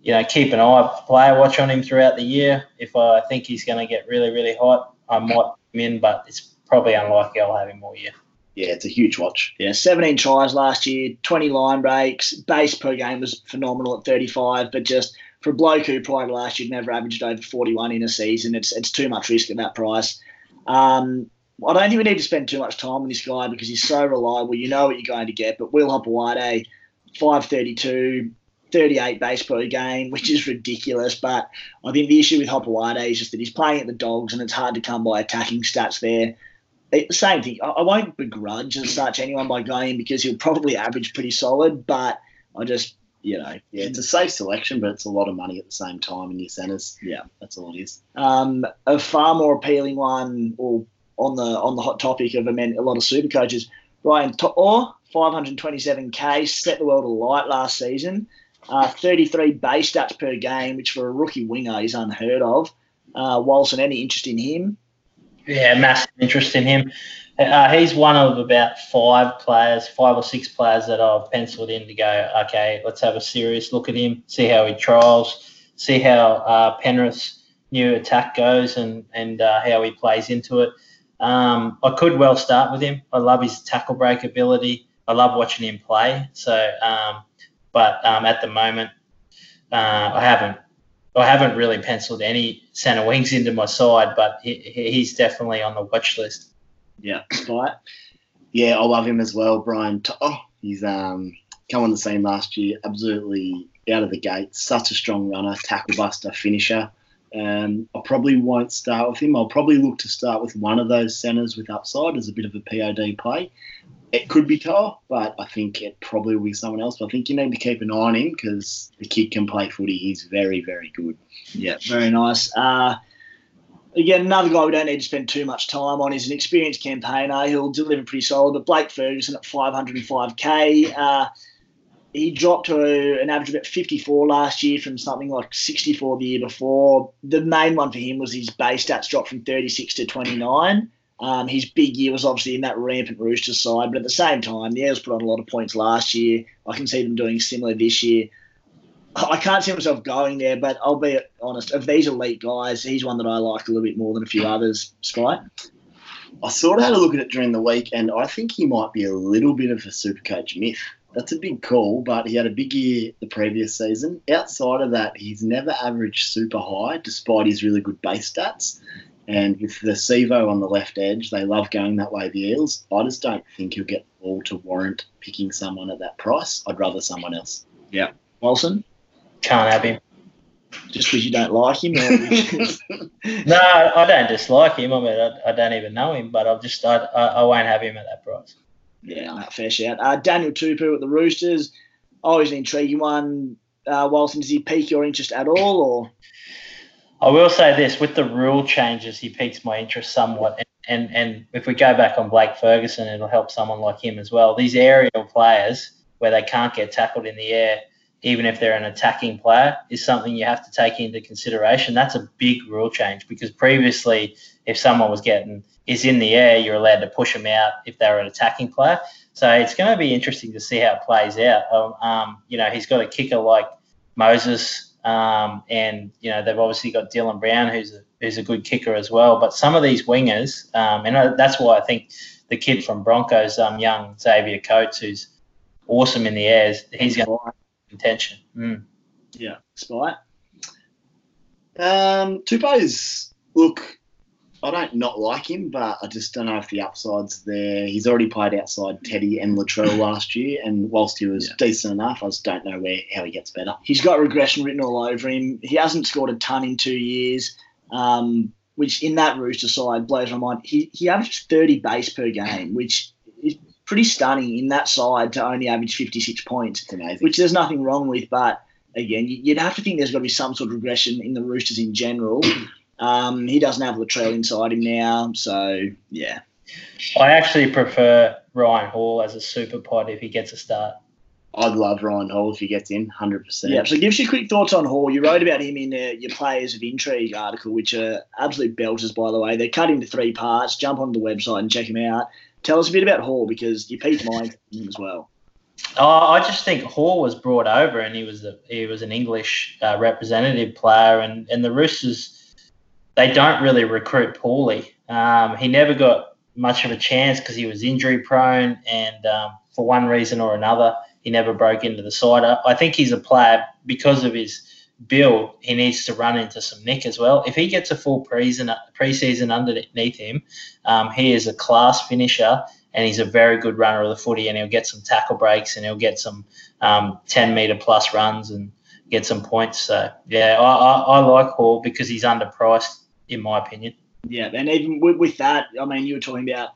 you 0.00 0.10
know, 0.10 0.24
keep 0.24 0.52
an 0.52 0.58
eye, 0.58 1.02
player 1.06 1.38
watch 1.38 1.60
on 1.60 1.70
him 1.70 1.84
throughout 1.84 2.16
the 2.16 2.24
year. 2.24 2.64
If 2.78 2.96
I 2.96 3.20
think 3.28 3.46
he's 3.46 3.64
going 3.64 3.78
to 3.78 3.86
get 3.88 4.08
really, 4.08 4.30
really 4.30 4.56
hot, 4.56 4.96
I 5.08 5.20
might 5.20 5.52
him 5.72 5.80
in, 5.80 6.00
but 6.00 6.24
it's 6.26 6.40
probably 6.66 6.94
unlikely 6.94 7.40
I'll 7.40 7.56
have 7.56 7.68
him 7.68 7.82
all 7.82 7.96
year 7.96 8.12
yeah, 8.54 8.68
it's 8.68 8.84
a 8.84 8.88
huge 8.88 9.18
watch. 9.18 9.54
Yeah, 9.58 9.72
17 9.72 10.16
tries 10.16 10.54
last 10.54 10.86
year, 10.86 11.14
20 11.22 11.48
line 11.48 11.80
breaks. 11.80 12.34
Base 12.34 12.74
per 12.74 12.94
game 12.96 13.20
was 13.20 13.42
phenomenal 13.46 13.98
at 13.98 14.04
35, 14.04 14.70
but 14.72 14.84
just 14.84 15.16
for 15.40 15.50
a 15.50 15.54
bloke 15.54 15.86
who 15.86 16.00
prior 16.02 16.26
to 16.26 16.34
last 16.34 16.60
year 16.60 16.68
never 16.68 16.92
averaged 16.92 17.22
over 17.22 17.40
41 17.40 17.92
in 17.92 18.02
a 18.02 18.08
season, 18.08 18.54
it's 18.54 18.72
it's 18.72 18.90
too 18.90 19.08
much 19.08 19.30
risk 19.30 19.50
at 19.50 19.56
that 19.56 19.74
price. 19.74 20.20
Um, 20.66 21.30
I 21.66 21.72
don't 21.72 21.88
think 21.88 21.98
we 21.98 22.04
need 22.04 22.18
to 22.18 22.22
spend 22.22 22.48
too 22.48 22.58
much 22.58 22.76
time 22.76 23.02
on 23.02 23.08
this 23.08 23.24
guy 23.24 23.48
because 23.48 23.68
he's 23.68 23.86
so 23.86 24.04
reliable. 24.04 24.54
You 24.54 24.68
know 24.68 24.86
what 24.86 24.96
you're 24.96 25.14
going 25.14 25.28
to 25.28 25.32
get. 25.32 25.58
But 25.58 25.72
Will 25.72 25.88
Hopoate, 25.88 26.66
532, 27.18 28.32
38 28.72 29.20
base 29.20 29.42
per 29.42 29.66
game, 29.66 30.10
which 30.10 30.30
is 30.30 30.46
ridiculous. 30.46 31.14
But 31.14 31.50
I 31.84 31.92
think 31.92 32.08
the 32.08 32.18
issue 32.18 32.38
with 32.38 32.48
Hopoate 32.48 33.10
is 33.10 33.18
just 33.18 33.30
that 33.32 33.40
he's 33.40 33.50
playing 33.50 33.82
at 33.82 33.86
the 33.86 33.92
Dogs 33.92 34.32
and 34.32 34.42
it's 34.42 34.52
hard 34.52 34.74
to 34.74 34.80
come 34.80 35.04
by 35.04 35.20
attacking 35.20 35.62
stats 35.62 36.00
there 36.00 36.36
it, 36.92 37.12
same 37.12 37.42
thing. 37.42 37.58
I, 37.62 37.68
I, 37.68 37.82
won't 37.82 38.16
begrudge 38.16 38.76
as 38.76 38.94
such 38.94 39.18
anyone 39.18 39.48
by 39.48 39.62
going 39.62 39.90
in 39.90 39.96
because 39.96 40.22
he'll 40.22 40.36
probably 40.36 40.76
average 40.76 41.14
pretty 41.14 41.30
solid, 41.30 41.86
but 41.86 42.20
I 42.56 42.64
just, 42.64 42.96
you 43.22 43.38
know. 43.38 43.58
Yeah, 43.70 43.86
it's 43.86 43.98
a 43.98 44.02
safe 44.02 44.30
selection, 44.30 44.80
but 44.80 44.90
it's 44.90 45.06
a 45.06 45.10
lot 45.10 45.28
of 45.28 45.34
money 45.34 45.58
at 45.58 45.64
the 45.64 45.72
same 45.72 45.98
time 45.98 46.30
in 46.30 46.38
your 46.38 46.50
centres. 46.50 46.98
Yeah. 47.02 47.22
That's 47.40 47.56
all 47.56 47.74
it 47.74 47.80
is. 47.80 48.02
Um, 48.14 48.66
a 48.86 48.98
far 48.98 49.34
more 49.34 49.56
appealing 49.56 49.96
one, 49.96 50.54
or 50.58 50.84
on 51.16 51.36
the 51.36 51.42
on 51.42 51.76
the 51.76 51.82
hot 51.82 51.98
topic 51.98 52.34
of 52.34 52.46
a, 52.46 52.52
man, 52.52 52.76
a 52.76 52.82
lot 52.82 52.98
of 52.98 53.04
super 53.04 53.28
coaches, 53.28 53.70
Brian 54.02 54.34
To'o, 54.34 54.94
527k, 55.14 56.46
set 56.46 56.78
the 56.78 56.84
world 56.84 57.04
alight 57.04 57.48
last 57.48 57.78
season. 57.78 58.26
Uh, 58.68 58.88
33 58.88 59.52
base 59.52 59.92
stats 59.92 60.18
per 60.18 60.36
game, 60.36 60.76
which 60.76 60.92
for 60.92 61.08
a 61.08 61.10
rookie 61.10 61.44
winger 61.44 61.80
is 61.80 61.94
unheard 61.94 62.42
of. 62.42 62.72
Uh, 63.14 63.38
Walson, 63.38 63.78
any 63.78 64.02
interest 64.02 64.26
in 64.26 64.38
him? 64.38 64.76
Yeah, 65.46 65.78
massive 65.78 66.12
interest 66.20 66.54
in 66.54 66.64
him. 66.64 66.92
Uh, 67.38 67.72
he's 67.76 67.94
one 67.94 68.16
of 68.16 68.38
about 68.38 68.78
five 68.78 69.38
players, 69.38 69.88
five 69.88 70.16
or 70.16 70.22
six 70.22 70.48
players 70.48 70.86
that 70.86 71.00
I've 71.00 71.30
penciled 71.30 71.70
in 71.70 71.86
to 71.86 71.94
go, 71.94 72.30
okay, 72.44 72.82
let's 72.84 73.00
have 73.00 73.16
a 73.16 73.20
serious 73.20 73.72
look 73.72 73.88
at 73.88 73.96
him, 73.96 74.22
see 74.26 74.46
how 74.46 74.66
he 74.66 74.74
trials, 74.74 75.50
see 75.76 75.98
how 75.98 76.34
uh, 76.34 76.78
Penrith's 76.80 77.42
new 77.70 77.94
attack 77.94 78.36
goes 78.36 78.76
and, 78.76 79.04
and 79.12 79.40
uh, 79.40 79.60
how 79.64 79.82
he 79.82 79.90
plays 79.90 80.30
into 80.30 80.60
it. 80.60 80.70
Um, 81.20 81.78
I 81.82 81.90
could 81.90 82.18
well 82.18 82.36
start 82.36 82.70
with 82.70 82.82
him. 82.82 83.00
I 83.12 83.18
love 83.18 83.42
his 83.42 83.62
tackle 83.62 83.94
break 83.94 84.24
ability. 84.24 84.88
I 85.08 85.12
love 85.14 85.36
watching 85.36 85.66
him 85.66 85.80
play. 85.84 86.28
So, 86.32 86.70
um, 86.82 87.22
but 87.72 88.04
um, 88.04 88.24
at 88.24 88.40
the 88.40 88.48
moment, 88.48 88.90
uh, 89.70 90.10
I 90.14 90.20
haven't 90.20 90.58
I 91.14 91.26
haven't 91.26 91.56
really 91.56 91.78
penciled 91.78 92.22
any 92.22 92.62
centre 92.72 93.06
wings 93.06 93.32
into 93.32 93.52
my 93.52 93.66
side, 93.66 94.14
but 94.16 94.38
he, 94.42 94.54
he's 94.54 95.14
definitely 95.14 95.62
on 95.62 95.74
the 95.74 95.82
watch 95.82 96.16
list. 96.18 96.52
Yeah, 97.00 97.22
right. 97.48 97.74
Yeah, 98.52 98.78
I 98.78 98.84
love 98.84 99.06
him 99.06 99.20
as 99.20 99.34
well, 99.34 99.58
Brian. 99.58 100.02
Oh, 100.20 100.38
he's 100.60 100.84
um, 100.84 101.36
come 101.70 101.84
on 101.84 101.90
the 101.90 101.96
scene 101.96 102.22
last 102.22 102.56
year, 102.56 102.78
absolutely 102.84 103.68
out 103.90 104.02
of 104.02 104.10
the 104.10 104.20
gate. 104.20 104.54
Such 104.54 104.90
a 104.90 104.94
strong 104.94 105.28
runner, 105.28 105.56
tackle 105.64 105.96
buster, 105.96 106.32
finisher. 106.32 106.90
Um, 107.34 107.88
I 107.94 108.00
probably 108.04 108.36
won't 108.36 108.72
start 108.72 109.08
with 109.10 109.18
him. 109.18 109.34
I'll 109.34 109.46
probably 109.46 109.78
look 109.78 109.98
to 109.98 110.08
start 110.08 110.42
with 110.42 110.54
one 110.54 110.78
of 110.78 110.88
those 110.88 111.18
centres 111.18 111.56
with 111.56 111.70
upside 111.70 112.16
as 112.16 112.28
a 112.28 112.32
bit 112.32 112.44
of 112.44 112.54
a 112.54 112.60
POD 112.60 113.16
play. 113.18 113.50
It 114.12 114.28
could 114.28 114.46
be 114.46 114.58
To'o, 114.58 115.00
but 115.08 115.34
I 115.38 115.46
think 115.46 115.80
it 115.80 115.98
probably 116.00 116.36
will 116.36 116.44
be 116.44 116.52
someone 116.52 116.82
else. 116.82 116.98
But 116.98 117.06
I 117.06 117.08
think 117.08 117.30
you 117.30 117.36
need 117.36 117.50
to 117.50 117.56
keep 117.56 117.80
an 117.80 117.90
eye 117.90 117.96
on 117.96 118.14
him 118.14 118.30
because 118.30 118.92
the 118.98 119.06
kid 119.06 119.30
can 119.30 119.46
play 119.46 119.70
footy. 119.70 119.96
He's 119.96 120.24
very, 120.24 120.62
very 120.62 120.92
good. 120.94 121.16
Yeah, 121.52 121.78
very 121.80 122.10
nice. 122.10 122.54
Uh, 122.54 122.96
again, 123.96 124.26
another 124.26 124.50
guy 124.50 124.66
we 124.66 124.72
don't 124.72 124.84
need 124.84 124.98
to 124.98 125.02
spend 125.02 125.30
too 125.30 125.46
much 125.46 125.68
time 125.68 126.02
on 126.02 126.12
is 126.12 126.26
an 126.26 126.34
experienced 126.34 126.82
campaigner. 126.82 127.46
He'll 127.46 127.70
deliver 127.70 128.02
pretty 128.02 128.20
solid. 128.20 128.52
But 128.52 128.66
Blake 128.66 128.90
Ferguson 128.90 129.34
at 129.34 129.44
505k. 129.44 130.94
Uh, 130.94 131.28
he 132.12 132.30
dropped 132.30 132.66
to 132.66 133.18
an 133.18 133.30
average 133.30 133.48
of 133.48 133.54
about 133.54 133.66
54 133.66 134.28
last 134.28 134.62
year 134.62 134.78
from 134.78 134.98
something 134.98 135.30
like 135.30 135.54
64 135.54 136.18
the 136.18 136.26
year 136.26 136.40
before. 136.40 137.12
The 137.22 137.40
main 137.40 137.76
one 137.76 137.90
for 137.90 137.98
him 137.98 138.18
was 138.18 138.34
his 138.34 138.50
base 138.50 138.84
stats 138.84 139.08
dropped 139.08 139.28
from 139.28 139.42
36 139.42 139.94
to 139.94 140.04
29. 140.04 140.90
Um, 141.20 141.46
his 141.46 141.66
big 141.66 141.96
year 141.96 142.12
was 142.12 142.24
obviously 142.24 142.56
in 142.56 142.62
that 142.62 142.78
rampant 142.78 143.20
Roosters 143.20 143.60
side, 143.60 143.92
but 143.92 143.98
at 143.98 144.02
the 144.02 144.10
same 144.10 144.40
time, 144.40 144.72
the 144.72 144.82
Eels 144.82 144.98
put 144.98 145.14
on 145.14 145.22
a 145.22 145.24
lot 145.24 145.38
of 145.38 145.46
points 145.46 145.76
last 145.76 146.14
year. 146.14 146.44
I 146.66 146.76
can 146.76 146.86
see 146.86 147.02
them 147.02 147.14
doing 147.14 147.38
similar 147.38 147.74
this 147.74 148.02
year. 148.02 148.28
I 149.14 149.36
can't 149.36 149.62
see 149.62 149.72
myself 149.72 150.02
going 150.02 150.38
there, 150.38 150.56
but 150.56 150.78
I'll 150.82 150.96
be 150.96 151.20
honest. 151.40 151.72
Of 151.72 151.86
these 151.86 152.06
elite 152.06 152.40
guys, 152.40 152.82
he's 152.82 153.04
one 153.04 153.18
that 153.18 153.26
I 153.26 153.36
like 153.36 153.68
a 153.68 153.70
little 153.70 153.84
bit 153.84 153.98
more 153.98 154.14
than 154.14 154.22
a 154.22 154.26
few 154.26 154.44
others. 154.44 154.94
Spy. 155.02 155.38
I 156.42 156.48
sort 156.48 156.78
of 156.78 156.84
had 156.84 156.94
a 156.94 156.98
look 156.98 157.14
at 157.14 157.20
it 157.20 157.30
during 157.30 157.52
the 157.52 157.60
week, 157.60 157.90
and 157.92 158.10
I 158.10 158.26
think 158.26 158.52
he 158.52 158.66
might 158.66 158.92
be 158.92 159.04
a 159.04 159.14
little 159.14 159.54
bit 159.54 159.70
of 159.70 159.84
a 159.84 159.92
super 159.92 160.20
supercoach 160.20 160.58
myth. 160.58 160.80
That's 161.14 161.32
a 161.32 161.38
big 161.38 161.60
call, 161.60 162.00
but 162.00 162.26
he 162.26 162.36
had 162.36 162.46
a 162.46 162.50
big 162.50 162.72
year 162.72 163.12
the 163.20 163.26
previous 163.26 163.76
season. 163.76 164.22
Outside 164.30 164.80
of 164.80 164.92
that, 164.92 165.16
he's 165.16 165.42
never 165.42 165.70
averaged 165.70 166.32
super 166.32 166.58
high, 166.58 166.96
despite 166.96 167.46
his 167.46 167.62
really 167.62 167.82
good 167.82 168.00
base 168.00 168.32
stats. 168.32 168.80
And 169.28 169.60
with 169.60 169.80
the 169.80 169.92
Sivo 169.92 170.48
on 170.48 170.60
the 170.60 170.68
left 170.68 170.98
edge, 170.98 171.30
they 171.30 171.44
love 171.44 171.70
going 171.70 171.96
that 171.96 172.12
way, 172.12 172.28
the 172.28 172.50
Eels. 172.50 172.86
I 172.92 173.02
just 173.04 173.22
don't 173.22 173.44
think 173.56 173.74
he'll 173.74 173.84
get 173.84 174.04
all 174.20 174.42
to 174.42 174.56
warrant 174.56 175.06
picking 175.20 175.52
someone 175.52 175.90
at 175.90 176.00
that 176.00 176.18
price. 176.18 176.62
I'd 176.66 176.78
rather 176.78 177.00
someone 177.00 177.34
else. 177.34 177.66
Yeah. 177.90 178.10
Walson? 178.42 178.82
Can't 179.40 179.70
have 179.70 179.82
him. 179.82 180.00
Just 180.90 181.08
because 181.10 181.24
you 181.24 181.30
don't 181.30 181.52
like 181.52 181.84
him? 181.84 181.92
no, 183.46 183.58
I 183.96 184.04
don't 184.06 184.28
dislike 184.28 184.76
him. 184.76 184.92
I 184.92 185.00
mean, 185.00 185.20
I, 185.20 185.50
I, 185.50 185.52
don't 185.52 185.74
even 185.74 185.94
know 185.94 186.14
him, 186.14 186.30
but 186.30 186.46
I've 186.46 186.62
just, 186.62 186.84
I, 186.84 186.96
I, 186.96 187.26
I 187.26 187.42
won't 187.42 187.66
have 187.66 187.82
him 187.82 187.96
at 187.96 188.06
that 188.06 188.24
price. 188.24 188.54
Yeah, 189.02 189.44
fair 189.50 189.70
shout. 189.70 189.98
Uh, 190.00 190.16
Daniel 190.16 190.52
Tupou 190.52 190.94
at 190.94 191.00
the 191.00 191.08
Roosters, 191.08 191.72
always 192.22 192.50
an 192.50 192.58
intriguing 192.58 193.00
one. 193.00 193.56
Uh, 193.86 194.08
Walson, 194.08 194.40
does 194.40 194.48
he 194.48 194.60
pique 194.60 194.90
your 194.90 195.04
interest 195.04 195.32
at 195.32 195.48
all, 195.48 195.82
or? 195.82 196.10
I 197.22 197.30
will 197.30 197.48
say 197.48 197.76
this: 197.76 198.00
with 198.00 198.16
the 198.16 198.24
rule 198.24 198.66
changes, 198.66 199.16
he 199.16 199.28
piques 199.28 199.64
my 199.64 199.78
interest 199.78 200.12
somewhat. 200.12 200.58
And, 200.58 200.66
and 200.88 201.16
and 201.16 201.46
if 201.52 201.66
we 201.68 201.74
go 201.74 201.94
back 201.94 202.18
on 202.18 202.28
Blake 202.28 202.56
Ferguson, 202.56 203.06
it'll 203.06 203.28
help 203.28 203.48
someone 203.52 203.78
like 203.78 204.00
him 204.00 204.18
as 204.18 204.32
well. 204.32 204.56
These 204.56 204.74
aerial 204.74 205.24
players 205.32 205.92
where 206.18 206.32
they 206.32 206.42
can't 206.42 206.74
get 206.74 206.90
tackled 206.90 207.24
in 207.26 207.36
the 207.36 207.52
air, 207.52 207.80
even 208.22 208.44
if 208.44 208.58
they're 208.58 208.76
an 208.76 208.84
attacking 208.84 209.38
player, 209.38 209.76
is 209.88 210.04
something 210.04 210.34
you 210.34 210.44
have 210.44 210.64
to 210.64 210.72
take 210.72 210.98
into 210.98 211.20
consideration. 211.20 211.94
That's 211.94 212.16
a 212.16 212.28
big 212.38 212.68
rule 212.68 212.90
change 212.90 213.28
because 213.28 213.52
previously, 213.52 214.36
if 214.66 214.76
someone 214.76 215.08
was 215.08 215.20
getting 215.20 215.62
is 215.86 216.04
in 216.04 216.18
the 216.18 216.34
air, 216.34 216.58
you're 216.58 216.74
allowed 216.74 217.00
to 217.00 217.08
push 217.08 217.34
them 217.34 217.46
out 217.46 217.72
if 217.86 217.98
they're 217.98 218.18
an 218.18 218.26
attacking 218.26 218.72
player. 218.72 218.98
So 219.32 219.48
it's 219.48 219.76
going 219.76 219.92
to 219.92 219.96
be 219.96 220.12
interesting 220.12 220.52
to 220.54 220.60
see 220.60 220.78
how 220.78 220.94
it 220.94 221.02
plays 221.06 221.38
out. 221.38 221.62
Um, 221.72 221.94
um 222.02 222.42
you 222.48 222.58
know, 222.58 222.70
he's 222.70 222.86
got 222.86 223.00
a 223.00 223.06
kicker 223.06 223.38
like 223.38 223.66
Moses 224.16 224.91
Um, 225.04 225.64
and 225.68 226.12
you 226.20 226.30
know 226.30 226.44
they've 226.44 226.58
obviously 226.58 226.92
got 226.92 227.12
Dylan 227.12 227.40
Brown, 227.40 227.68
who's 227.68 227.92
a, 227.92 228.02
who's 228.20 228.38
a 228.38 228.42
good 228.42 228.64
kicker 228.64 228.94
as 228.94 229.10
well. 229.10 229.40
But 229.40 229.52
some 229.52 229.74
of 229.74 229.82
these 229.82 230.06
wingers, 230.06 230.72
um, 230.74 231.06
and 231.06 231.38
that's 231.38 231.58
why 231.58 231.78
I 231.78 231.80
think 231.80 232.10
the 232.48 232.56
kid 232.56 232.84
from 232.84 233.02
Broncos, 233.02 233.58
um, 233.58 233.78
young 233.78 234.16
Xavier 234.18 234.60
Coates, 234.60 234.98
who's 234.98 235.28
awesome 235.88 236.26
in 236.26 236.34
the 236.34 236.46
airs, 236.46 236.84
he's 236.92 237.16
going 237.16 237.26
to 237.26 237.52
contention. 237.88 238.38
Mm. 238.56 238.84
Yeah, 239.32 239.56
spite. 239.74 240.16
Um, 241.78 242.42
Tupou's 242.44 243.34
look. 243.54 243.98
I 244.62 244.70
don't 244.70 244.94
not 244.94 245.18
like 245.18 245.50
him, 245.50 245.70
but 245.70 245.98
I 246.02 246.06
just 246.06 246.34
don't 246.34 246.46
know 246.46 246.58
if 246.58 246.68
the 246.68 246.82
upside's 246.82 247.42
there. 247.44 247.86
He's 247.86 248.06
already 248.06 248.28
played 248.28 248.54
outside 248.54 249.04
Teddy 249.04 249.40
and 249.40 249.58
Latrell 249.58 249.98
last 249.98 250.36
year, 250.36 250.60
and 250.64 250.90
whilst 250.90 251.18
he 251.18 251.26
was 251.26 251.48
yeah. 251.48 251.54
decent 251.58 251.92
enough, 251.92 252.22
I 252.22 252.26
just 252.26 252.44
don't 252.44 252.64
know 252.64 252.78
where 252.78 252.98
how 253.14 253.24
he 253.24 253.32
gets 253.32 253.50
better. 253.50 253.74
He's 253.82 254.00
got 254.00 254.20
regression 254.20 254.64
written 254.64 254.80
all 254.80 255.04
over 255.04 255.28
him. 255.28 255.58
He 255.62 255.76
hasn't 255.76 256.06
scored 256.06 256.30
a 256.30 256.36
ton 256.36 256.64
in 256.64 256.76
two 256.76 256.96
years, 256.96 257.56
um, 257.90 258.52
which 258.76 259.02
in 259.02 259.16
that 259.16 259.36
Rooster 259.36 259.68
side 259.68 260.06
blows 260.06 260.30
my 260.30 260.38
mind. 260.38 260.60
He 260.64 260.90
he 260.92 261.08
averages 261.08 261.44
30 261.48 261.80
base 261.80 262.10
per 262.10 262.30
game, 262.30 262.74
which 262.74 263.10
is 263.42 263.56
pretty 263.84 264.04
stunning 264.04 264.58
in 264.58 264.68
that 264.68 264.88
side 264.88 265.32
to 265.32 265.44
only 265.44 265.68
average 265.68 265.96
56 265.96 266.44
points, 266.44 266.86
which 267.20 267.36
there's 267.36 267.52
nothing 267.52 267.82
wrong 267.82 268.06
with, 268.06 268.30
but 268.30 268.62
again, 268.96 269.26
you'd 269.28 269.58
have 269.58 269.74
to 269.74 269.82
think 269.82 269.98
there's 269.98 270.12
got 270.12 270.18
to 270.18 270.22
be 270.22 270.28
some 270.28 270.54
sort 270.54 270.68
of 270.68 270.74
regression 270.74 271.20
in 271.22 271.34
the 271.34 271.42
Roosters 271.42 271.78
in 271.78 271.94
general. 271.94 272.42
Um, 273.02 273.48
he 273.48 273.58
doesn't 273.58 273.84
have 273.84 273.96
Latrell 273.96 274.32
inside 274.32 274.72
him 274.72 274.78
now, 274.78 275.32
so 275.34 275.88
yeah. 276.10 276.38
I 277.18 277.32
actually 277.32 277.72
prefer 277.72 278.36
Ryan 278.54 278.90
Hall 278.90 279.22
as 279.22 279.34
a 279.34 279.40
super 279.40 279.80
pod 279.80 280.08
if 280.08 280.20
he 280.20 280.28
gets 280.28 280.52
a 280.52 280.56
start. 280.56 280.94
I'd 281.52 281.74
love 281.74 282.04
Ryan 282.04 282.30
Hall 282.30 282.52
if 282.52 282.60
he 282.60 282.68
gets 282.68 282.92
in, 282.92 283.10
100%. 283.10 283.64
Yeah, 283.64 283.82
so 283.82 283.96
give 283.96 284.12
us 284.12 284.20
your 284.20 284.28
quick 284.28 284.48
thoughts 284.48 284.72
on 284.72 284.84
Hall. 284.84 285.10
You 285.10 285.20
wrote 285.20 285.42
about 285.42 285.60
him 285.60 285.76
in 285.76 285.92
uh, 285.92 286.12
your 286.16 286.30
Players 286.30 286.76
of 286.76 286.82
Intrigue 286.84 287.34
article, 287.34 287.72
which 287.72 287.92
are 287.92 288.22
absolute 288.38 288.76
belters, 288.76 289.12
by 289.12 289.32
the 289.32 289.40
way. 289.40 289.56
They're 289.56 289.68
cut 289.68 289.90
into 289.90 290.06
three 290.06 290.32
parts. 290.32 290.76
Jump 290.76 291.00
onto 291.00 291.18
the 291.18 291.26
website 291.26 291.58
and 291.58 291.70
check 291.70 291.90
him 291.90 291.96
out. 291.96 292.28
Tell 292.62 292.78
us 292.78 292.88
a 292.88 292.92
bit 292.92 293.02
about 293.02 293.18
Hall 293.18 293.48
because 293.48 293.90
you 293.90 293.98
piqued 293.98 294.24
my 294.24 294.44
him 294.70 294.86
as 294.88 294.96
well. 294.96 295.28
Oh, 295.98 296.28
I 296.28 296.38
just 296.38 296.64
think 296.64 296.84
Hall 296.84 297.20
was 297.20 297.34
brought 297.34 297.66
over 297.66 297.98
and 297.98 298.14
he 298.14 298.22
was 298.22 298.44
a, 298.44 298.58
he 298.68 298.86
was 298.86 299.02
an 299.02 299.10
English 299.10 299.76
uh, 299.82 299.96
representative 299.98 300.76
player, 300.76 301.18
and, 301.18 301.48
and 301.50 301.64
the 301.64 301.72
Roosters 301.72 302.41
they 303.14 303.32
don't 303.32 303.62
really 303.62 303.84
recruit 303.84 304.36
poorly. 304.36 304.94
Um, 305.08 305.56
he 305.56 305.68
never 305.68 305.94
got 305.94 306.36
much 306.54 306.84
of 306.84 306.90
a 306.90 306.96
chance 306.96 307.40
because 307.40 307.56
he 307.56 307.66
was 307.66 307.82
injury 307.82 308.18
prone, 308.18 308.78
and 308.86 309.26
um, 309.26 309.52
for 309.74 309.86
one 309.86 310.06
reason 310.06 310.40
or 310.40 310.54
another, 310.54 310.94
he 311.20 311.30
never 311.30 311.52
broke 311.54 311.84
into 311.84 312.02
the 312.02 312.10
side. 312.10 312.44
I 312.44 312.74
think 312.74 312.94
he's 312.94 313.12
a 313.12 313.18
player 313.18 313.64
because 313.86 314.24
of 314.24 314.34
his 314.34 314.62
build. 315.06 315.56
He 315.60 315.74
needs 315.74 316.04
to 316.06 316.14
run 316.14 316.38
into 316.38 316.60
some 316.60 316.84
nick 316.84 317.06
as 317.06 317.18
well. 317.18 317.42
If 317.46 317.54
he 317.54 317.68
gets 317.68 317.90
a 317.90 317.96
full 317.96 318.24
preseason 318.24 318.74
preseason 318.98 319.52
underneath 319.52 320.16
him, 320.16 320.42
um, 320.84 321.10
he 321.10 321.32
is 321.32 321.46
a 321.46 321.54
class 321.54 322.06
finisher 322.06 322.62
and 322.94 323.06
he's 323.06 323.18
a 323.18 323.24
very 323.24 323.58
good 323.58 323.78
runner 323.78 324.02
of 324.02 324.10
the 324.10 324.16
footy, 324.16 324.48
and 324.48 324.56
he'll 324.58 324.68
get 324.68 324.86
some 324.86 325.00
tackle 325.00 325.36
breaks 325.36 325.76
and 325.76 325.84
he'll 325.84 325.96
get 325.96 326.18
some 326.18 326.44
um, 326.80 327.18
10 327.26 327.54
metre 327.54 327.76
plus 327.76 328.12
runs 328.12 328.50
and 328.50 328.70
get 329.10 329.24
some 329.24 329.42
points. 329.42 329.80
So, 329.80 330.10
yeah, 330.28 330.56
I, 330.60 330.74
I, 330.74 331.00
I, 331.00 331.18
like 331.20 331.48
Hall 331.48 331.80
because 331.80 332.08
he's 332.08 332.24
underpriced, 332.24 333.01
in 333.28 333.40
my 333.42 333.58
opinion. 333.58 333.94
Yeah, 334.28 334.50
and 334.52 334.68
even 334.68 335.00
with, 335.00 335.16
with, 335.16 335.38
that, 335.38 335.66
I 335.80 335.84
mean, 335.84 336.06
you 336.06 336.14
were 336.14 336.20
talking 336.20 336.48
about 336.48 336.70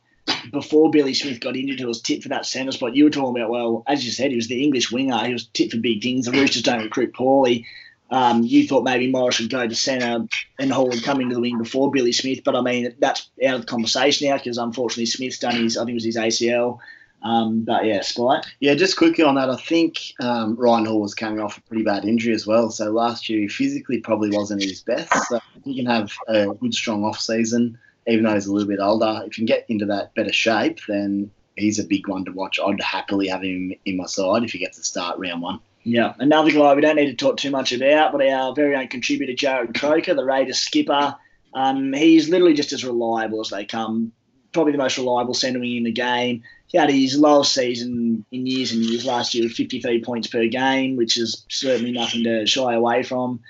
before 0.50 0.90
Billy 0.90 1.14
Smith 1.14 1.40
got 1.40 1.56
injured, 1.56 1.78
he 1.78 1.84
was 1.84 2.00
tipped 2.00 2.24
for 2.24 2.28
that 2.30 2.46
centre 2.46 2.72
spot. 2.72 2.96
You 2.96 3.04
were 3.04 3.10
talking 3.10 3.40
about, 3.40 3.50
well, 3.50 3.84
as 3.86 4.04
you 4.04 4.10
said, 4.10 4.30
he 4.30 4.36
was 4.36 4.48
the 4.48 4.62
English 4.62 4.90
winger. 4.90 5.24
He 5.24 5.32
was 5.32 5.46
tipped 5.46 5.72
for 5.72 5.78
big 5.78 6.02
things. 6.02 6.26
The 6.26 6.32
Roosters 6.32 6.62
don't 6.62 6.82
recruit 6.82 7.14
poorly. 7.14 7.66
Um, 8.10 8.44
you 8.44 8.66
thought 8.66 8.84
maybe 8.84 9.10
Morris 9.10 9.40
would 9.40 9.50
go 9.50 9.66
to 9.66 9.74
centre 9.74 10.28
and 10.58 10.72
Hall 10.72 10.88
would 10.88 11.02
come 11.02 11.20
into 11.20 11.34
the 11.34 11.40
wing 11.40 11.58
before 11.58 11.90
Billy 11.90 12.12
Smith, 12.12 12.44
but 12.44 12.54
I 12.54 12.60
mean 12.60 12.94
that's 13.00 13.28
out 13.44 13.56
of 13.56 13.60
the 13.62 13.66
conversation 13.66 14.28
now 14.28 14.36
because 14.36 14.58
unfortunately 14.58 15.06
Smith's 15.06 15.40
done 15.40 15.56
his 15.56 15.76
I 15.76 15.80
think 15.80 15.90
it 15.90 15.94
was 15.94 16.04
his 16.04 16.16
ACL. 16.16 16.78
Um, 17.22 17.62
but 17.62 17.84
yeah, 17.84 18.02
Spite. 18.02 18.46
Yeah, 18.60 18.74
just 18.74 18.96
quickly 18.96 19.24
on 19.24 19.34
that, 19.34 19.50
I 19.50 19.56
think 19.56 19.98
um, 20.20 20.54
Ryan 20.56 20.86
Hall 20.86 21.00
was 21.00 21.14
coming 21.14 21.40
off 21.40 21.58
a 21.58 21.62
pretty 21.62 21.82
bad 21.82 22.04
injury 22.04 22.34
as 22.34 22.46
well. 22.46 22.70
So 22.70 22.90
last 22.90 23.28
year 23.28 23.40
he 23.40 23.48
physically 23.48 23.98
probably 23.98 24.30
wasn't 24.30 24.62
at 24.62 24.68
his 24.68 24.82
best. 24.82 25.12
So 25.28 25.40
he 25.64 25.76
can 25.76 25.86
have 25.86 26.12
a 26.28 26.48
good 26.48 26.74
strong 26.74 27.04
off 27.04 27.18
season, 27.18 27.78
even 28.06 28.24
though 28.24 28.34
he's 28.34 28.46
a 28.46 28.52
little 28.52 28.68
bit 28.68 28.80
older. 28.80 29.22
If 29.26 29.38
you 29.38 29.46
can 29.46 29.46
get 29.46 29.66
into 29.68 29.86
that 29.86 30.14
better 30.14 30.32
shape, 30.32 30.78
then 30.86 31.30
he's 31.56 31.78
a 31.78 31.84
big 31.84 32.06
one 32.06 32.24
to 32.26 32.32
watch. 32.32 32.60
I'd 32.64 32.80
happily 32.80 33.28
have 33.28 33.42
him 33.42 33.72
in 33.84 33.96
my 33.96 34.06
side 34.06 34.44
if 34.44 34.52
he 34.52 34.58
gets 34.58 34.76
to 34.78 34.84
start 34.84 35.18
round 35.18 35.42
one. 35.42 35.60
Yeah, 35.82 36.14
another 36.18 36.50
guy 36.50 36.74
we 36.74 36.80
don't 36.80 36.96
need 36.96 37.06
to 37.06 37.14
talk 37.14 37.36
too 37.36 37.50
much 37.50 37.72
about, 37.72 38.12
but 38.12 38.26
our 38.26 38.54
very 38.54 38.74
own 38.74 38.88
contributor, 38.88 39.32
Jarrod 39.32 39.78
Croker, 39.78 40.14
the 40.14 40.24
Raiders 40.24 40.58
skipper. 40.58 41.14
Um, 41.54 41.92
he's 41.92 42.28
literally 42.28 42.54
just 42.54 42.72
as 42.72 42.84
reliable 42.84 43.40
as 43.40 43.50
they 43.50 43.64
come. 43.64 44.12
Probably 44.56 44.72
the 44.72 44.78
most 44.78 44.96
reliable 44.96 45.34
centre 45.34 45.60
wing 45.60 45.76
in 45.76 45.82
the 45.82 45.92
game. 45.92 46.42
He 46.68 46.78
had 46.78 46.88
his 46.88 47.18
lowest 47.18 47.52
season 47.52 48.24
in 48.32 48.46
years 48.46 48.72
and 48.72 48.82
years 48.82 49.04
last 49.04 49.34
year 49.34 49.44
with 49.44 49.52
53 49.52 50.02
points 50.02 50.28
per 50.28 50.46
game, 50.46 50.96
which 50.96 51.18
is 51.18 51.44
certainly 51.50 51.92
nothing 51.92 52.24
to 52.24 52.46
shy 52.46 52.72
away 52.72 53.02
from. 53.02 53.40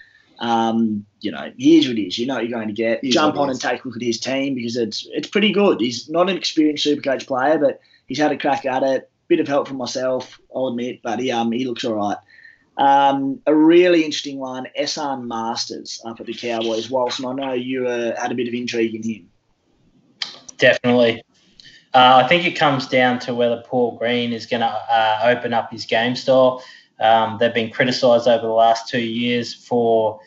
Um, 0.40 1.06
you 1.20 1.30
know, 1.30 1.52
here's 1.56 1.86
what 1.86 1.96
it 1.96 2.08
is. 2.08 2.18
You 2.18 2.26
know 2.26 2.34
what 2.34 2.48
you're 2.48 2.58
going 2.58 2.66
to 2.66 2.74
get. 2.74 3.02
Here's 3.02 3.14
Jump 3.14 3.36
on 3.36 3.50
and 3.50 3.60
take 3.60 3.84
a 3.84 3.86
look 3.86 3.96
at 3.96 4.02
his 4.02 4.18
team 4.18 4.56
because 4.56 4.76
it's 4.76 5.06
it's 5.12 5.28
pretty 5.28 5.52
good. 5.52 5.80
He's 5.80 6.08
not 6.08 6.28
an 6.28 6.36
experienced 6.36 6.84
Supercoach 6.84 7.28
player, 7.28 7.56
but 7.56 7.78
he's 8.06 8.18
had 8.18 8.32
a 8.32 8.36
crack 8.36 8.66
at 8.66 8.82
it. 8.82 9.08
Bit 9.28 9.38
of 9.38 9.46
help 9.46 9.68
from 9.68 9.76
myself, 9.76 10.40
I'll 10.52 10.66
admit, 10.66 11.02
but 11.04 11.20
he 11.20 11.30
um 11.30 11.52
he 11.52 11.66
looks 11.66 11.84
all 11.84 11.94
right. 11.94 12.18
Um, 12.76 13.40
a 13.46 13.54
really 13.54 14.04
interesting 14.04 14.40
one, 14.40 14.66
Esan 14.76 15.28
Masters 15.28 16.02
up 16.04 16.18
at 16.18 16.26
the 16.26 16.34
Cowboys. 16.34 16.90
Whilst 16.90 17.24
I 17.24 17.32
know 17.32 17.52
you 17.52 17.86
uh, 17.86 18.20
had 18.20 18.32
a 18.32 18.34
bit 18.34 18.48
of 18.48 18.54
intrigue 18.54 18.96
in 18.96 19.04
him. 19.04 19.30
Definitely. 20.58 21.22
Uh, 21.94 22.22
I 22.24 22.28
think 22.28 22.44
it 22.44 22.52
comes 22.52 22.86
down 22.86 23.18
to 23.20 23.34
whether 23.34 23.62
Paul 23.66 23.96
Green 23.96 24.32
is 24.32 24.46
going 24.46 24.60
to 24.60 24.66
uh, 24.66 25.20
open 25.24 25.54
up 25.54 25.70
his 25.70 25.86
game 25.86 26.14
style. 26.14 26.62
Um, 27.00 27.38
they've 27.38 27.54
been 27.54 27.70
criticised 27.70 28.26
over 28.28 28.46
the 28.46 28.52
last 28.52 28.88
two 28.88 29.00
years 29.00 29.54
for 29.54 30.20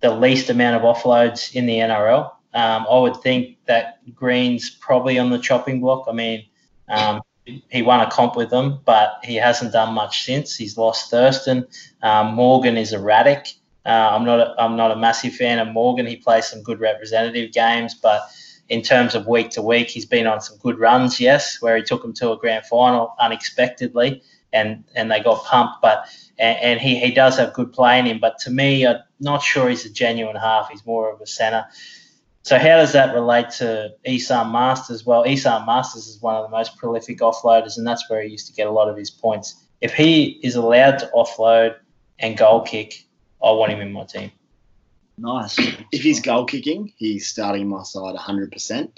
the 0.00 0.10
least 0.10 0.50
amount 0.50 0.76
of 0.76 0.82
offloads 0.82 1.54
in 1.54 1.66
the 1.66 1.78
NRL. 1.78 2.30
Um, 2.52 2.86
I 2.88 2.98
would 2.98 3.16
think 3.16 3.56
that 3.66 3.98
Green's 4.14 4.70
probably 4.70 5.18
on 5.18 5.30
the 5.30 5.38
chopping 5.38 5.80
block. 5.80 6.04
I 6.08 6.12
mean, 6.12 6.46
um, 6.88 7.20
he 7.44 7.82
won 7.82 8.00
a 8.00 8.10
comp 8.10 8.36
with 8.36 8.50
them, 8.50 8.80
but 8.84 9.18
he 9.22 9.34
hasn't 9.34 9.72
done 9.72 9.92
much 9.94 10.24
since. 10.24 10.56
He's 10.56 10.78
lost 10.78 11.10
Thurston. 11.10 11.66
Um, 12.02 12.34
Morgan 12.34 12.76
is 12.76 12.92
erratic. 12.92 13.48
Uh, 13.84 14.10
I'm 14.12 14.24
not 14.24 14.40
a, 14.40 14.54
I'm 14.58 14.76
not 14.76 14.92
a 14.92 14.96
massive 14.96 15.34
fan 15.34 15.58
of 15.58 15.68
Morgan. 15.68 16.06
He 16.06 16.16
plays 16.16 16.46
some 16.46 16.62
good 16.62 16.80
representative 16.80 17.52
games, 17.52 17.94
but 17.94 18.22
in 18.68 18.82
terms 18.82 19.14
of 19.14 19.26
week 19.26 19.50
to 19.50 19.62
week, 19.62 19.88
he's 19.88 20.06
been 20.06 20.26
on 20.26 20.40
some 20.40 20.56
good 20.58 20.78
runs. 20.78 21.20
Yes, 21.20 21.60
where 21.60 21.76
he 21.76 21.82
took 21.82 22.02
them 22.02 22.14
to 22.14 22.32
a 22.32 22.36
grand 22.36 22.66
final 22.66 23.14
unexpectedly, 23.20 24.22
and 24.52 24.84
and 24.94 25.10
they 25.10 25.20
got 25.20 25.44
pumped. 25.44 25.82
But 25.82 26.06
and, 26.38 26.58
and 26.58 26.80
he 26.80 26.98
he 26.98 27.10
does 27.10 27.36
have 27.38 27.52
good 27.52 27.72
play 27.72 27.98
in 27.98 28.06
him. 28.06 28.18
But 28.20 28.38
to 28.40 28.50
me, 28.50 28.86
I'm 28.86 28.98
not 29.20 29.42
sure 29.42 29.68
he's 29.68 29.84
a 29.84 29.90
genuine 29.90 30.36
half. 30.36 30.70
He's 30.70 30.84
more 30.86 31.12
of 31.12 31.20
a 31.20 31.26
centre. 31.26 31.66
So 32.42 32.58
how 32.58 32.76
does 32.76 32.92
that 32.92 33.14
relate 33.14 33.50
to 33.58 33.94
Esan 34.06 34.52
Masters? 34.52 35.06
Well, 35.06 35.24
Esan 35.24 35.64
Masters 35.64 36.06
is 36.06 36.20
one 36.20 36.34
of 36.34 36.42
the 36.42 36.54
most 36.54 36.76
prolific 36.76 37.20
offloaders, 37.20 37.78
and 37.78 37.86
that's 37.86 38.08
where 38.10 38.22
he 38.22 38.28
used 38.30 38.46
to 38.48 38.52
get 38.52 38.66
a 38.66 38.70
lot 38.70 38.88
of 38.88 38.98
his 38.98 39.10
points. 39.10 39.64
If 39.80 39.94
he 39.94 40.40
is 40.42 40.54
allowed 40.54 40.98
to 40.98 41.10
offload 41.14 41.76
and 42.18 42.36
goal 42.36 42.60
kick, 42.60 43.06
I 43.42 43.50
want 43.52 43.72
him 43.72 43.80
in 43.80 43.92
my 43.92 44.04
team. 44.04 44.30
Nice. 45.16 45.58
If 45.92 46.02
he's 46.02 46.20
goal 46.20 46.44
kicking, 46.44 46.92
he's 46.96 47.26
starting 47.26 47.68
my 47.68 47.82
side 47.82 48.16
100%. 48.16 48.90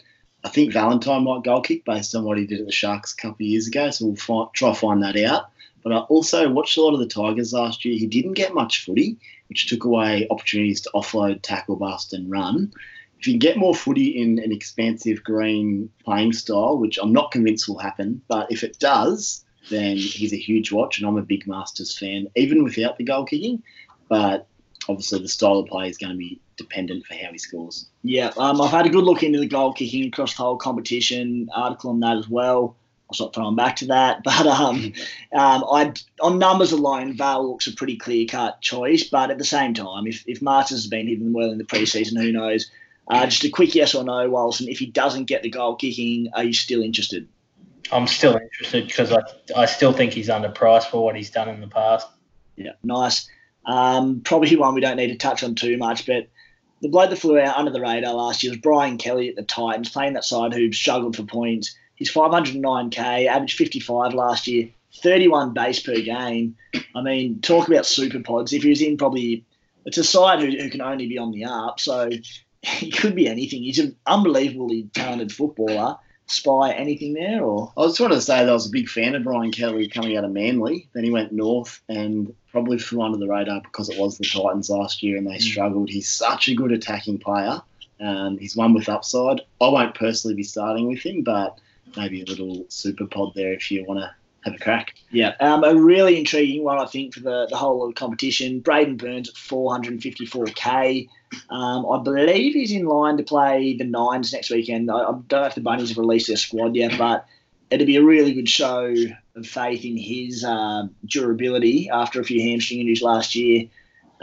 I 0.44 0.48
think 0.48 0.72
Valentine 0.72 1.24
might 1.24 1.44
goal 1.44 1.60
kick 1.60 1.84
based 1.84 2.14
on 2.14 2.24
what 2.24 2.38
he 2.38 2.46
did 2.46 2.60
at 2.60 2.66
the 2.66 2.72
Sharks 2.72 3.12
a 3.12 3.16
couple 3.16 3.44
of 3.44 3.50
years 3.50 3.66
ago, 3.66 3.90
so 3.90 4.06
we'll 4.06 4.16
find, 4.16 4.48
try 4.52 4.72
find 4.72 5.02
that 5.02 5.16
out. 5.16 5.50
But 5.82 5.92
I 5.92 5.98
also 5.98 6.50
watched 6.50 6.76
a 6.76 6.82
lot 6.82 6.94
of 6.94 7.00
the 7.00 7.06
Tigers 7.06 7.52
last 7.52 7.84
year. 7.84 7.98
He 7.98 8.06
didn't 8.06 8.32
get 8.32 8.54
much 8.54 8.84
footy, 8.84 9.18
which 9.48 9.68
took 9.68 9.84
away 9.84 10.26
opportunities 10.30 10.80
to 10.82 10.90
offload, 10.94 11.42
tackle, 11.42 11.76
bust, 11.76 12.12
and 12.12 12.30
run 12.30 12.72
if 13.18 13.26
you 13.26 13.32
can 13.32 13.38
get 13.38 13.56
more 13.56 13.74
footy 13.74 14.20
in 14.20 14.38
an 14.38 14.52
expansive 14.52 15.24
green 15.24 15.90
playing 16.04 16.32
style, 16.32 16.78
which 16.78 16.98
I'm 17.00 17.12
not 17.12 17.32
convinced 17.32 17.68
will 17.68 17.78
happen, 17.78 18.20
but 18.28 18.52
if 18.52 18.62
it 18.62 18.78
does, 18.78 19.44
then 19.70 19.96
he's 19.96 20.32
a 20.32 20.38
huge 20.38 20.70
watch, 20.70 20.98
and 20.98 21.06
I'm 21.06 21.16
a 21.16 21.22
big 21.22 21.46
Masters 21.46 21.96
fan, 21.96 22.28
even 22.36 22.62
without 22.62 22.98
the 22.98 23.04
goal 23.04 23.24
kicking. 23.24 23.62
But 24.08 24.46
obviously, 24.88 25.20
the 25.20 25.28
style 25.28 25.58
of 25.58 25.66
play 25.66 25.88
is 25.88 25.98
going 25.98 26.12
to 26.12 26.18
be 26.18 26.40
dependent 26.56 27.06
for 27.06 27.14
how 27.14 27.30
he 27.32 27.38
scores. 27.38 27.86
Yeah, 28.02 28.32
um, 28.36 28.60
I've 28.60 28.70
had 28.70 28.86
a 28.86 28.90
good 28.90 29.04
look 29.04 29.22
into 29.22 29.38
the 29.38 29.46
goal 29.46 29.72
kicking 29.72 30.08
across 30.08 30.34
the 30.36 30.42
whole 30.42 30.56
competition, 30.56 31.48
article 31.54 31.90
on 31.90 32.00
that 32.00 32.16
as 32.16 32.28
well. 32.28 32.76
I'll 33.08 33.14
stop 33.14 33.34
throwing 33.34 33.54
back 33.54 33.76
to 33.76 33.86
that, 33.86 34.22
but 34.24 34.46
um, 34.46 34.92
um, 35.32 35.64
I 35.70 35.92
on 36.20 36.38
numbers 36.38 36.72
alone, 36.72 37.16
Val 37.16 37.48
looks 37.48 37.66
a 37.66 37.72
pretty 37.72 37.96
clear 37.96 38.26
cut 38.26 38.60
choice. 38.60 39.04
But 39.04 39.30
at 39.30 39.38
the 39.38 39.44
same 39.44 39.74
time, 39.74 40.06
if 40.06 40.24
if 40.26 40.42
Masters 40.42 40.78
has 40.78 40.86
been 40.88 41.06
hitting 41.06 41.32
well 41.32 41.50
in 41.50 41.58
the 41.58 41.64
preseason, 41.64 42.20
who 42.20 42.32
knows? 42.32 42.70
Uh, 43.08 43.24
just 43.26 43.44
a 43.44 43.48
quick 43.48 43.74
yes 43.74 43.94
or 43.94 44.02
no, 44.02 44.28
Walson. 44.28 44.68
If 44.68 44.80
he 44.80 44.86
doesn't 44.86 45.26
get 45.26 45.42
the 45.42 45.48
goal 45.48 45.76
kicking, 45.76 46.28
are 46.34 46.42
you 46.42 46.52
still 46.52 46.82
interested? 46.82 47.28
I'm 47.92 48.08
still 48.08 48.36
interested 48.36 48.88
because 48.88 49.12
I, 49.12 49.20
I 49.56 49.66
still 49.66 49.92
think 49.92 50.12
he's 50.12 50.28
underpriced 50.28 50.90
for 50.90 51.04
what 51.04 51.14
he's 51.14 51.30
done 51.30 51.48
in 51.48 51.60
the 51.60 51.68
past. 51.68 52.08
Yeah, 52.56 52.72
nice. 52.82 53.28
Um, 53.66 54.20
probably 54.20 54.54
one 54.56 54.74
we 54.74 54.80
don't 54.80 54.96
need 54.96 55.08
to 55.08 55.16
touch 55.16 55.42
on 55.42 55.54
too 55.54 55.76
much, 55.76 56.06
but 56.06 56.28
the 56.82 56.88
bloke 56.88 57.10
that 57.10 57.16
flew 57.16 57.38
out 57.38 57.56
under 57.56 57.70
the 57.70 57.80
radar 57.80 58.14
last 58.14 58.42
year 58.42 58.52
was 58.52 58.60
Brian 58.60 58.98
Kelly 58.98 59.28
at 59.28 59.36
the 59.36 59.42
Titans, 59.42 59.88
playing 59.88 60.12
that 60.12 60.24
side 60.24 60.52
who 60.52 60.72
struggled 60.72 61.16
for 61.16 61.24
points. 61.24 61.76
He's 61.96 62.12
509k, 62.12 63.26
averaged 63.26 63.56
55 63.56 64.14
last 64.14 64.46
year, 64.46 64.68
31 65.02 65.54
base 65.54 65.80
per 65.80 66.00
game. 66.00 66.56
I 66.94 67.02
mean, 67.02 67.40
talk 67.40 67.68
about 67.68 67.86
super 67.86 68.20
pods. 68.20 68.52
If 68.52 68.62
he 68.62 68.68
was 68.68 68.82
in 68.82 68.98
probably, 68.98 69.44
it's 69.84 69.98
a 69.98 70.04
side 70.04 70.40
who, 70.40 70.50
who 70.50 70.70
can 70.70 70.82
only 70.82 71.06
be 71.06 71.18
on 71.18 71.32
the 71.32 71.44
up, 71.44 71.80
so 71.80 72.10
he 72.62 72.90
could 72.90 73.14
be 73.14 73.28
anything. 73.28 73.62
He's 73.62 73.78
an 73.78 73.96
unbelievably 74.06 74.90
talented 74.94 75.32
footballer. 75.32 75.98
Spy 76.28 76.72
anything 76.72 77.14
there, 77.14 77.44
or 77.44 77.72
I 77.76 77.86
just 77.86 78.00
want 78.00 78.12
to 78.12 78.20
say 78.20 78.38
that 78.40 78.48
I 78.48 78.52
was 78.52 78.66
a 78.66 78.70
big 78.70 78.88
fan 78.88 79.14
of 79.14 79.22
Brian 79.22 79.52
Kelly 79.52 79.88
coming 79.88 80.16
out 80.16 80.24
of 80.24 80.32
Manly. 80.32 80.88
Then 80.92 81.04
he 81.04 81.10
went 81.10 81.32
north 81.32 81.80
and 81.88 82.34
probably 82.50 82.78
flew 82.78 83.02
under 83.02 83.18
the 83.18 83.28
radar 83.28 83.60
because 83.60 83.88
it 83.88 83.98
was 83.98 84.18
the 84.18 84.24
Titans 84.24 84.68
last 84.68 85.02
year 85.02 85.18
and 85.18 85.26
they 85.26 85.38
struggled. 85.38 85.88
He's 85.88 86.10
such 86.10 86.48
a 86.48 86.54
good 86.54 86.72
attacking 86.72 87.18
player. 87.18 87.62
Um, 88.00 88.38
he's 88.38 88.56
one 88.56 88.74
with 88.74 88.88
upside. 88.88 89.40
I 89.60 89.68
won't 89.68 89.94
personally 89.94 90.34
be 90.34 90.42
starting 90.42 90.88
with 90.88 91.00
him, 91.00 91.22
but 91.22 91.58
maybe 91.96 92.22
a 92.22 92.26
little 92.26 92.66
super 92.68 93.06
pod 93.06 93.32
there 93.34 93.52
if 93.52 93.70
you 93.70 93.84
want 93.84 94.00
to 94.00 94.14
have 94.46 94.54
a 94.54 94.58
crack. 94.58 94.94
Yeah, 95.10 95.34
um, 95.40 95.64
a 95.64 95.74
really 95.74 96.18
intriguing 96.18 96.64
one, 96.64 96.78
I 96.78 96.86
think, 96.86 97.14
for 97.14 97.20
the, 97.20 97.46
the 97.50 97.56
whole 97.56 97.84
of 97.84 97.94
the 97.94 97.98
competition. 97.98 98.60
Braidon 98.62 98.96
Burns 98.96 99.28
at 99.28 99.34
454k. 99.34 101.08
Um, 101.50 101.86
I 101.86 102.02
believe 102.02 102.54
he's 102.54 102.72
in 102.72 102.86
line 102.86 103.16
to 103.16 103.22
play 103.22 103.76
the 103.76 103.84
Nines 103.84 104.32
next 104.32 104.50
weekend. 104.50 104.90
I, 104.90 104.98
I 104.98 105.04
don't 105.10 105.30
know 105.30 105.44
if 105.44 105.54
the 105.54 105.60
Bunnies 105.60 105.90
have 105.90 105.98
released 105.98 106.28
their 106.28 106.36
squad 106.36 106.74
yet, 106.74 106.96
but 106.96 107.26
it'd 107.70 107.86
be 107.86 107.96
a 107.96 108.02
really 108.02 108.32
good 108.32 108.48
show 108.48 108.94
of 109.34 109.46
faith 109.46 109.84
in 109.84 109.96
his 109.96 110.44
uh, 110.44 110.86
durability 111.04 111.90
after 111.90 112.20
a 112.20 112.24
few 112.24 112.40
hamstring 112.40 112.80
injuries 112.80 113.02
last 113.02 113.34
year. 113.34 113.66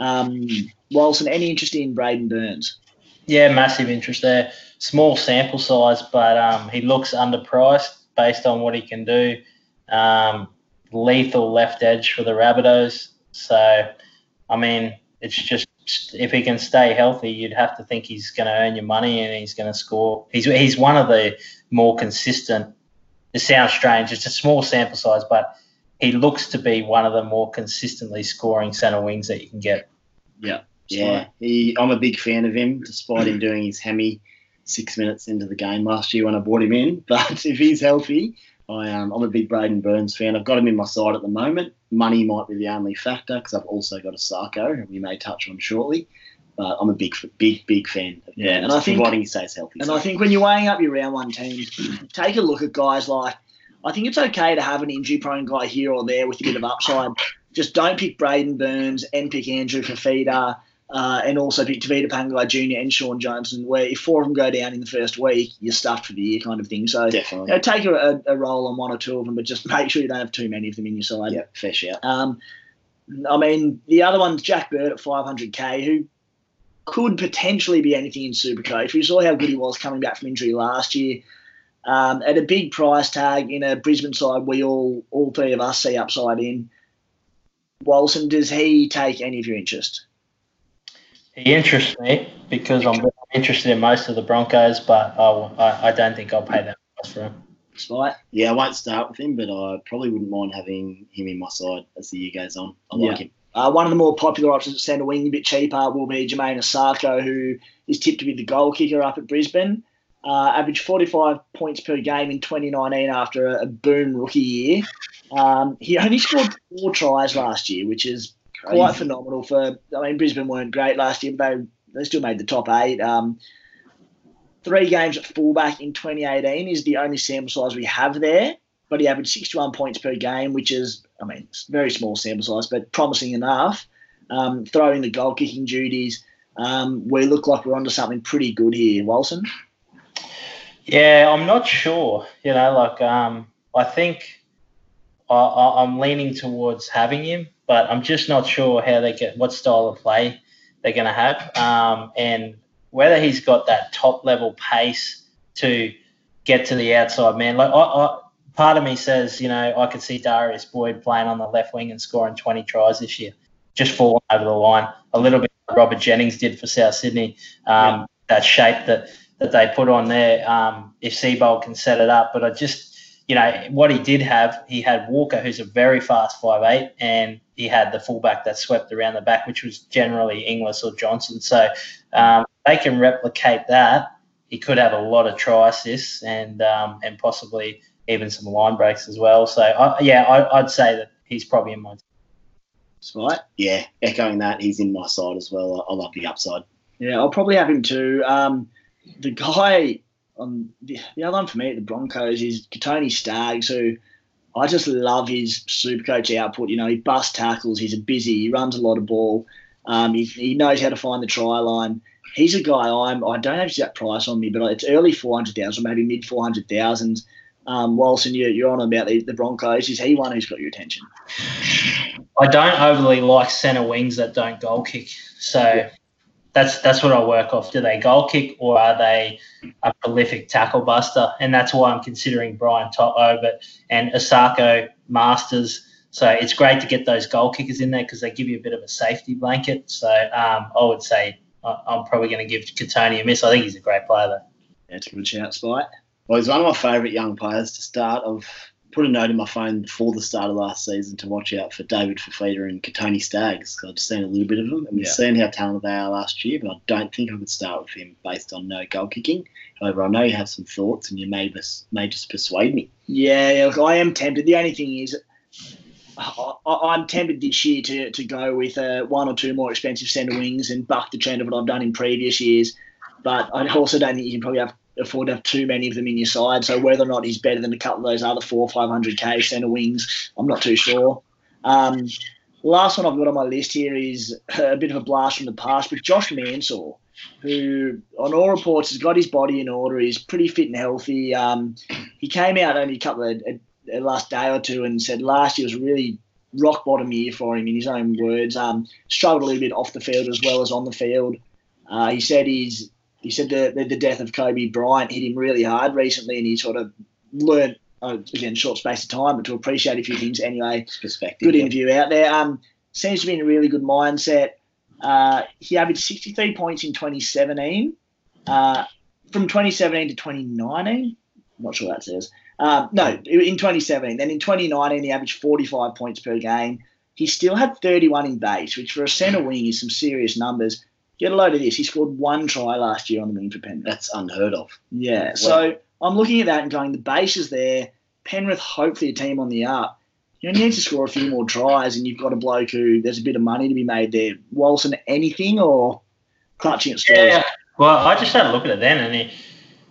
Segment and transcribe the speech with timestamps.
[0.00, 0.48] Um,
[0.92, 2.78] Walson, any interest in Braidon Burns?
[3.26, 4.52] Yeah, massive interest there.
[4.78, 9.40] Small sample size, but um, he looks underpriced based on what he can do.
[9.88, 10.48] Um,
[10.92, 13.08] lethal left edge for the Rabbitohs.
[13.32, 13.90] So,
[14.48, 15.66] I mean, it's just
[16.14, 19.20] if he can stay healthy, you'd have to think he's going to earn your money
[19.20, 20.26] and he's going to score.
[20.32, 21.36] He's he's one of the
[21.70, 22.74] more consistent.
[23.32, 24.12] It sounds strange.
[24.12, 25.56] It's a small sample size, but
[26.00, 29.60] he looks to be one of the more consistently scoring centre wings that you can
[29.60, 29.90] get.
[30.40, 30.60] Yeah.
[30.88, 34.20] Yeah, he, I'm a big fan of him, despite him doing his hemi
[34.64, 37.04] six minutes into the game last year when I brought him in.
[37.08, 38.36] But if he's healthy,
[38.68, 39.04] I am.
[39.04, 40.36] Um, I'm a big Braidon Burns fan.
[40.36, 41.74] I've got him in my side at the moment.
[41.90, 45.48] Money might be the only factor because I've also got Isaako, who we may touch
[45.50, 46.08] on shortly.
[46.56, 48.22] But I'm a big, big, big fan.
[48.26, 49.80] Of Yeah, Burns, and I think- providing he stays healthy.
[49.80, 51.64] And So- I think when you're weighing up your round one team,
[52.12, 53.34] take a look at guys like.
[53.84, 56.44] I think it's okay to have an injury prone guy here or there with a
[56.44, 57.10] bit of upside.
[57.52, 60.56] Just don't pick Braidon Burns and pick Andrew Fifita
[60.94, 62.78] uh, and also pick Tevita Pangai Jr.
[62.78, 65.72] and Shaun Johnson, where if four of them go down in the first week, you're
[65.72, 66.86] stuffed for the year kind of thing.
[66.86, 67.48] So definitely.
[67.48, 69.90] you know, take a, a, roll on one or two of them, but just make
[69.90, 71.32] sure you don't have too many of them in your side.
[71.32, 71.98] yeah, fair shout.
[72.04, 72.38] Um,
[73.28, 76.06] I mean, the other one's Jack Bird at 500k, who
[76.84, 78.94] could potentially be anything in Supercoach.
[78.94, 81.22] We saw how good he was coming back from injury last year.
[81.84, 85.60] Um, at a big price tag in a Brisbane side, we all, all three of
[85.60, 86.70] us see upside in.
[87.84, 90.06] Walson, does he take any of your interest?
[91.36, 93.02] He interests me because I'm
[93.34, 96.76] interested in most of the Broncos, but I, I, I don't think I'll pay that
[96.96, 97.42] price for him.
[97.76, 98.14] Spite?
[98.30, 101.48] Yeah, I won't start with him, but I probably wouldn't mind having him in my
[101.48, 102.76] side as the year goes on.
[102.92, 103.24] I like Yeah.
[103.24, 103.30] him.
[103.54, 106.26] Uh, one of the more popular options at centre wing, a bit cheaper, will be
[106.26, 107.56] Jamayne Isaako, who
[107.86, 109.82] is tipped to be the goal kicker up at Brisbane.
[110.24, 114.82] Uh, averaged 45 points per game in 2019 after a, a boom rookie year.
[115.32, 119.78] Um, he only scored four tries last year, which is quite phenomenal for.
[119.96, 123.00] I mean, Brisbane weren't great last year, but they they still made the top eight.
[123.00, 123.38] Um,
[124.64, 128.56] three games at fullback in 2018 is the only sample size we have there,
[128.88, 132.66] but he averaged 61 points per game, which is, I mean, very small sample size,
[132.66, 133.86] but promising enough.
[134.30, 136.24] Um, throw in the goal kicking duties.
[136.56, 139.42] Um, we look like we're onto something pretty good here, Walson.
[140.84, 142.26] Yeah, I'm not sure.
[142.42, 144.42] You know, like um, I think
[145.28, 149.36] I, I, I'm leaning towards having him, but I'm just not sure how they get
[149.36, 150.40] what style of play
[150.82, 152.56] they're going to have, um, and
[152.90, 155.22] whether he's got that top level pace
[155.56, 155.92] to
[156.44, 157.56] get to the outside man.
[157.56, 158.18] Like, I, I,
[158.54, 161.74] part of me says, you know, I could see Darius Boyd playing on the left
[161.74, 163.32] wing and scoring 20 tries this year,
[163.74, 165.50] just falling over the line a little bit.
[165.68, 167.36] like Robert Jennings did for South Sydney.
[167.66, 169.08] Um, That shape that
[169.38, 170.48] that they put on there.
[170.48, 172.96] Um, if Seibold can set it up, but I just,
[173.28, 176.92] you know, what he did have, he had Walker, who's a very fast five eight,
[177.00, 180.94] and he had the fullback that swept around the back, which was generally Inglis or
[180.94, 181.40] Johnson.
[181.40, 181.68] So
[182.12, 184.16] um, they can replicate that.
[184.48, 188.76] He could have a lot of try assists and um, and possibly even some line
[188.76, 189.46] breaks as well.
[189.46, 191.94] So I, yeah, I, I'd say that he's probably in my.
[193.00, 193.40] Spite?
[193.58, 195.84] Yeah, echoing that, he's in my side as well.
[195.88, 196.62] I, I love the upside.
[196.98, 198.22] Yeah, I'll probably have him too.
[198.26, 198.68] Um,
[199.20, 200.00] the guy
[200.36, 203.96] on the, the other one for me at the Broncos is Tony Staggs, who
[204.56, 206.68] I just love his super coach output.
[206.68, 209.46] You know, he busts tackles, he's a busy, he runs a lot of ball,
[209.86, 212.00] um, he, he knows how to find the try line.
[212.34, 213.24] He's a guy I'm.
[213.24, 216.24] I don't have exact price on me, but it's early four hundred thousand, maybe mid
[216.24, 217.22] 400,000.
[217.66, 219.88] Um, Walson, you, you're on about the, the Broncos.
[219.88, 221.06] Is he one who's got your attention?
[222.38, 225.08] I don't overly like centre wings that don't goal kick.
[225.38, 225.88] So
[226.54, 227.72] that's that's what I work off.
[227.72, 229.40] Do they goal kick or are they
[229.82, 231.32] a prolific tackle buster?
[231.40, 237.06] And that's why I'm considering Brian but and Isaako Masters So it's great to get
[237.06, 239.90] those goal kickers in there because they give you a bit of a safety blanket.
[239.90, 243.42] So um, I would say I'm probably going to give Kotoni a miss.
[243.42, 244.46] I think he's a great player, though.
[244.88, 245.86] That's a good shout, Spite.
[246.28, 248.22] Well, he's one of my favourite young players to start.
[248.26, 248.48] I've
[248.94, 251.74] put a note in my phone before the start of last season to watch out
[251.74, 253.76] for David Fifita and Kotoni Staggs.
[253.86, 255.12] I've just seen a little bit of them and we've yeah.
[255.12, 257.90] seen how talented they are last year, but I don't think I could start with
[257.90, 259.48] him based on no goal kicking.
[259.80, 262.90] However, I know you have some thoughts and you may just, may just persuade me.
[263.06, 264.46] Yeah, look, I am tempted.
[264.46, 265.16] The only thing is,
[266.16, 270.08] I, am tempted this year to, to go with uh, one or two more expensive
[270.08, 272.76] centre wings and buck the trend of what I've done in previous years.
[273.24, 275.94] But I also don't think you can probably have afford to have too many of
[275.94, 276.64] them in your side.
[276.64, 279.16] So whether or not he's better than a couple of those other four, five hundred
[279.16, 281.22] k centre wings, I'm not too sure.
[281.64, 282.08] Um,
[282.62, 285.46] last one I've got on my list here is a bit of a blast from
[285.46, 286.92] the past, but Josh Mansour,
[287.40, 291.34] who on all reports has got his body in order, he's pretty fit and healthy.
[291.34, 291.76] Um,
[292.18, 293.60] he came out only a couple of a,
[293.92, 296.18] a last day or two and said last year was really
[296.56, 298.56] rock bottom year for him in his own words.
[298.56, 301.36] Um, struggled a little bit off the field as well as on the field.
[301.90, 302.90] Uh, he said he's
[303.24, 306.46] he said the, the, the death of Kobe Bryant hit him really hard recently, and
[306.46, 306.92] he sort of
[307.32, 310.86] learned uh, again short space of time, but to appreciate a few things anyway.
[311.00, 311.46] Perspective.
[311.46, 312.30] Good interview out there.
[312.30, 312.60] Um,
[312.92, 314.50] seems to be in a really good mindset.
[315.00, 317.94] Uh, he averaged 63 points in 2017.
[318.46, 318.84] Uh,
[319.32, 321.16] from 2017 to 2019,
[321.58, 322.30] I'm not sure that says.
[322.58, 324.18] Um, no, in 2017.
[324.18, 326.80] Then in 2019, he averaged 45 points per game.
[327.14, 330.84] He still had 31 in base, which for a centre wing is some serious numbers.
[331.18, 331.76] Get a load of this.
[331.76, 333.84] He scored one try last year on the wing for Penrith.
[333.84, 334.70] That's unheard of.
[334.90, 335.28] Yeah.
[335.28, 335.34] Wow.
[335.34, 337.90] So I'm looking at that and going, the base is there.
[338.24, 340.00] Penrith, hopefully, a team on the up.
[340.40, 343.18] You need to score a few more tries, and you've got a bloke who there's
[343.18, 344.34] a bit of money to be made there.
[344.54, 346.02] Walson, anything or
[346.58, 347.18] clutching at straws?
[347.18, 347.44] Yeah.
[347.78, 349.30] Well, I just had a look at it then, and he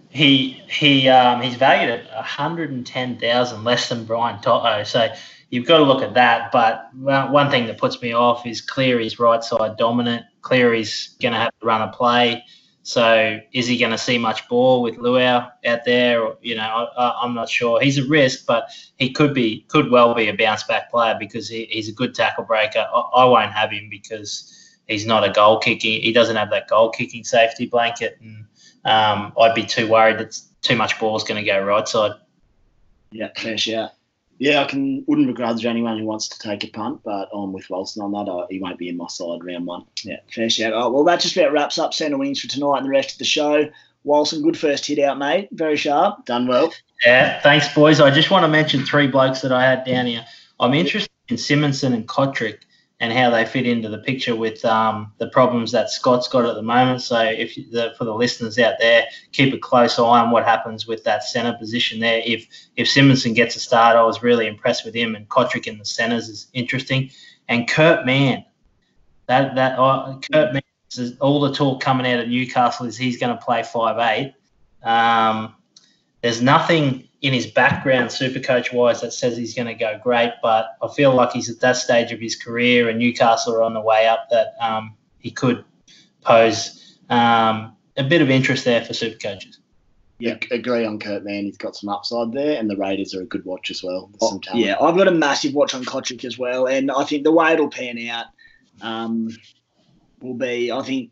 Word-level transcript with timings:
he 0.09 0.61
he 0.69 1.09
um, 1.09 1.41
he's 1.41 1.55
valued 1.55 1.89
at 1.89 2.13
110,000 2.13 3.63
less 3.63 3.89
than 3.89 4.05
Brian 4.05 4.39
To'o. 4.41 4.83
So 4.83 5.11
you've 5.49 5.65
got 5.65 5.79
to 5.79 5.83
look 5.83 6.03
at 6.03 6.13
that. 6.13 6.51
But 6.51 6.89
one 6.93 7.49
thing 7.49 7.65
that 7.65 7.79
puts 7.79 7.99
me 7.99 8.13
off 8.13 8.45
is 8.45 8.61
Cleary's 8.61 9.19
right 9.19 9.43
side 9.43 9.75
dominant. 9.77 10.25
Cleary's 10.43 11.15
going 11.21 11.33
to 11.33 11.39
have 11.39 11.51
to 11.59 11.65
run 11.65 11.81
a 11.81 11.91
play. 11.91 12.43
So 12.83 13.39
is 13.53 13.65
he 13.65 13.77
going 13.77 13.93
to 13.93 13.97
see 13.97 14.17
much 14.17 14.47
ball 14.49 14.81
with 14.81 14.97
Luai 14.97 15.49
out 15.65 15.85
there? 15.85 16.33
You 16.41 16.55
know, 16.55 16.89
I, 16.97 17.23
am 17.23 17.33
not 17.33 17.49
sure. 17.49 17.79
He's 17.79 17.97
a 17.97 18.05
risk, 18.05 18.45
but 18.45 18.67
he 18.97 19.11
could 19.11 19.33
be, 19.33 19.65
could 19.69 19.89
well 19.89 20.13
be 20.13 20.27
a 20.27 20.33
bounce 20.33 20.63
back 20.63 20.91
player 20.91 21.15
because 21.17 21.47
he, 21.47 21.65
he's 21.71 21.87
a 21.87 21.93
good 21.93 22.13
tackle 22.13 22.43
breaker. 22.43 22.85
I, 22.93 22.99
I, 22.99 23.25
won't 23.25 23.53
have 23.53 23.71
him 23.71 23.87
because 23.89 24.77
he's 24.85 25.05
not 25.05 25.23
a 25.23 25.31
goal 25.31 25.59
kicking. 25.59 26.01
He 26.01 26.11
doesn't 26.11 26.35
have 26.35 26.49
that 26.49 26.67
goal 26.67 26.89
kicking 26.89 27.23
safety 27.23 27.67
blanket, 27.67 28.17
and 28.21 28.45
um, 28.83 29.31
I'd 29.39 29.55
be 29.55 29.63
too 29.63 29.87
worried 29.87 30.19
that 30.19 30.37
too 30.61 30.75
much 30.75 30.99
ball 30.99 31.15
is 31.15 31.23
going 31.23 31.41
to 31.43 31.49
go 31.49 31.63
right 31.63 31.87
side. 31.87 32.11
Yeah, 33.11 33.29
fair 33.37 33.57
shout 33.57 33.91
yeah, 34.39 34.61
I 34.61 34.65
can 34.65 35.03
wouldn't 35.07 35.27
begrudge 35.27 35.65
anyone 35.65 35.99
who 35.99 36.05
wants 36.05 36.27
to 36.29 36.39
take 36.39 36.63
a 36.63 36.67
punt, 36.67 37.01
but 37.03 37.29
I'm 37.33 37.53
with 37.53 37.67
Walson 37.67 38.01
on 38.01 38.11
that. 38.11 38.31
Uh, 38.31 38.47
he 38.49 38.59
won't 38.59 38.77
be 38.77 38.89
in 38.89 38.97
my 38.97 39.07
side 39.07 39.43
round 39.43 39.65
one. 39.65 39.85
Yeah, 40.03 40.17
fair 40.33 40.49
shout. 40.49 40.73
Oh, 40.73 40.89
well, 40.89 41.03
that 41.05 41.19
just 41.19 41.35
about 41.37 41.51
wraps 41.51 41.77
up 41.77 41.93
centre 41.93 42.17
wings 42.17 42.41
for 42.41 42.47
tonight 42.47 42.77
and 42.77 42.85
the 42.85 42.91
rest 42.91 43.13
of 43.13 43.17
the 43.19 43.25
show. 43.25 43.69
Walson, 44.05 44.43
good 44.43 44.57
first 44.57 44.85
hit 44.85 44.99
out, 44.99 45.17
mate. 45.17 45.47
Very 45.51 45.77
sharp. 45.77 46.25
Done 46.25 46.47
well. 46.47 46.73
Yeah, 47.05 47.39
thanks, 47.41 47.73
boys. 47.73 48.01
I 48.01 48.11
just 48.11 48.31
want 48.31 48.43
to 48.43 48.49
mention 48.49 48.83
three 48.83 49.07
blokes 49.07 49.41
that 49.41 49.51
I 49.51 49.63
had 49.63 49.85
down 49.85 50.07
here. 50.07 50.25
I'm 50.59 50.73
interested 50.73 51.11
in 51.29 51.37
Simonsson 51.37 51.93
and 51.93 52.07
Cotric 52.07 52.59
and 53.03 53.11
how 53.11 53.29
they 53.29 53.43
fit 53.43 53.67
into 53.67 53.89
the 53.89 53.97
picture 53.97 54.33
with 54.33 54.63
um, 54.63 55.11
the 55.17 55.27
problems 55.27 55.73
that 55.73 55.89
Scott's 55.89 56.29
got 56.29 56.45
at 56.45 56.55
the 56.55 56.61
moment. 56.61 57.01
So, 57.01 57.19
if 57.19 57.53
the, 57.69 57.93
for 57.97 58.05
the 58.05 58.13
listeners 58.13 58.57
out 58.57 58.75
there, 58.79 59.05
keep 59.33 59.53
a 59.53 59.57
close 59.57 59.99
eye 59.99 60.21
on 60.21 60.31
what 60.31 60.45
happens 60.45 60.87
with 60.87 61.03
that 61.03 61.25
centre 61.25 61.57
position 61.59 61.99
there. 61.99 62.21
If 62.25 62.47
if 62.77 62.87
Simonsson 62.87 63.35
gets 63.35 63.57
a 63.57 63.59
start, 63.59 63.97
I 63.97 64.03
was 64.03 64.23
really 64.23 64.47
impressed 64.47 64.85
with 64.85 64.95
him, 64.95 65.15
and 65.15 65.27
Cotric 65.27 65.67
in 65.67 65.77
the 65.77 65.83
centres 65.83 66.29
is 66.29 66.47
interesting. 66.53 67.11
And 67.49 67.69
Kurt 67.69 68.05
Mann, 68.05 68.45
that 69.25 69.53
that 69.55 69.77
uh, 69.77 70.17
Kurt 70.31 70.53
Mann, 70.53 71.17
all 71.19 71.41
the 71.41 71.53
talk 71.53 71.81
coming 71.81 72.09
out 72.09 72.21
of 72.21 72.29
Newcastle 72.29 72.85
is 72.85 72.95
he's 72.95 73.17
going 73.17 73.37
to 73.37 73.43
play 73.43 73.63
five 73.63 73.97
eight. 73.99 74.33
Um, 74.81 75.55
there's 76.21 76.41
nothing 76.41 77.09
in 77.23 77.33
his 77.33 77.47
background, 77.47 78.11
super 78.11 78.39
coach 78.39 78.71
wise, 78.71 79.01
that 79.01 79.13
says 79.13 79.35
he's 79.37 79.55
going 79.55 79.67
to 79.67 79.73
go 79.73 79.99
great. 80.03 80.33
But 80.43 80.75
I 80.81 80.89
feel 80.89 81.15
like 81.15 81.31
he's 81.31 81.49
at 81.49 81.59
that 81.61 81.77
stage 81.77 82.11
of 82.11 82.19
his 82.19 82.35
career, 82.35 82.89
and 82.89 82.99
Newcastle 82.99 83.55
are 83.55 83.63
on 83.63 83.73
the 83.73 83.81
way 83.81 84.05
up. 84.05 84.27
That 84.29 84.53
um, 84.61 84.95
he 85.17 85.31
could 85.31 85.63
pose 86.21 86.99
um, 87.09 87.75
a 87.97 88.03
bit 88.03 88.21
of 88.21 88.29
interest 88.29 88.65
there 88.65 88.83
for 88.83 88.93
super 88.93 89.17
coaches. 89.17 89.59
Yeah, 90.19 90.37
agree 90.51 90.85
on 90.85 90.99
Kurt 90.99 91.23
Mann. 91.23 91.45
He's 91.45 91.57
got 91.57 91.75
some 91.75 91.89
upside 91.89 92.33
there, 92.33 92.59
and 92.59 92.69
the 92.69 92.77
Raiders 92.77 93.15
are 93.15 93.21
a 93.21 93.25
good 93.25 93.43
watch 93.45 93.71
as 93.71 93.81
well. 93.81 94.11
Oh, 94.21 94.39
yeah, 94.53 94.75
I've 94.79 94.95
got 94.95 95.07
a 95.07 95.11
massive 95.11 95.53
watch 95.53 95.73
on 95.73 95.83
Cotric 95.83 96.23
as 96.23 96.37
well, 96.37 96.67
and 96.67 96.91
I 96.91 97.03
think 97.03 97.23
the 97.23 97.31
way 97.31 97.53
it'll 97.53 97.69
pan 97.69 97.97
out 98.09 98.27
um, 98.81 99.29
will 100.21 100.35
be, 100.35 100.71
I 100.71 100.81
think 100.83 101.11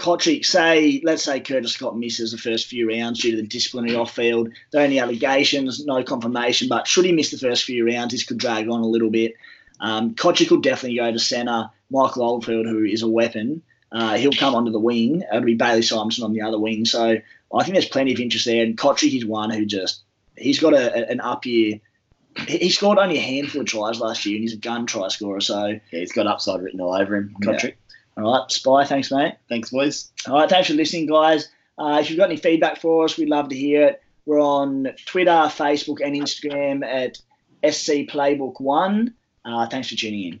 Cotric, 0.00 0.44
say, 0.44 1.00
let's 1.04 1.24
say 1.24 1.40
Curtis 1.40 1.72
Scott 1.72 1.98
misses 1.98 2.32
the 2.32 2.38
first 2.38 2.66
few 2.66 2.88
rounds 2.88 3.20
due 3.20 3.32
to 3.32 3.36
the 3.36 3.46
disciplinary 3.46 3.96
off 3.96 4.14
field. 4.14 4.50
There 4.70 4.80
are 4.80 4.84
only 4.84 4.98
allegations, 4.98 5.84
no 5.84 6.02
confirmation, 6.04 6.68
but 6.68 6.86
should 6.86 7.04
he 7.04 7.12
miss 7.12 7.30
the 7.30 7.38
first 7.38 7.64
few 7.64 7.86
rounds, 7.86 8.12
this 8.12 8.24
could 8.24 8.38
drag 8.38 8.68
on 8.68 8.80
a 8.80 8.86
little 8.86 9.10
bit. 9.10 9.34
Um, 9.80 10.14
Cotric 10.14 10.50
will 10.50 10.60
definitely 10.60 10.98
go 10.98 11.12
to 11.12 11.18
centre. 11.18 11.70
Michael 11.90 12.22
Oldfield, 12.22 12.66
who 12.66 12.84
is 12.84 13.02
a 13.02 13.08
weapon, 13.08 13.62
uh, 13.92 14.16
he'll 14.16 14.32
come 14.32 14.54
onto 14.54 14.72
the 14.72 14.80
wing. 14.80 15.22
It'll 15.22 15.42
be 15.42 15.54
Bailey 15.54 15.80
Simonsson 15.80 16.24
on 16.24 16.32
the 16.32 16.42
other 16.42 16.58
wing. 16.58 16.84
So 16.84 17.18
I 17.54 17.62
think 17.62 17.74
there's 17.74 17.88
plenty 17.88 18.12
of 18.12 18.20
interest 18.20 18.46
there. 18.46 18.64
And 18.64 18.76
Cotric 18.76 19.16
is 19.16 19.24
one 19.24 19.50
who 19.50 19.64
just, 19.64 20.02
he's 20.36 20.58
got 20.58 20.74
a, 20.74 21.08
an 21.08 21.20
up 21.20 21.46
year. 21.46 21.80
He 22.48 22.68
scored 22.70 22.98
only 22.98 23.16
a 23.16 23.22
handful 23.22 23.62
of 23.62 23.66
tries 23.66 23.98
last 23.98 24.26
year, 24.26 24.36
and 24.36 24.42
he's 24.42 24.52
a 24.52 24.58
gun 24.58 24.84
try 24.84 25.08
scorer. 25.08 25.40
So 25.40 25.66
yeah, 25.66 25.78
he's 25.90 26.12
got 26.12 26.26
upside 26.26 26.60
written 26.60 26.80
all 26.80 26.94
over 26.94 27.16
him, 27.16 27.34
Cotric. 27.42 27.74
All 28.16 28.32
right, 28.32 28.50
Spy, 28.50 28.84
thanks, 28.84 29.10
mate. 29.10 29.34
Thanks, 29.48 29.70
boys. 29.70 30.10
All 30.26 30.34
right, 30.34 30.48
thanks 30.48 30.68
for 30.68 30.74
listening, 30.74 31.06
guys. 31.06 31.48
Uh, 31.78 31.98
if 32.00 32.08
you've 32.08 32.18
got 32.18 32.30
any 32.30 32.38
feedback 32.38 32.80
for 32.80 33.04
us, 33.04 33.18
we'd 33.18 33.28
love 33.28 33.50
to 33.50 33.56
hear 33.56 33.88
it. 33.88 34.02
We're 34.24 34.40
on 34.40 34.88
Twitter, 35.04 35.30
Facebook, 35.30 35.98
and 36.04 36.16
Instagram 36.16 36.84
at 36.84 37.16
SC 37.72 38.08
Playbook 38.10 38.60
One. 38.60 39.14
Uh, 39.44 39.68
thanks 39.68 39.88
for 39.88 39.96
tuning 39.96 40.32
in. 40.32 40.40